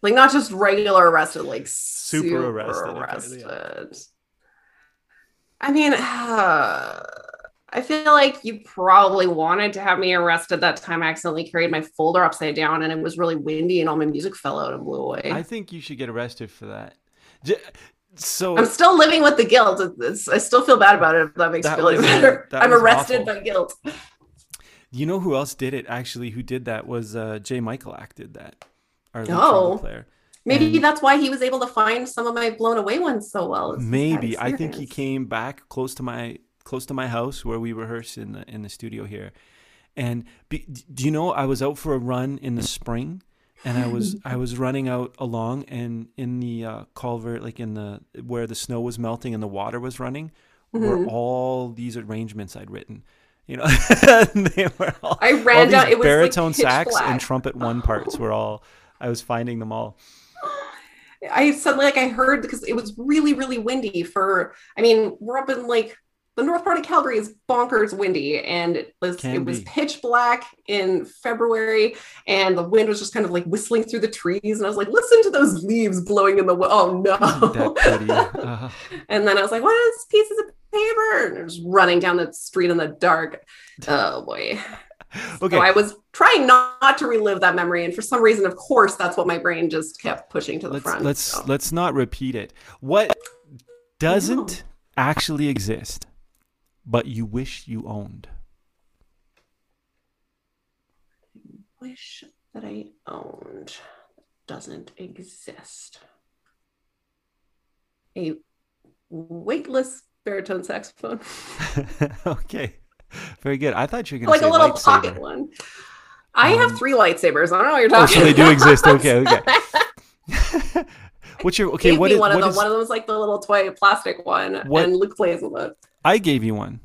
[0.02, 3.42] like not just regular arrested, like super, Super arrested, arrested.
[3.48, 3.84] yeah.
[5.62, 7.04] I mean, uh,
[7.72, 11.04] I feel like you probably wanted to have me arrested that time.
[11.04, 14.06] I accidentally carried my folder upside down and it was really windy and all my
[14.06, 15.30] music fell out and blew away.
[15.32, 16.96] I think you should get arrested for that.
[18.20, 19.82] So I'm still living with the guilt.
[20.02, 21.22] It's, I still feel bad about it.
[21.30, 22.48] If that makes That you feel was, better.
[22.52, 23.34] I'm arrested awful.
[23.36, 23.74] by guilt.
[24.92, 25.86] you know who else did it?
[25.88, 28.56] Actually, who did that was uh, Jay Michael acted that.
[29.14, 29.78] Our Oh.
[29.80, 30.08] player.
[30.46, 33.30] Maybe And- that's why he was able to find some of my blown away ones
[33.32, 33.74] so well.
[33.74, 37.60] It's Maybe I think he came back close to my close to my house where
[37.60, 39.32] we rehearse in the in the studio here,
[39.96, 43.22] and be, do you know I was out for a run in the spring,
[43.66, 47.74] and I was I was running out along and in the uh, culvert like in
[47.74, 50.32] the where the snow was melting and the water was running
[50.72, 51.08] were Mhm.
[51.08, 53.04] all these arrangements I'd written.
[53.48, 53.66] You know,
[54.36, 55.88] they were all, I all ran these down.
[55.88, 57.10] It was baritone like sax black.
[57.10, 58.64] and trumpet one parts were all.
[59.02, 59.98] I was finding them all.
[61.32, 65.38] I suddenly like I heard because it was really really windy for I mean we're
[65.38, 65.98] up in like
[66.40, 69.66] the north part of Calgary is bonkers windy and it was Can it was be.
[69.66, 71.96] pitch black in February
[72.28, 74.78] and the wind was just kind of like whistling through the trees and I was
[74.78, 77.02] like listen to those leaves blowing in the wind oh
[77.56, 78.10] no pretty.
[78.10, 78.70] Uh,
[79.10, 82.18] and then I was like what is pieces of paper and I was running down
[82.18, 83.46] the street in the dark
[83.88, 84.60] oh boy
[85.42, 85.56] okay.
[85.56, 88.56] so I was trying not, not to relive that memory and for some reason of
[88.56, 91.44] course that's what my brain just kept pushing to the let's front let's so.
[91.48, 92.54] let's not repeat it.
[92.80, 93.18] What
[94.00, 94.64] doesn't
[94.98, 96.06] actually exist,
[96.90, 98.28] but you wish you owned?
[101.82, 103.74] wish that I owned
[104.48, 106.00] doesn't exist.
[108.18, 108.34] A
[109.10, 111.22] weightless baritone saxophone,
[112.26, 112.76] okay,
[113.42, 113.74] very good.
[113.74, 114.84] I thought you were going like to a say little lightsaber.
[114.84, 115.50] pocket one.
[116.36, 117.52] I Um, have three lightsabers.
[117.54, 118.18] I don't know what you're Oh, talking.
[118.18, 118.86] so they do exist.
[118.86, 119.42] Okay, okay.
[121.44, 121.98] What's your okay?
[121.98, 122.50] What is one of what them.
[122.50, 122.58] is?
[122.58, 125.62] One of them was like the little toy plastic one, What- and Luke plays with
[125.64, 125.78] it.
[126.04, 126.80] I gave you one.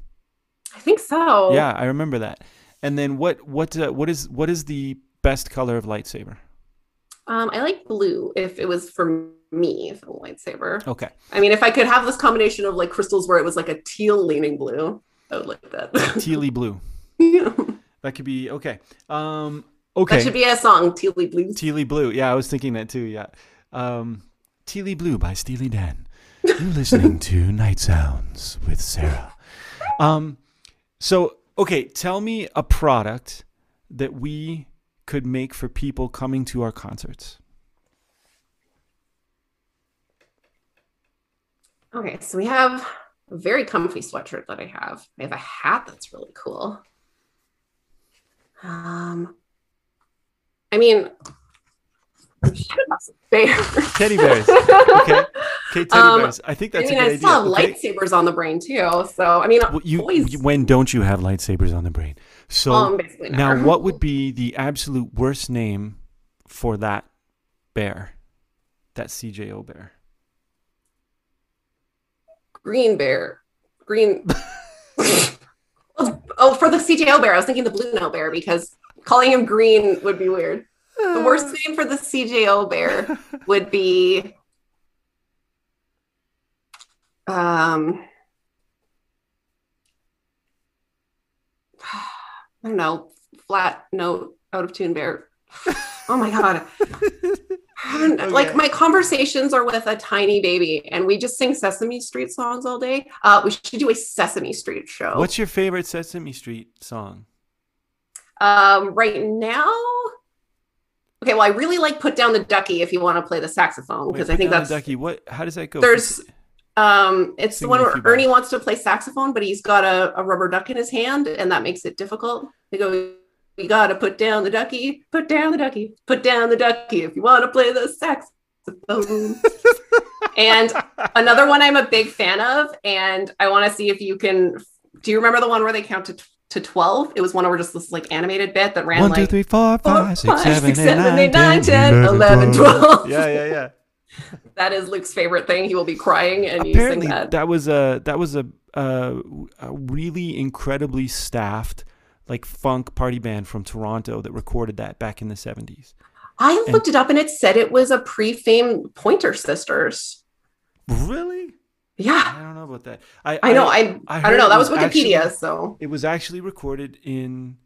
[0.75, 1.53] I think so.
[1.53, 2.43] Yeah, I remember that.
[2.83, 3.47] And then what?
[3.49, 3.77] What?
[3.77, 4.29] Uh, what is?
[4.29, 6.37] What is the best color of lightsaber?
[7.27, 8.33] Um, I like blue.
[8.37, 10.87] If it was for me, for lightsaber.
[10.87, 11.09] Okay.
[11.33, 13.69] I mean, if I could have this combination of like crystals where it was like
[13.69, 15.93] a teal leaning blue, I would like that.
[15.95, 16.81] Tealy blue.
[17.19, 17.53] Yeah.
[18.03, 18.81] That could be okay.
[19.09, 19.65] Um.
[19.97, 20.17] Okay.
[20.17, 21.47] That should be a song, Tealy Blue.
[21.55, 22.11] Tealy Blue.
[22.11, 23.01] Yeah, I was thinking that too.
[23.01, 23.29] Yeah.
[23.73, 24.25] Um,
[24.67, 26.07] Tealy Blue by Steely Dan.
[26.61, 29.35] You're listening to Night Sounds with Sarah.
[29.99, 30.39] Um,
[31.01, 33.45] so okay, tell me a product
[33.91, 34.69] that we
[35.05, 37.39] could make for people coming to our concerts.
[41.93, 42.87] Okay, so we have
[43.33, 45.09] a very comfy sweatshirt that I have.
[45.19, 46.81] I have a hat that's really cool.
[48.63, 49.35] Um,
[50.71, 51.11] I mean.
[53.95, 54.49] Teddy bears.
[54.49, 55.25] Okay.
[55.71, 56.41] Okay, teddy Um, bears.
[56.45, 56.91] I think that's.
[56.91, 57.47] I mean, a I good I still have.
[57.47, 57.73] Okay.
[57.73, 59.07] lightsabers on the brain too.
[59.13, 62.17] So I mean, Well, you, always, when don't you have lightsabers on the brain?
[62.49, 63.01] So um,
[63.31, 65.97] now, what would be the absolute worst name
[66.47, 67.05] for that
[67.73, 68.13] bear?
[68.95, 69.93] That CJO bear.
[72.53, 73.41] green bear,
[73.85, 74.27] green.
[75.99, 79.45] oh, for the CJO bear, I was thinking the blue note bear because calling him
[79.45, 80.67] green would be weird.
[80.97, 84.35] The worst name for the CJO bear would be
[87.27, 88.05] um
[91.93, 93.11] I don't know,
[93.47, 95.29] flat note out of tune bear.
[96.07, 96.61] Oh my god.
[97.87, 98.29] I don't- Okay.
[98.29, 102.67] Like my conversations are with a tiny baby and we just sing Sesame Street songs
[102.67, 103.09] all day.
[103.23, 105.17] Uh we should do a Sesame Street show.
[105.19, 107.25] What's your favorite Sesame Street song?
[108.39, 109.73] Um, right now,
[111.23, 111.33] okay.
[111.33, 114.13] Well, I really like "Put Down the Ducky" if you want to play the saxophone
[114.13, 114.97] because I think that's the Ducky.
[114.97, 115.23] What?
[115.27, 115.81] How does that go?
[115.81, 116.21] There's-
[116.77, 118.13] um, it's Sing the one where few bars.
[118.13, 121.29] Ernie wants to play saxophone, but he's got a, a rubber duck in his hand,
[121.29, 122.49] and that makes it difficult.
[122.71, 123.15] They go,
[123.57, 127.15] "We gotta put down the ducky, put down the ducky, put down the ducky if
[127.15, 129.41] you want to play the saxophone."
[130.37, 130.73] and
[131.15, 134.57] another one I'm a big fan of, and I want to see if you can.
[135.03, 136.17] Do you remember the one where they count to,
[136.51, 137.13] to twelve?
[137.15, 139.43] It was one over just this like animated bit that ran One, like two, three,
[139.45, 142.53] four, four, five, six, five, seven, six, eight, seven, nine, eight, nine, 10, 10, 11,
[142.55, 143.11] 12.
[143.11, 143.69] Yeah, yeah, yeah.
[144.55, 145.65] That is Luke's favorite thing.
[145.65, 147.31] He will be crying and Apparently, that.
[147.33, 149.21] that was a that was a, a
[149.61, 151.85] a really incredibly staffed
[152.29, 155.95] like funk party band from Toronto that recorded that back in the seventies.
[156.39, 160.25] I and- looked it up and it said it was a pre-fame Pointer Sisters.
[160.89, 161.51] Really?
[161.97, 163.01] Yeah, I don't know about that.
[163.25, 163.67] I I know.
[163.67, 164.49] I I I, don't know.
[164.49, 167.57] That was was Wikipedia, actually- so it was actually recorded in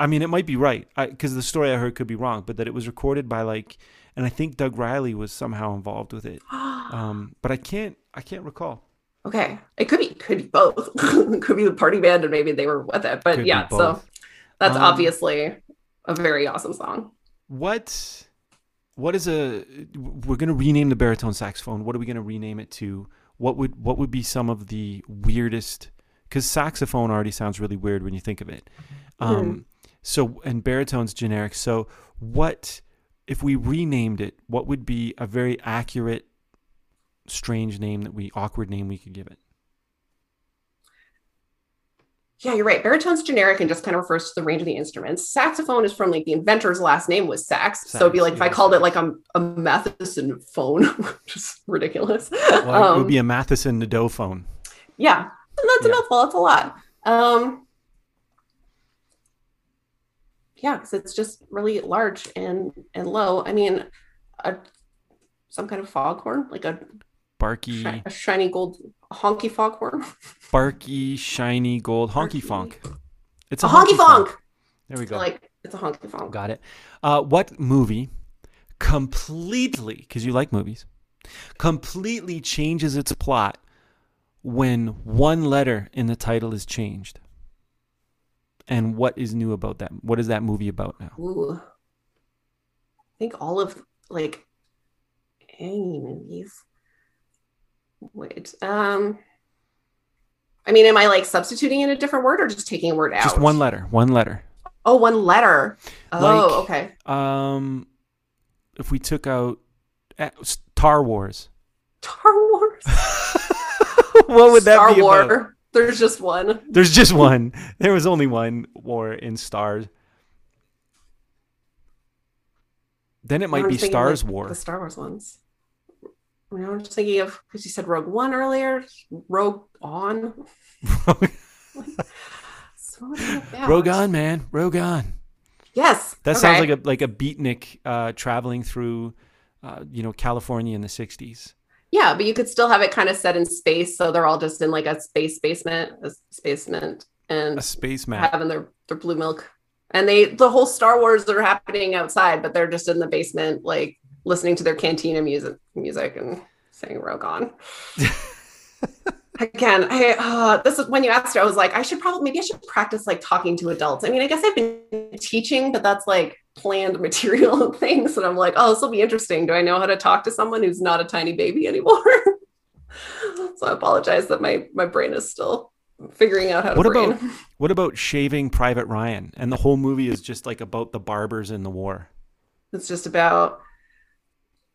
[0.00, 2.56] i mean it might be right because the story i heard could be wrong but
[2.56, 3.78] that it was recorded by like
[4.16, 8.20] and i think doug riley was somehow involved with it um, but i can't i
[8.20, 8.84] can't recall
[9.26, 10.88] Okay, it could be could be both.
[11.42, 13.20] could be the party band, and maybe they were with it.
[13.22, 14.00] But Could yeah, so
[14.58, 15.56] that's Um, obviously
[16.06, 17.10] a very awesome song.
[17.48, 18.28] What
[18.94, 19.64] what is a
[19.94, 21.84] we're gonna rename the baritone saxophone.
[21.84, 23.08] What are we gonna rename it to?
[23.36, 25.90] What would what would be some of the weirdest
[26.24, 28.70] because saxophone already sounds really weird when you think of it.
[29.18, 29.66] Um
[30.02, 31.54] so and baritone's generic.
[31.54, 32.80] So what
[33.26, 36.26] if we renamed it, what would be a very accurate
[37.26, 39.38] strange name that we awkward name we could give it?
[42.40, 42.82] Yeah, you're right.
[42.82, 45.28] Baritone's generic and just kind of refers to the range of the instruments.
[45.28, 47.90] Saxophone is from like the inventor's last name was sax.
[47.90, 50.84] so it'd be Sax, like if I yeah, called it like a, a Matheson phone,
[50.86, 52.30] which is ridiculous.
[52.30, 54.46] Well, it Um, would be a Matheson Nadeau phone.
[54.96, 55.88] yeah, that's Yeah.
[55.88, 56.22] a mouthful.
[56.22, 56.76] That's a lot.
[57.04, 57.66] Um,
[60.62, 63.44] yeah, because it's just really large and and low.
[63.44, 63.84] I mean,
[64.44, 64.56] a,
[65.48, 66.78] some kind of foghorn, like a,
[67.38, 68.76] Barky shi- a shiny gold
[69.12, 70.04] honky foghorn.
[70.52, 72.80] barky, shiny gold honky funk.
[73.50, 74.36] It's A honky funk.
[74.88, 75.16] There we go.
[75.16, 76.32] Like it's a honky funk.
[76.32, 76.60] Got it.
[77.02, 78.10] Uh, what movie
[78.78, 80.84] completely, because you like movies,
[81.58, 83.58] completely changes its plot
[84.42, 87.20] when one letter in the title is changed?
[88.70, 89.90] And what is new about that?
[90.02, 91.10] What is that movie about now?
[91.18, 91.60] Ooh.
[91.60, 94.46] I think all of like
[95.58, 96.52] any movies.
[98.14, 98.54] Wait.
[98.62, 99.18] Um
[100.66, 103.12] I mean, am I like substituting in a different word or just taking a word
[103.12, 103.24] out?
[103.24, 103.86] Just one letter.
[103.90, 104.44] One letter.
[104.84, 105.76] Oh, one letter.
[106.12, 106.92] Oh, Like- okay.
[107.06, 107.86] Um,
[108.78, 109.58] if we took out
[110.18, 111.48] uh, Star Wars,
[112.02, 112.84] Star Wars.
[114.26, 115.20] what would that Star be War.
[115.22, 115.46] about?
[115.72, 116.60] There's just one.
[116.68, 117.52] There's just one.
[117.78, 119.86] There was only one war in Stars.
[123.22, 124.48] Then it might be Stars War.
[124.48, 125.38] The Star Wars ones.
[126.50, 128.84] You know, I'm just thinking of because you said Rogue One earlier.
[129.28, 130.34] Rogue On.
[133.00, 133.68] So what is?
[133.68, 134.46] Rogue On, man.
[134.52, 135.14] Rogue On.
[135.72, 136.16] Yes.
[136.24, 139.14] That sounds like a like a beatnik uh, traveling through,
[139.62, 141.54] uh, you know, California in the '60s.
[141.92, 144.38] Yeah, but you could still have it kind of set in space, so they're all
[144.38, 146.10] just in like a space basement, a
[146.44, 148.30] basement, and A space map.
[148.30, 149.50] having their their blue milk.
[149.90, 153.64] And they the whole Star Wars are happening outside, but they're just in the basement,
[153.64, 157.50] like listening to their cantina music, music, and saying Rogue On.
[159.40, 162.22] Again, I uh, this is when you asked, her, I was like, I should probably
[162.22, 164.04] maybe I should practice like talking to adults.
[164.04, 164.80] I mean, I guess I've been
[165.18, 168.16] teaching, but that's like planned material and things.
[168.16, 169.46] And I'm like, oh, this will be interesting.
[169.46, 172.02] Do I know how to talk to someone who's not a tiny baby anymore?
[173.56, 175.72] so I apologize that my my brain is still
[176.12, 177.12] figuring out how to What brain.
[177.12, 179.32] about what about Shaving Private Ryan?
[179.36, 182.08] And the whole movie is just like about the barbers in the war.
[182.72, 183.60] It's just about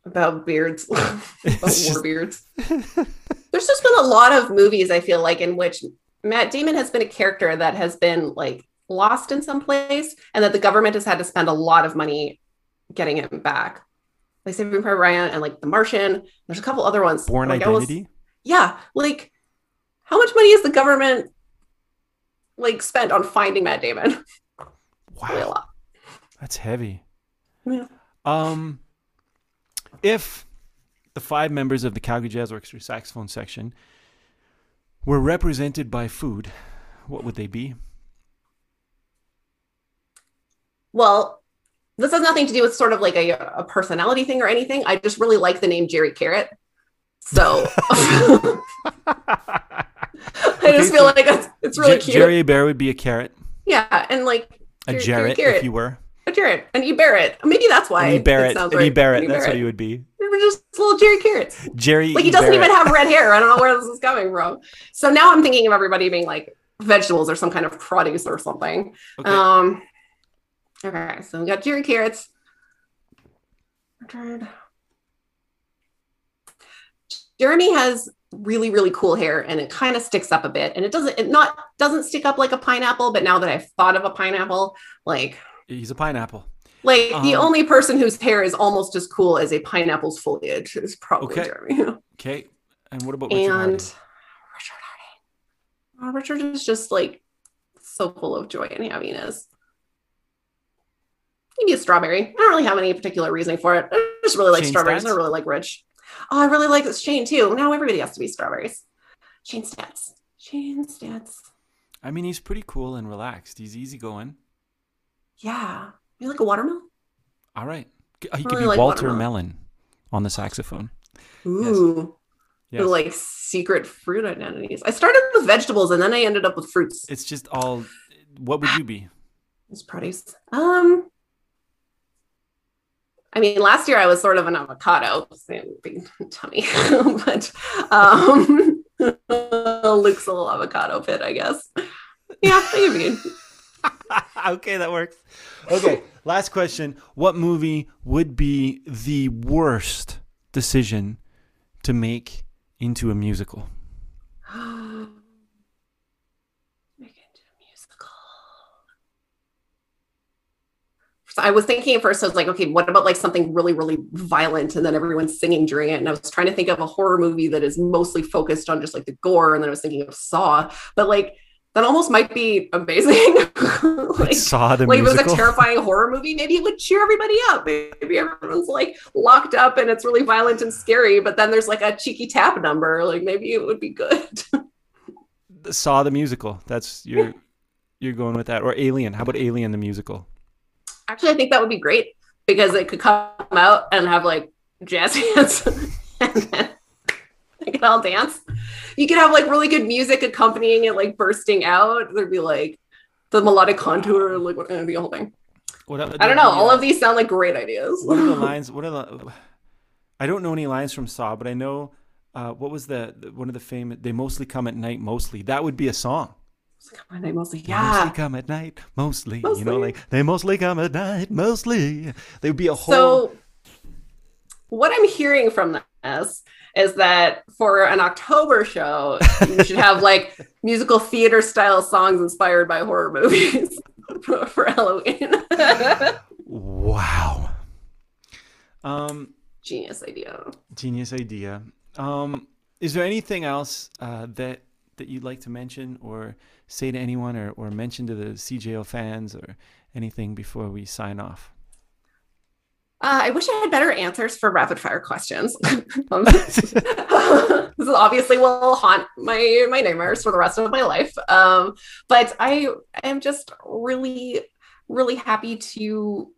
[0.06, 2.44] about beards, about It's war just- beards.
[2.58, 5.84] There's just been a lot of movies I feel like in which
[6.24, 10.44] Matt Damon has been a character that has been like lost in some place, and
[10.44, 12.40] that the government has had to spend a lot of money
[12.94, 13.82] getting him back.
[14.46, 16.24] Like Saving Private Ryan and like The Martian.
[16.48, 17.26] There's a couple other ones.
[17.26, 18.08] Born Like, I was- Identity.
[18.44, 19.32] yeah, like
[20.04, 21.32] how much money is the government
[22.58, 24.24] like spent on finding Matt Damon?
[25.22, 25.64] Wow,
[26.40, 27.04] that's heavy.
[27.66, 27.88] Yeah.
[28.26, 28.80] Um,
[30.04, 30.46] if
[31.14, 33.74] the five members of the Calgary Jazz Orchestra saxophone section
[35.06, 36.52] were represented by food,
[37.08, 37.76] what would they be?
[40.96, 41.42] Well,
[41.98, 44.84] this has nothing to do with sort of like a, a personality thing or anything.
[44.86, 46.50] I just really like the name Jerry Carrot.
[47.20, 47.66] So
[49.06, 49.84] I
[50.64, 52.14] just feel so like it's, it's really Jer- cute.
[52.16, 53.36] Jerry Bear would be a carrot,
[53.66, 54.48] yeah, and like
[54.88, 55.56] a Jerry- Jerry Jarrett, Carrot.
[55.58, 55.98] if you were.
[56.28, 57.40] a Jarrett, and you Barrett.
[57.44, 58.08] Maybe that's why.
[58.08, 58.94] An it Barrett, sounds an E right.
[58.94, 59.24] Barrett.
[59.24, 60.04] An E That's what you would be.
[60.20, 61.68] We're just little Jerry Carrots.
[61.76, 62.14] Jerry.
[62.14, 62.66] Like he doesn't Barrett.
[62.66, 63.34] even have red hair.
[63.34, 64.60] I don't know where this is coming from.
[64.94, 68.38] So now I'm thinking of everybody being like vegetables or some kind of produce or
[68.38, 68.94] something.
[69.20, 69.30] Okay.
[69.30, 69.82] Um,
[70.84, 72.30] okay, so we got Jerry Carrots.
[74.02, 74.48] Richard.
[77.40, 80.74] Jeremy has really, really cool hair and it kind of sticks up a bit.
[80.76, 83.68] And it doesn't it not doesn't stick up like a pineapple, but now that I've
[83.78, 84.76] thought of a pineapple,
[85.06, 85.38] like
[85.68, 86.46] He's a pineapple.
[86.84, 90.76] like the Um, only person whose hair is almost as cool as a pineapple's foliage
[90.76, 91.46] is probably Okay.
[91.46, 91.98] Jeremy.
[92.20, 92.48] Okay.
[92.92, 93.74] And what about Richard and Harding?
[93.74, 94.82] Richard
[96.00, 96.02] Harding.
[96.02, 97.22] Oh, Richard is just like
[97.82, 99.48] so full of joy and happiness.
[101.60, 102.22] Maybe a strawberry.
[102.22, 103.88] I don't really have any particular reasoning for it.
[103.92, 105.04] I just really like Shane strawberries.
[105.04, 105.12] Stats?
[105.12, 105.86] I really like Rich.
[106.32, 107.56] Oh, I really like this Shane too.
[107.56, 108.84] Now everybody has to be strawberries.
[109.44, 110.12] Shane Stats.
[110.38, 111.36] Shane Stats.
[112.04, 113.58] I mean, he's pretty cool and relaxed.
[113.58, 114.36] He's easygoing.
[115.40, 115.92] Yeah.
[116.20, 116.82] You like a watermelon?
[117.56, 117.88] All right.
[118.22, 119.18] He could really be like Walter watermelon.
[119.48, 119.58] Mellon
[120.12, 120.90] on the saxophone.
[121.46, 122.16] Ooh.
[122.72, 122.82] Yes.
[122.82, 124.82] The like secret fruit identities.
[124.84, 127.06] I started with vegetables and then I ended up with fruits.
[127.10, 127.86] It's just all.
[128.40, 129.08] What would you be?
[129.72, 130.36] It's produce.
[130.52, 131.10] Um,
[133.36, 135.28] I mean, last year I was sort of an avocado,
[135.84, 137.52] big tummy, but
[137.92, 141.70] um, Luke's a little avocado pit, I guess.
[142.42, 143.18] Yeah, maybe.
[144.48, 145.18] okay, that works.
[145.70, 146.96] Okay, last question.
[147.16, 150.20] What movie would be the worst
[150.54, 151.18] decision
[151.84, 152.46] to make
[152.80, 153.68] into a musical?
[156.98, 158.08] Make it into a musical.
[161.25, 163.74] So I was thinking at first, I was like, okay, what about like something really,
[163.74, 166.00] really violent and then everyone's singing during it?
[166.00, 168.80] And I was trying to think of a horror movie that is mostly focused on
[168.80, 169.54] just like the gore.
[169.54, 171.36] And then I was thinking of Saw, but like
[171.74, 173.36] that almost might be amazing.
[174.18, 177.02] like, Saw the like if it was a terrifying horror movie, maybe it would cheer
[177.02, 177.66] everybody up.
[177.66, 181.82] Maybe everyone's like locked up and it's really violent and scary, but then there's like
[181.82, 183.04] a cheeky tap number.
[183.04, 184.42] Like maybe it would be good.
[185.70, 186.62] Saw the musical.
[186.66, 187.34] That's you're
[188.00, 189.14] you're going with that, or Alien.
[189.14, 190.28] How about Alien the musical?
[191.08, 192.16] Actually, I think that would be great
[192.48, 194.52] because it could come out and have like
[194.84, 195.66] jazz hands
[196.20, 196.70] and then
[197.60, 198.40] they could all dance.
[198.98, 202.14] You could have like really good music accompanying it, like bursting out.
[202.14, 202.80] There'd be like
[203.32, 205.34] the melodic contour, like what would be a whole thing.
[205.88, 206.52] What I don't know.
[206.52, 208.04] the, All of these sound like great ideas.
[208.04, 208.72] What are the lines?
[208.72, 209.34] What are the?
[210.20, 211.92] I don't know any lines from Saw, but I know
[212.34, 214.00] uh, what was the, the one of the famous.
[214.02, 215.00] They mostly come at night.
[215.00, 216.34] Mostly that would be a song.
[216.90, 217.92] Come on, they mostly, yeah.
[218.04, 218.80] mostly come at night.
[218.96, 219.60] Mostly, mostly.
[219.60, 221.32] you know, like they mostly come at night.
[221.32, 222.94] Mostly, they would be a whole.
[222.94, 223.38] So,
[224.70, 226.44] what I'm hearing from this
[226.76, 232.68] is that for an October show, you should have like musical theater style songs inspired
[232.68, 233.80] by horror movies
[234.24, 235.32] for, for Halloween.
[236.46, 237.50] wow.
[238.84, 239.34] Um,
[239.64, 240.52] Genius idea.
[240.76, 241.64] genius idea.
[241.98, 242.48] Um,
[242.82, 244.62] is there anything else uh, that
[244.98, 246.36] that you'd like to mention or
[246.68, 249.58] say to anyone or, or mention to the CJO fans or
[249.94, 251.52] anything before we sign off?
[253.02, 255.56] Uh, I wish I had better answers for rapid fire questions.
[256.12, 261.14] Um, this is obviously will haunt my my nightmares for the rest of my life.
[261.30, 261.76] Um,
[262.08, 262.68] but I
[263.04, 264.42] am just really,
[264.88, 266.32] really happy to.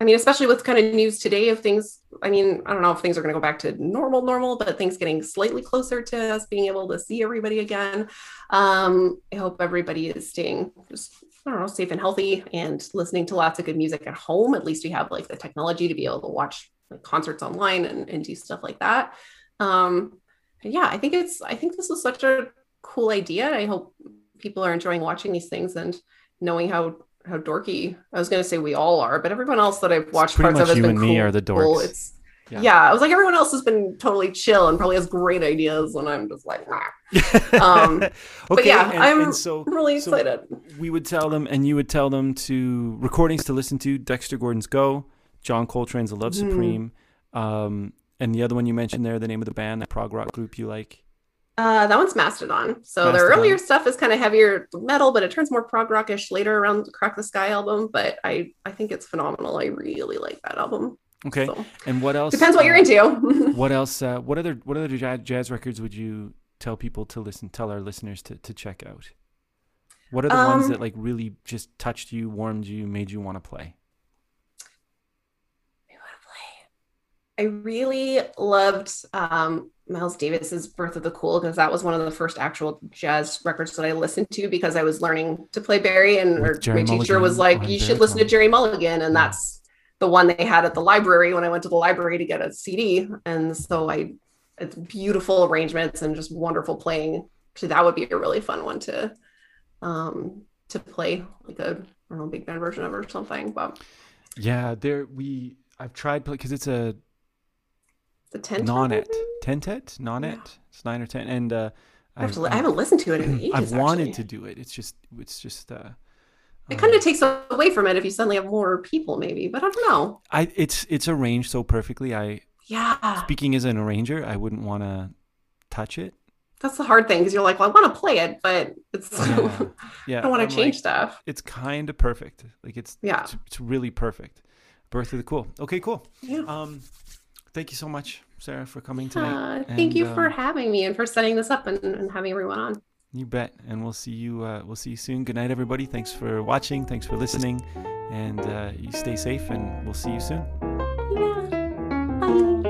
[0.00, 2.00] I mean, especially with kind of news today of things.
[2.22, 4.56] I mean, I don't know if things are going to go back to normal, normal,
[4.56, 8.08] but things getting slightly closer to us being able to see everybody again.
[8.50, 11.12] Um, I hope everybody is staying just
[11.46, 14.54] I don't know, safe and healthy and listening to lots of good music at home.
[14.54, 17.84] At least we have like the technology to be able to watch like concerts online
[17.84, 19.14] and, and do stuff like that.
[19.58, 20.18] Um,
[20.62, 22.48] yeah, I think it's, I think this is such a
[22.82, 23.50] cool idea.
[23.50, 23.94] I hope
[24.38, 25.96] people are enjoying watching these things and
[26.40, 26.96] knowing how,
[27.28, 30.12] how dorky, I was going to say we all are, but everyone else that I've
[30.12, 31.84] watched pretty parts of much has you been and me are the dorks.
[31.84, 32.12] It's,
[32.50, 32.60] Yeah.
[32.62, 32.80] yeah.
[32.82, 35.94] I was like, everyone else has been totally chill and probably has great ideas.
[35.94, 36.80] And I'm just like, nah.
[37.62, 38.12] Um, okay,
[38.48, 40.40] but yeah, and, I'm and so I'm really so excited.
[40.78, 44.36] we would tell them, and you would tell them to recordings to listen to: Dexter
[44.36, 45.06] Gordon's "Go,"
[45.42, 46.50] John Coltrane's "The Love Mhm.
[46.50, 46.92] Supreme,"
[47.32, 50.12] um, and the other one you mentioned there, the name of the band, that prog
[50.12, 51.02] rock group you like.
[51.58, 52.84] Uh, that one's Mastodon.
[52.84, 53.12] So Mastodon.
[53.14, 56.56] their earlier stuff is kind of heavier metal, but it turns more prog rockish later
[56.56, 57.88] around the Crack the Skye album.
[57.92, 59.58] But I I think it's phenomenal.
[59.58, 60.98] I really like that album.
[61.26, 62.32] Okay, So, and what else?
[62.32, 63.52] depends what you're uh, into.
[63.56, 64.00] What else?
[64.00, 67.48] Uh, what other what other jazz, records would you tell people to listen?
[67.48, 69.10] Tell our listeners to to check out.
[70.12, 73.20] What are the ones Um, that like really just touched you, warmed you, made you
[73.20, 73.74] want to play?
[77.38, 82.04] I really loved um, Miles Davis's Birth of the Cool because that was one of
[82.04, 85.78] the first actual jazz records that I listened to because I was learning to play
[85.78, 88.24] bari, and my teacher was like, "You should listen to.
[88.24, 89.20] Gerry Mulligan," and Yeah.
[89.22, 89.60] that's
[89.98, 92.40] the one they had at the library when I went to the library to get
[92.40, 94.14] a CD, and so I,
[94.58, 97.28] it's beautiful arrangements and just wonderful playing.
[97.56, 99.12] So that would be a really fun one to,
[99.82, 103.80] um, to play like a I don't know big band version of or something, but
[104.36, 105.56] Yeah, there we.
[105.80, 106.96] I've tried because it's a
[108.30, 109.06] the ten nonet,
[109.42, 110.58] tentet, nonet.
[110.70, 111.70] It's nine or ten, and uh,
[112.16, 113.50] I, have to, I've- I haven't listened to it in ages.
[113.54, 114.12] I've wanted actually.
[114.14, 114.58] to do it.
[114.58, 115.70] It's just, it's just.
[115.72, 115.90] Uh,
[116.70, 119.48] It um, kind of takes away from it if you suddenly have more people, maybe.
[119.48, 120.20] But I don't know.
[120.30, 122.14] I it's it's arranged so perfectly.
[122.14, 125.10] I Yeah, speaking as an arranger, I wouldn't want to
[125.70, 126.12] touch it.
[126.60, 129.10] that's the hard thing because you're like, well, I want to play it, but it's
[129.12, 129.66] Yeah,
[130.06, 130.18] yeah.
[130.18, 131.22] I don't want to change like, stuff.
[131.24, 132.44] it's kind of perfect.
[132.64, 133.22] Like it's Yeah.
[133.22, 134.42] it's, it's really perfect.
[134.90, 135.46] Birth of the cool.
[135.60, 136.06] Okay, cool.
[136.22, 136.42] Yeah.
[136.46, 136.80] Um,
[137.58, 139.32] thank you so much, Sarah, for coming tonight.
[139.32, 142.08] Uh, thank and, you for um, having me and for setting this up and, and,
[142.12, 142.82] having everyone on.
[143.12, 143.52] You bet.
[143.66, 144.44] And we'll see you.
[144.44, 145.24] Uh, we'll see you soon.
[145.24, 145.84] Good night, everybody.
[145.84, 146.84] Thanks for watching.
[146.84, 147.60] Thanks for listening.
[148.12, 149.50] And uh, you stay safe.
[149.50, 150.44] And we'll see you soon.
[151.10, 152.58] Yeah.
[152.62, 152.67] Bye.